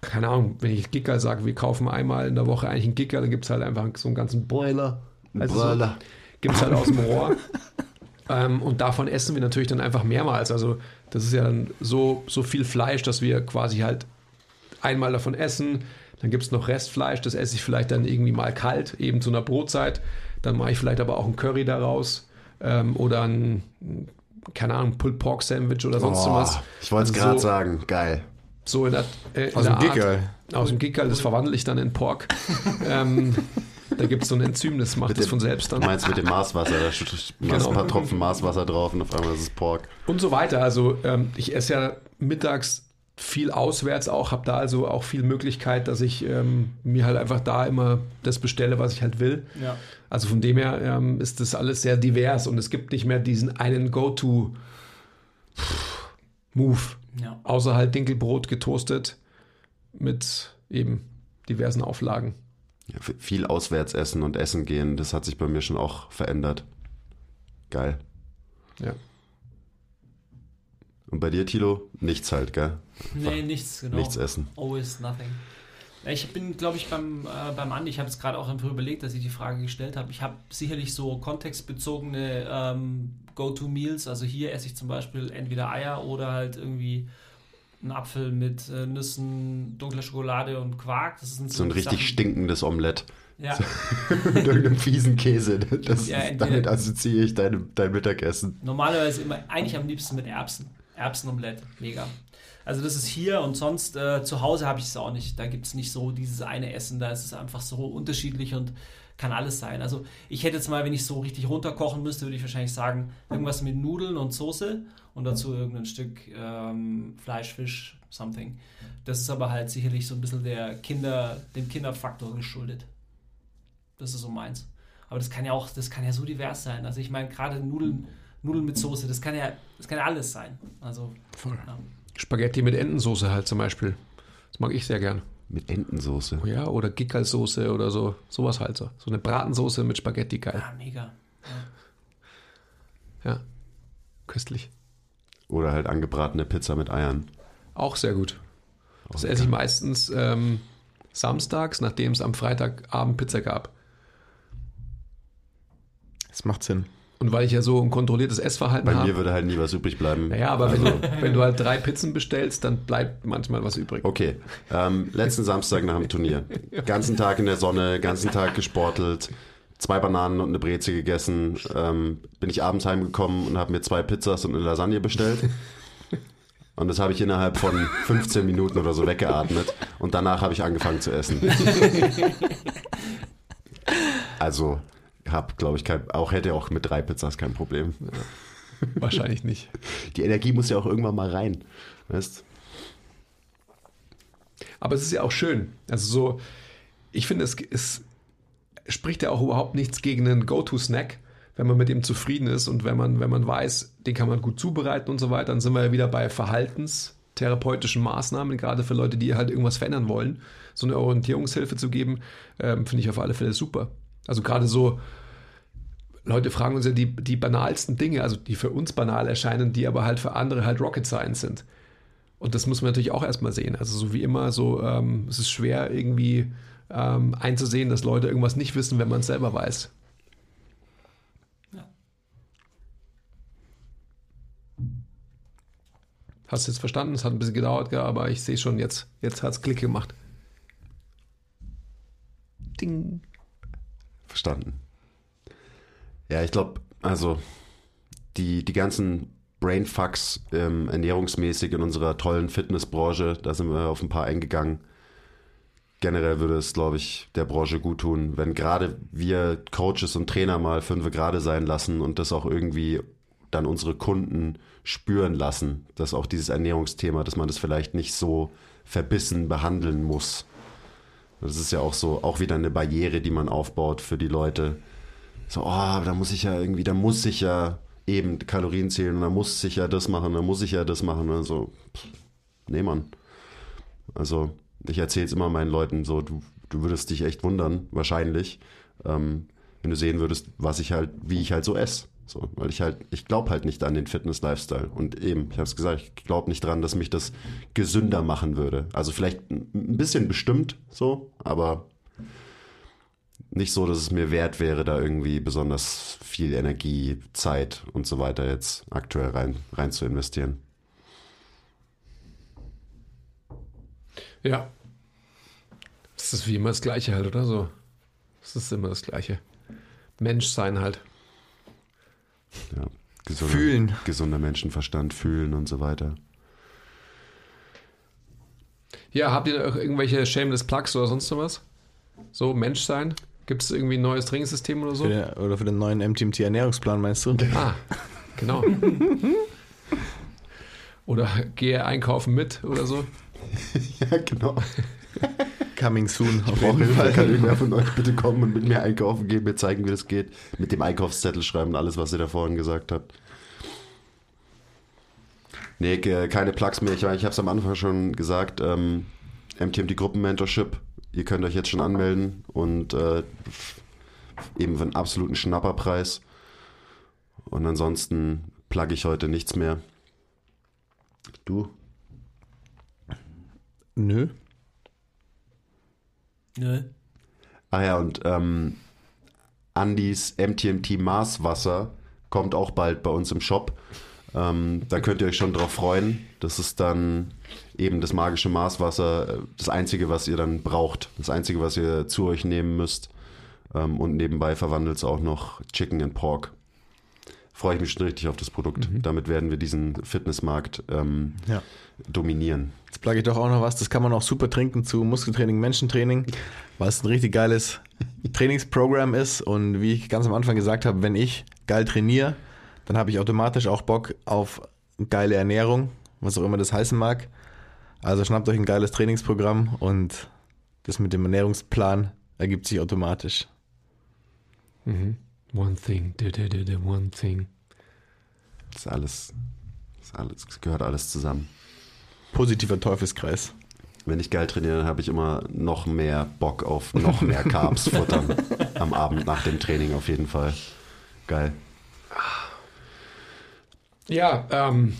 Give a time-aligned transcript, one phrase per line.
[0.00, 3.20] keine Ahnung, wenn ich Gicker sage, wir kaufen einmal in der Woche eigentlich einen Gicker,
[3.20, 5.00] dann gibt es halt einfach so einen ganzen Broiler.
[5.38, 5.96] Also so, Broiler.
[6.40, 7.36] gibt es halt aus dem Rohr.
[8.28, 10.50] ähm, und davon essen wir natürlich dann einfach mehrmals.
[10.50, 10.78] Also
[11.10, 14.06] das ist ja dann so, so viel Fleisch, dass wir quasi halt
[14.82, 15.84] einmal davon essen.
[16.20, 19.30] Dann gibt es noch Restfleisch, das esse ich vielleicht dann irgendwie mal kalt, eben zu
[19.30, 20.00] einer Brotzeit.
[20.42, 22.28] Dann mache ich vielleicht aber auch ein Curry daraus
[22.60, 23.62] ähm, oder ein,
[24.54, 26.58] keine Ahnung, Pulled Pork Sandwich oder sonst Oh, was.
[26.82, 27.84] ich wollte es Also gerade so, sagen.
[27.86, 28.22] Geil.
[28.64, 29.04] So in der,
[29.34, 30.30] äh, in Aus dem der Art- Gickerl.
[30.52, 32.28] Aus dem Gickerl, das verwandle ich dann in Pork.
[32.88, 33.34] ähm,
[33.96, 35.80] da gibt es so ein Enzym, das macht Mit das dem- von selbst dann.
[35.80, 37.68] Du meinst mit dem Maßwasser, da schüttest du Genau.
[37.68, 39.88] ein paar Tropfen Maßwasser drauf und auf einmal ist es Pork.
[40.06, 40.62] Und so weiter.
[40.62, 42.84] Also ähm, ich esse ja mittags
[43.20, 47.40] viel auswärts auch, habe da also auch viel Möglichkeit, dass ich ähm, mir halt einfach
[47.40, 49.44] da immer das bestelle, was ich halt will.
[49.60, 49.76] Ja.
[50.08, 53.18] Also von dem her ähm, ist das alles sehr divers und es gibt nicht mehr
[53.18, 54.54] diesen einen Go-To-Move,
[57.20, 57.40] Ja.
[57.42, 59.16] außer halt Dinkelbrot getoastet
[59.92, 61.04] mit eben
[61.48, 62.34] diversen Auflagen.
[62.86, 66.64] Ja, viel auswärts essen und essen gehen, das hat sich bei mir schon auch verändert.
[67.70, 67.98] Geil.
[68.78, 68.94] Ja.
[71.10, 71.88] Und bei dir, Tilo?
[72.00, 72.78] Nichts halt, gell?
[73.14, 73.96] Nee, nichts, genau.
[73.96, 74.48] Nichts essen.
[74.56, 75.28] Always nothing.
[76.06, 79.02] Ich bin, glaube ich, beim, äh, beim Andi, ich habe es gerade auch einfach überlegt,
[79.02, 80.10] dass ich die Frage gestellt habe.
[80.10, 84.06] Ich habe sicherlich so kontextbezogene ähm, Go-To-Meals.
[84.08, 87.08] Also hier esse ich zum Beispiel entweder Eier oder halt irgendwie
[87.82, 91.20] einen Apfel mit äh, Nüssen, dunkler Schokolade und Quark.
[91.20, 93.04] Das sind So ein die richtig Sachen- stinkendes Omelett.
[93.40, 93.56] Ja,
[94.34, 95.60] Mit irgendeinem fiesen Käse.
[95.60, 98.58] Das Ja, ist, damit assoziiere ich deine, dein Mittagessen.
[98.64, 100.66] normalerweise immer, eigentlich am liebsten mit Erbsen.
[100.96, 102.08] Erbsenomelett, mega.
[102.68, 105.38] Also das ist hier und sonst äh, zu Hause habe ich es auch nicht.
[105.38, 108.74] Da gibt es nicht so dieses eine Essen, da ist es einfach so unterschiedlich und
[109.16, 109.80] kann alles sein.
[109.80, 113.10] Also ich hätte jetzt mal, wenn ich so richtig runterkochen müsste, würde ich wahrscheinlich sagen,
[113.30, 114.82] irgendwas mit Nudeln und Soße
[115.14, 118.58] und dazu irgendein Stück ähm, Fleisch, Fisch, something.
[119.06, 122.84] Das ist aber halt sicherlich so ein bisschen der Kinder, dem Kinderfaktor geschuldet.
[123.96, 124.68] Das ist so meins.
[125.08, 126.84] Aber das kann ja auch, das kann ja so divers sein.
[126.84, 128.08] Also ich meine, gerade Nudeln,
[128.42, 130.58] Nudeln mit Soße, das kann ja, das kann ja alles sein.
[130.82, 131.56] Also Voll.
[131.66, 131.78] ja.
[132.18, 133.96] Spaghetti mit Entensoße halt zum Beispiel.
[134.50, 135.22] Das mag ich sehr gern.
[135.48, 136.40] Mit Entensoße.
[136.42, 138.16] Oh ja, oder Gickerlsoße oder so.
[138.28, 138.90] Sowas halt so.
[138.98, 140.58] So eine Bratensoße mit Spaghetti, geil.
[140.62, 141.12] ja, mega.
[143.24, 143.40] Ja.
[144.26, 144.68] Köstlich.
[145.48, 147.30] Oder halt angebratene Pizza mit Eiern.
[147.74, 148.38] Auch sehr gut.
[149.10, 150.60] Das esse ich meistens ähm,
[151.12, 153.70] samstags, nachdem es am Freitagabend Pizza gab.
[156.28, 156.84] Das macht Sinn.
[157.20, 159.08] Und weil ich ja so ein kontrolliertes Essverhalten Bei habe.
[159.08, 160.28] mir würde halt nie was übrig bleiben.
[160.28, 164.04] Naja, aber wenn, du, wenn du halt drei Pizzen bestellst, dann bleibt manchmal was übrig.
[164.04, 164.36] Okay,
[164.70, 166.44] ähm, letzten Samstag nach dem Turnier.
[166.86, 169.30] Ganzen Tag in der Sonne, ganzen Tag gesportelt,
[169.78, 171.58] zwei Bananen und eine Breze gegessen.
[171.74, 175.40] Ähm, bin ich abends heimgekommen und habe mir zwei Pizzas und eine Lasagne bestellt.
[176.76, 177.74] Und das habe ich innerhalb von
[178.04, 179.74] 15 Minuten oder so weggeatmet.
[179.98, 181.40] Und danach habe ich angefangen zu essen.
[184.38, 184.78] Also,
[185.32, 187.94] habe, glaube ich, kein, auch hätte auch mit drei Pizzas kein Problem.
[188.94, 189.68] Wahrscheinlich nicht.
[190.16, 191.64] Die Energie muss ja auch irgendwann mal rein.
[192.08, 192.44] Weißt?
[194.80, 195.72] Aber es ist ja auch schön.
[195.90, 196.40] Also so,
[197.12, 198.04] ich finde, es, es
[198.88, 201.18] spricht ja auch überhaupt nichts gegen einen Go-To-Snack,
[201.56, 204.40] wenn man mit ihm zufrieden ist und wenn man, wenn man weiß, den kann man
[204.40, 208.94] gut zubereiten und so weiter, dann sind wir ja wieder bei verhaltenstherapeutischen Maßnahmen, gerade für
[208.94, 210.40] Leute, die halt irgendwas verändern wollen.
[210.74, 212.20] So eine Orientierungshilfe zu geben,
[212.60, 213.90] ähm, finde ich auf alle Fälle super.
[214.28, 215.00] Also gerade so,
[216.24, 219.88] Leute fragen uns ja die, die banalsten Dinge, also die für uns banal erscheinen, die
[219.88, 221.64] aber halt für andere halt Rocket Science sind.
[222.38, 223.74] Und das muss man natürlich auch erstmal sehen.
[223.74, 226.52] Also so wie immer, so ähm, es ist schwer irgendwie
[226.90, 229.90] ähm, einzusehen, dass Leute irgendwas nicht wissen, wenn man es selber weiß.
[236.48, 237.14] Hast du jetzt verstanden?
[237.14, 239.06] Es hat ein bisschen gedauert, aber ich sehe schon jetzt.
[239.20, 240.14] Jetzt hat es Klick gemacht.
[242.80, 243.20] Ding.
[244.28, 244.74] Verstanden.
[246.28, 247.38] Ja, ich glaube, also
[248.36, 254.08] die, die ganzen Brainfucks ähm, ernährungsmäßig in unserer tollen Fitnessbranche, da sind wir auf ein
[254.08, 254.80] paar eingegangen.
[256.00, 260.58] Generell würde es, glaube ich, der Branche gut tun, wenn gerade wir Coaches und Trainer
[260.58, 263.00] mal fünf gerade sein lassen und das auch irgendwie
[263.50, 268.52] dann unsere Kunden spüren lassen, dass auch dieses Ernährungsthema, dass man das vielleicht nicht so
[268.84, 270.46] verbissen behandeln muss.
[271.40, 274.76] Das ist ja auch so, auch wieder eine Barriere, die man aufbaut für die Leute.
[275.48, 279.22] So, oh, da muss ich ja irgendwie, da muss ich ja eben Kalorien zählen und
[279.22, 281.30] da muss ich ja das machen, da muss ich ja das machen.
[281.30, 282.06] Also, pff,
[282.68, 283.04] nee, Mann.
[284.14, 284.50] Also,
[284.86, 288.58] ich erzähle es immer meinen Leuten so, du, du würdest dich echt wundern, wahrscheinlich,
[289.04, 289.46] ähm,
[289.82, 292.06] wenn du sehen würdest, was ich halt, wie ich halt so esse.
[292.28, 294.90] So, weil ich halt, ich glaube halt nicht an den Fitness-Lifestyle.
[294.94, 297.32] Und eben, ich habe es gesagt, ich glaube nicht dran, dass mich das
[297.72, 298.86] gesünder machen würde.
[298.92, 301.86] Also vielleicht ein bisschen bestimmt so, aber
[303.50, 308.18] nicht so, dass es mir wert wäre, da irgendwie besonders viel Energie, Zeit und so
[308.18, 310.58] weiter jetzt aktuell rein, rein zu investieren.
[314.42, 314.70] Ja.
[316.18, 317.70] Das ist wie immer das Gleiche halt, oder so?
[318.42, 319.38] Das ist immer das Gleiche.
[320.20, 321.00] Menschsein halt.
[322.76, 322.86] Ja,
[323.24, 323.96] gesunder, Fühlen.
[324.04, 326.14] Gesunder Menschenverstand, fühlen und so weiter.
[329.12, 331.62] Ja, habt ihr noch irgendwelche Shameless Plugs oder sonst was?
[332.32, 333.14] So, Menschsein?
[333.46, 335.04] Gibt es irgendwie ein neues Trainingssystem oder so?
[335.04, 337.36] Für den, oder für den neuen MTMT Ernährungsplan meinst du?
[337.54, 337.74] Ah,
[338.36, 338.62] genau.
[341.06, 343.06] oder gehe einkaufen mit oder so.
[344.00, 344.56] ja, genau.
[345.78, 349.28] Coming soon auf jeden Fall kann irgendwer von euch bitte kommen und mit mir einkaufen
[349.28, 350.32] gehen, mir zeigen, wie das geht.
[350.58, 353.12] Mit dem Einkaufszettel schreiben, alles, was ihr da vorhin gesagt habt.
[355.78, 356.92] Nee, ge- keine Plugs mehr.
[356.94, 358.60] Ich, ich habe es am Anfang schon gesagt.
[358.60, 359.06] Ähm,
[359.60, 360.78] MTMT Gruppenmentorship.
[361.12, 363.22] Ihr könnt euch jetzt schon anmelden und äh,
[364.58, 366.20] eben für einen absoluten Schnapperpreis.
[367.44, 369.78] Und ansonsten plug ich heute nichts mehr.
[371.44, 371.68] Du?
[373.94, 374.28] Nö.
[376.58, 376.82] Nö.
[377.70, 378.76] Ah ja, und ähm,
[379.74, 381.92] Andys MTMT Marswasser
[382.30, 383.78] kommt auch bald bei uns im Shop.
[384.34, 386.26] Ähm, da könnt ihr euch schon drauf freuen.
[386.40, 387.32] Das ist dann
[387.76, 391.08] eben das magische Marswasser, äh, das Einzige, was ihr dann braucht.
[391.16, 393.08] Das Einzige, was ihr zu euch nehmen müsst.
[393.74, 396.52] Ähm, und nebenbei verwandelt es auch noch Chicken and Pork.
[397.58, 398.88] Freue ich mich schon richtig auf das Produkt.
[399.02, 401.60] Damit werden wir diesen Fitnessmarkt ähm, Ja.
[402.08, 402.70] dominieren.
[402.86, 403.74] Jetzt plugge ich doch auch noch was.
[403.74, 406.26] Das kann man auch super trinken zu Muskeltraining, Menschentraining,
[406.78, 407.80] weil es ein richtig geiles
[408.32, 409.42] Trainingsprogramm ist.
[409.42, 412.36] Und wie ich ganz am Anfang gesagt habe, wenn ich geil trainiere,
[412.84, 414.62] dann habe ich automatisch auch Bock auf
[415.10, 415.90] geile Ernährung,
[416.20, 417.26] was auch immer das heißen mag.
[418.04, 420.28] Also schnappt euch ein geiles Trainingsprogramm und
[420.84, 423.48] das mit dem Ernährungsplan ergibt sich automatisch.
[425.54, 427.46] One thing, da, da, da, da, one thing.
[428.72, 429.32] Das ist alles,
[429.98, 431.48] das, ist alles, das gehört alles zusammen.
[432.32, 433.54] Positiver Teufelskreis.
[434.04, 437.88] Wenn ich geil trainiere, dann habe ich immer noch mehr Bock auf noch mehr Carbs
[437.88, 438.34] futtern.
[438.74, 440.54] Am Abend nach dem Training auf jeden Fall.
[441.26, 441.52] Geil.
[444.08, 444.94] Ja, ähm,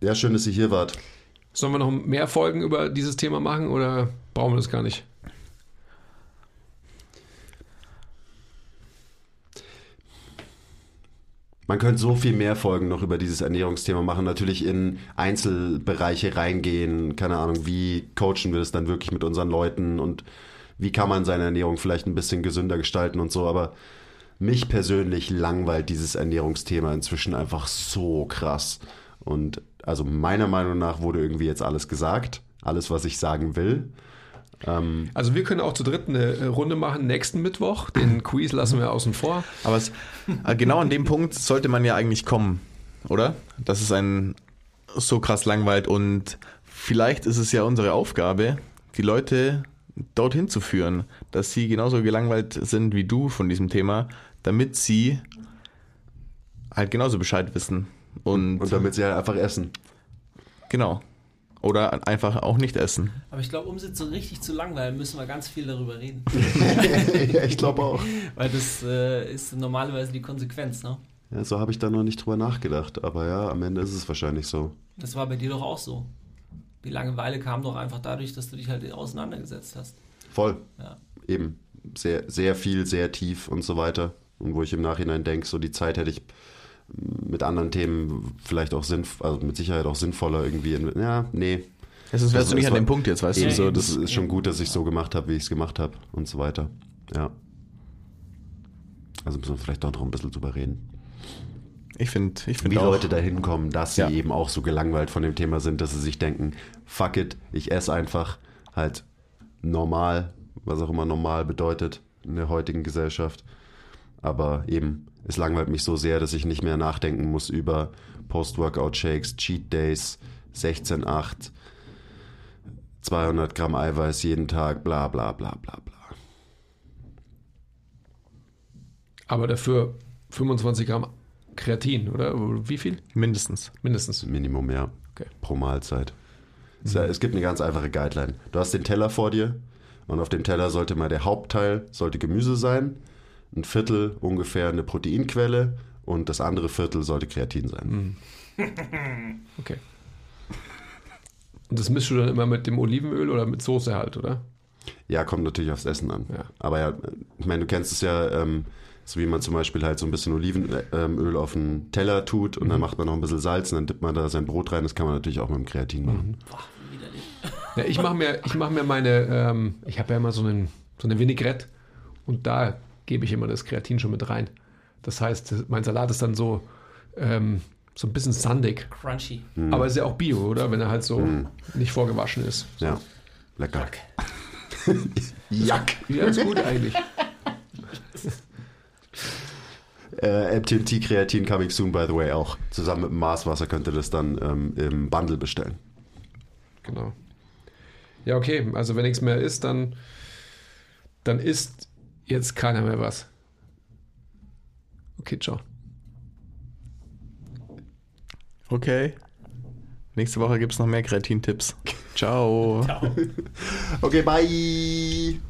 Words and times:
Ja, 0.00 0.14
schön, 0.14 0.32
dass 0.32 0.46
ihr 0.46 0.52
hier 0.52 0.70
wart. 0.70 0.98
sollen 1.52 1.72
wir 1.72 1.78
noch 1.78 1.90
mehr 1.90 2.26
Folgen 2.28 2.62
über 2.62 2.88
dieses 2.90 3.16
Thema 3.16 3.40
machen 3.40 3.68
oder 3.68 4.08
brauchen 4.34 4.52
wir 4.52 4.56
das 4.56 4.68
gar 4.70 4.82
nicht? 4.82 5.04
Man 11.70 11.78
könnte 11.78 12.00
so 12.00 12.16
viel 12.16 12.32
mehr 12.32 12.56
Folgen 12.56 12.88
noch 12.88 13.00
über 13.00 13.16
dieses 13.16 13.42
Ernährungsthema 13.42 14.02
machen. 14.02 14.24
Natürlich 14.24 14.66
in 14.66 14.98
Einzelbereiche 15.14 16.34
reingehen. 16.34 17.14
Keine 17.14 17.36
Ahnung, 17.36 17.64
wie 17.64 18.08
coachen 18.16 18.50
wir 18.50 18.58
das 18.58 18.72
dann 18.72 18.88
wirklich 18.88 19.12
mit 19.12 19.22
unseren 19.22 19.50
Leuten 19.50 20.00
und 20.00 20.24
wie 20.78 20.90
kann 20.90 21.08
man 21.08 21.24
seine 21.24 21.44
Ernährung 21.44 21.76
vielleicht 21.76 22.08
ein 22.08 22.16
bisschen 22.16 22.42
gesünder 22.42 22.76
gestalten 22.76 23.20
und 23.20 23.30
so. 23.30 23.46
Aber 23.46 23.74
mich 24.40 24.68
persönlich 24.68 25.30
langweilt 25.30 25.90
dieses 25.90 26.16
Ernährungsthema 26.16 26.92
inzwischen 26.92 27.36
einfach 27.36 27.68
so 27.68 28.24
krass. 28.24 28.80
Und 29.20 29.62
also 29.84 30.02
meiner 30.02 30.48
Meinung 30.48 30.76
nach 30.76 31.00
wurde 31.00 31.20
irgendwie 31.20 31.46
jetzt 31.46 31.62
alles 31.62 31.86
gesagt. 31.86 32.42
Alles, 32.62 32.90
was 32.90 33.04
ich 33.04 33.16
sagen 33.16 33.54
will. 33.54 33.90
Also 35.14 35.34
wir 35.34 35.42
können 35.42 35.60
auch 35.60 35.72
zu 35.72 35.82
dritt 35.82 36.08
eine 36.08 36.34
äh, 36.36 36.44
Runde 36.46 36.76
machen 36.76 37.06
nächsten 37.06 37.40
Mittwoch. 37.40 37.90
Den 37.90 38.22
Quiz 38.22 38.52
lassen 38.52 38.78
wir 38.78 38.92
außen 38.92 39.14
vor. 39.14 39.42
Aber 39.64 39.76
es, 39.76 39.90
äh, 40.44 40.54
genau 40.54 40.78
an 40.80 40.90
dem 40.90 41.04
Punkt 41.04 41.34
sollte 41.34 41.68
man 41.68 41.84
ja 41.84 41.94
eigentlich 41.94 42.26
kommen, 42.26 42.60
oder? 43.08 43.34
Dass 43.58 43.80
es 43.80 43.90
einen 43.90 44.34
so 44.94 45.20
krass 45.20 45.44
langweilt 45.44 45.88
und 45.88 46.38
vielleicht 46.64 47.24
ist 47.26 47.38
es 47.38 47.52
ja 47.52 47.62
unsere 47.62 47.92
Aufgabe, 47.92 48.58
die 48.96 49.02
Leute 49.02 49.62
dorthin 50.14 50.48
zu 50.48 50.60
führen, 50.60 51.04
dass 51.30 51.52
sie 51.52 51.68
genauso 51.68 52.02
gelangweilt 52.02 52.58
sind 52.60 52.94
wie 52.94 53.04
du 53.04 53.28
von 53.28 53.48
diesem 53.48 53.68
Thema, 53.68 54.08
damit 54.42 54.76
sie 54.76 55.20
halt 56.74 56.90
genauso 56.90 57.18
Bescheid 57.18 57.54
wissen. 57.54 57.86
Und, 58.24 58.58
Und 58.58 58.72
damit 58.72 58.94
sie 58.94 59.04
halt 59.04 59.14
einfach 59.14 59.36
essen. 59.36 59.70
genau. 60.68 61.00
Oder 61.62 62.06
einfach 62.06 62.36
auch 62.36 62.56
nicht 62.56 62.76
essen. 62.76 63.10
Aber 63.30 63.40
ich 63.40 63.50
glaube, 63.50 63.68
um 63.68 63.78
sie 63.78 63.94
so 63.94 64.06
richtig 64.06 64.40
zu 64.40 64.54
langweilen, 64.54 64.96
müssen 64.96 65.18
wir 65.18 65.26
ganz 65.26 65.46
viel 65.46 65.66
darüber 65.66 65.98
reden. 65.98 66.24
ja, 67.32 67.42
ich 67.44 67.58
glaube 67.58 67.82
auch. 67.82 68.02
Weil 68.34 68.48
das 68.48 68.82
äh, 68.82 69.30
ist 69.30 69.54
normalerweise 69.54 70.10
die 70.10 70.22
Konsequenz, 70.22 70.82
ne? 70.82 70.96
Ja, 71.30 71.44
so 71.44 71.60
habe 71.60 71.70
ich 71.70 71.78
da 71.78 71.90
noch 71.90 72.02
nicht 72.02 72.24
drüber 72.24 72.36
nachgedacht. 72.36 73.04
Aber 73.04 73.26
ja, 73.26 73.48
am 73.50 73.62
Ende 73.62 73.82
ist 73.82 73.92
es 73.92 74.08
wahrscheinlich 74.08 74.46
so. 74.46 74.72
Das 74.96 75.14
war 75.14 75.26
bei 75.26 75.36
dir 75.36 75.50
doch 75.50 75.62
auch 75.62 75.78
so. 75.78 76.06
Die 76.84 76.90
Langeweile 76.90 77.38
kam 77.38 77.62
doch 77.62 77.76
einfach 77.76 77.98
dadurch, 77.98 78.32
dass 78.32 78.50
du 78.50 78.56
dich 78.56 78.68
halt 78.68 78.90
auseinandergesetzt 78.90 79.76
hast. 79.76 79.96
Voll. 80.30 80.56
Ja. 80.78 80.96
Eben. 81.28 81.58
Sehr, 81.96 82.30
sehr 82.30 82.54
viel, 82.54 82.86
sehr 82.86 83.12
tief 83.12 83.48
und 83.48 83.62
so 83.62 83.76
weiter. 83.76 84.14
Und 84.38 84.54
wo 84.54 84.62
ich 84.62 84.72
im 84.72 84.80
Nachhinein 84.80 85.24
denke, 85.24 85.46
so 85.46 85.58
die 85.58 85.70
Zeit 85.70 85.98
hätte 85.98 86.10
ich 86.10 86.22
mit 86.96 87.42
anderen 87.42 87.70
Themen 87.70 88.32
vielleicht 88.42 88.74
auch 88.74 88.84
sinnvoll, 88.84 89.30
also 89.30 89.46
mit 89.46 89.56
Sicherheit 89.56 89.86
auch 89.86 89.94
sinnvoller 89.94 90.44
irgendwie. 90.44 90.74
In, 90.74 90.92
ja, 91.00 91.26
nee. 91.32 91.64
Es 92.12 92.22
ist, 92.22 92.32
wärst 92.32 92.46
Also 92.46 92.50
du 92.50 92.56
nicht 92.56 92.66
an 92.66 92.72
war- 92.72 92.80
dem 92.80 92.86
Punkt 92.86 93.06
jetzt, 93.06 93.22
weißt 93.22 93.40
du? 93.42 93.50
so, 93.52 93.70
das 93.70 93.90
ist 93.90 94.12
schon 94.12 94.26
gut, 94.28 94.46
dass 94.46 94.58
ich 94.60 94.70
so 94.70 94.82
gemacht 94.82 95.14
habe, 95.14 95.28
wie 95.28 95.36
ich 95.36 95.44
es 95.44 95.48
gemacht 95.48 95.78
habe 95.78 95.92
und 96.12 96.26
so 96.28 96.38
weiter. 96.38 96.68
Ja. 97.14 97.30
Also 99.24 99.38
müssen 99.38 99.54
wir 99.54 99.58
vielleicht 99.58 99.84
doch 99.84 99.92
noch 99.92 100.02
ein 100.02 100.10
bisschen 100.10 100.30
drüber 100.30 100.54
reden. 100.54 100.88
Ich 101.98 102.10
finde, 102.10 102.40
ich 102.46 102.46
Wie 102.46 102.54
finde 102.62 102.80
auch. 102.80 102.84
Leute 102.86 103.08
dahin 103.08 103.42
kommen, 103.42 103.70
dass 103.70 103.94
sie 103.94 104.00
Ja. 104.02 104.10
eben 104.10 104.32
auch 104.32 104.48
so 104.48 104.62
gelangweilt 104.62 105.10
von 105.10 105.22
dem 105.22 105.34
Thema 105.34 105.60
sind, 105.60 105.80
dass 105.80 105.92
sie 105.92 106.00
sich 106.00 106.18
denken, 106.18 106.52
fuck 106.86 107.16
it, 107.18 107.36
ich 107.52 107.70
esse 107.70 107.92
einfach 107.92 108.38
halt 108.74 109.04
normal, 109.62 110.32
was 110.64 110.80
auch 110.80 110.88
immer 110.88 111.04
normal 111.04 111.44
bedeutet 111.44 112.00
in 112.24 112.36
der 112.36 112.48
heutigen 112.48 112.82
Gesellschaft. 112.82 113.44
Aber 114.22 114.64
eben, 114.66 115.06
es 115.24 115.36
langweilt 115.36 115.68
mich 115.68 115.82
so 115.82 115.96
sehr, 115.96 116.20
dass 116.20 116.32
ich 116.32 116.44
nicht 116.44 116.62
mehr 116.62 116.76
nachdenken 116.76 117.30
muss 117.30 117.48
über 117.48 117.92
Post-Workout-Shakes, 118.28 119.36
Cheat 119.36 119.72
Days, 119.72 120.18
16,8, 120.54 121.50
200 123.02 123.54
Gramm 123.54 123.74
Eiweiß 123.74 124.22
jeden 124.22 124.48
Tag, 124.48 124.84
bla 124.84 125.08
bla 125.08 125.32
bla 125.32 125.56
bla 125.60 125.78
bla. 125.84 125.94
Aber 129.26 129.46
dafür 129.46 129.94
25 130.30 130.86
Gramm 130.86 131.06
Kreatin, 131.56 132.08
oder? 132.08 132.34
Wie 132.68 132.78
viel? 132.78 132.98
Mindestens. 133.14 133.72
Mindestens. 133.82 134.24
Minimum, 134.24 134.70
ja. 134.70 134.90
Okay. 135.12 135.26
Pro 135.40 135.54
Mahlzeit. 135.54 136.12
Es, 136.84 136.94
es 136.94 137.20
gibt 137.20 137.34
eine 137.34 137.42
ganz 137.42 137.60
einfache 137.60 137.90
Guideline. 137.90 138.34
Du 138.52 138.58
hast 138.58 138.72
den 138.72 138.84
Teller 138.84 139.10
vor 139.10 139.30
dir 139.30 139.56
und 140.06 140.20
auf 140.20 140.28
dem 140.28 140.44
Teller 140.44 140.70
sollte 140.70 140.94
mal 140.94 141.08
der 141.08 141.24
Hauptteil 141.24 141.86
sollte 141.90 142.18
Gemüse 142.18 142.56
sein, 142.56 142.96
ein 143.54 143.64
Viertel 143.64 144.16
ungefähr 144.20 144.68
eine 144.68 144.82
Proteinquelle 144.82 145.78
und 146.04 146.28
das 146.28 146.40
andere 146.40 146.68
Viertel 146.68 147.02
sollte 147.02 147.26
Kreatin 147.26 147.68
sein. 147.68 148.16
Okay. 149.58 149.76
Und 151.70 151.78
das 151.78 151.88
mischst 151.88 152.10
du 152.10 152.16
dann 152.16 152.28
immer 152.28 152.46
mit 152.46 152.66
dem 152.66 152.78
Olivenöl 152.78 153.30
oder 153.30 153.46
mit 153.46 153.62
Soße 153.62 153.94
halt, 153.94 154.16
oder? 154.16 154.42
Ja, 155.08 155.24
kommt 155.24 155.44
natürlich 155.44 155.70
aufs 155.70 155.86
Essen 155.86 156.10
an. 156.10 156.26
Ja. 156.30 156.44
Aber 156.58 156.80
ja, 156.80 156.94
ich 157.38 157.46
meine, 157.46 157.60
du 157.60 157.66
kennst 157.66 157.92
es 157.92 158.00
ja, 158.00 158.42
ähm, 158.42 158.64
so 159.04 159.20
wie 159.20 159.26
man 159.26 159.40
zum 159.40 159.54
Beispiel 159.54 159.82
halt 159.82 159.98
so 159.98 160.06
ein 160.06 160.10
bisschen 160.10 160.32
Olivenöl 160.32 161.36
auf 161.36 161.54
einen 161.54 161.90
Teller 161.92 162.24
tut 162.24 162.56
und 162.56 162.68
dann 162.68 162.80
macht 162.80 162.98
man 162.98 163.06
noch 163.06 163.14
ein 163.14 163.20
bisschen 163.20 163.38
Salz 163.38 163.72
und 163.72 163.76
dann 163.76 163.86
dippt 163.86 164.02
man 164.02 164.14
da 164.14 164.28
sein 164.28 164.46
Brot 164.46 164.72
rein. 164.72 164.82
Das 164.82 164.94
kann 164.94 165.06
man 165.06 165.14
natürlich 165.14 165.40
auch 165.40 165.48
mit 165.48 165.58
dem 165.58 165.64
Kreatin 165.64 166.06
machen. 166.06 166.36
Widerlich. 166.90 167.22
Ja, 167.76 167.84
ich 167.84 168.02
mache 168.02 168.14
mir, 168.14 168.40
ich 168.44 168.54
mach 168.54 168.70
mir 168.70 168.82
meine, 168.82 169.26
ähm, 169.30 169.76
ich 169.86 169.98
habe 169.98 170.10
ja 170.10 170.16
immer 170.16 170.32
so, 170.32 170.44
einen, 170.44 170.68
so 170.98 171.06
eine 171.06 171.18
Vinaigrette 171.18 171.66
und 172.26 172.46
da 172.46 172.76
gebe 173.10 173.24
ich 173.24 173.32
immer 173.32 173.48
das 173.48 173.64
Kreatin 173.64 173.98
schon 173.98 174.12
mit 174.12 174.30
rein. 174.30 174.48
Das 175.02 175.20
heißt, 175.20 175.68
mein 175.68 175.82
Salat 175.82 176.12
ist 176.12 176.22
dann 176.22 176.36
so, 176.36 176.62
ähm, 177.16 177.60
so 177.96 178.06
ein 178.06 178.12
bisschen 178.12 178.32
sandig. 178.32 178.88
Crunchy. 178.88 179.42
Aber 179.72 179.86
ist 179.86 179.96
ja 179.96 180.04
auch 180.04 180.14
Bio, 180.14 180.38
oder? 180.46 180.70
Wenn 180.70 180.80
er 180.80 180.88
halt 180.88 181.02
so 181.02 181.20
nicht 181.74 181.90
vorgewaschen 181.90 182.46
ist. 182.46 182.66
Ja, 182.78 183.00
lecker. 183.58 183.88
Jack. 185.50 185.96
Ja, 186.08 186.24
ist 186.24 186.40
gut 186.42 186.58
eigentlich. 186.58 186.94
Äh, 190.22 190.58
MTMT 190.58 191.02
Kreatin 191.02 191.46
coming 191.46 191.70
soon, 191.70 191.92
by 191.92 192.04
the 192.06 192.14
way, 192.14 192.30
auch. 192.32 192.58
Zusammen 192.70 193.02
mit 193.02 193.10
dem 193.10 193.18
Marswasser 193.18 193.66
könnt 193.66 193.86
ihr 193.86 193.92
das 193.92 194.10
dann 194.10 194.38
ähm, 194.42 194.74
im 194.76 195.08
Bundle 195.08 195.38
bestellen. 195.38 195.76
Genau. 196.82 197.14
Ja, 198.26 198.36
okay. 198.36 198.70
Also 198.74 198.96
wenn 198.96 199.04
nichts 199.04 199.22
mehr 199.22 199.38
ist, 199.38 199.64
dann, 199.64 199.94
dann 201.24 201.38
isst 201.38 201.89
jetzt 202.30 202.56
keiner 202.56 202.82
mehr 202.82 202.98
was. 202.98 203.26
Okay, 205.18 205.38
ciao. 205.38 205.60
Okay. 208.68 209.14
Nächste 210.14 210.40
Woche 210.40 210.58
gibt 210.58 210.72
es 210.72 210.78
noch 210.78 210.86
mehr 210.86 211.02
Kreatin-Tipps. 211.02 211.76
Ciao. 212.14 212.82
Ciao. 212.84 213.14
Okay, 214.02 214.22
bye. 214.22 215.40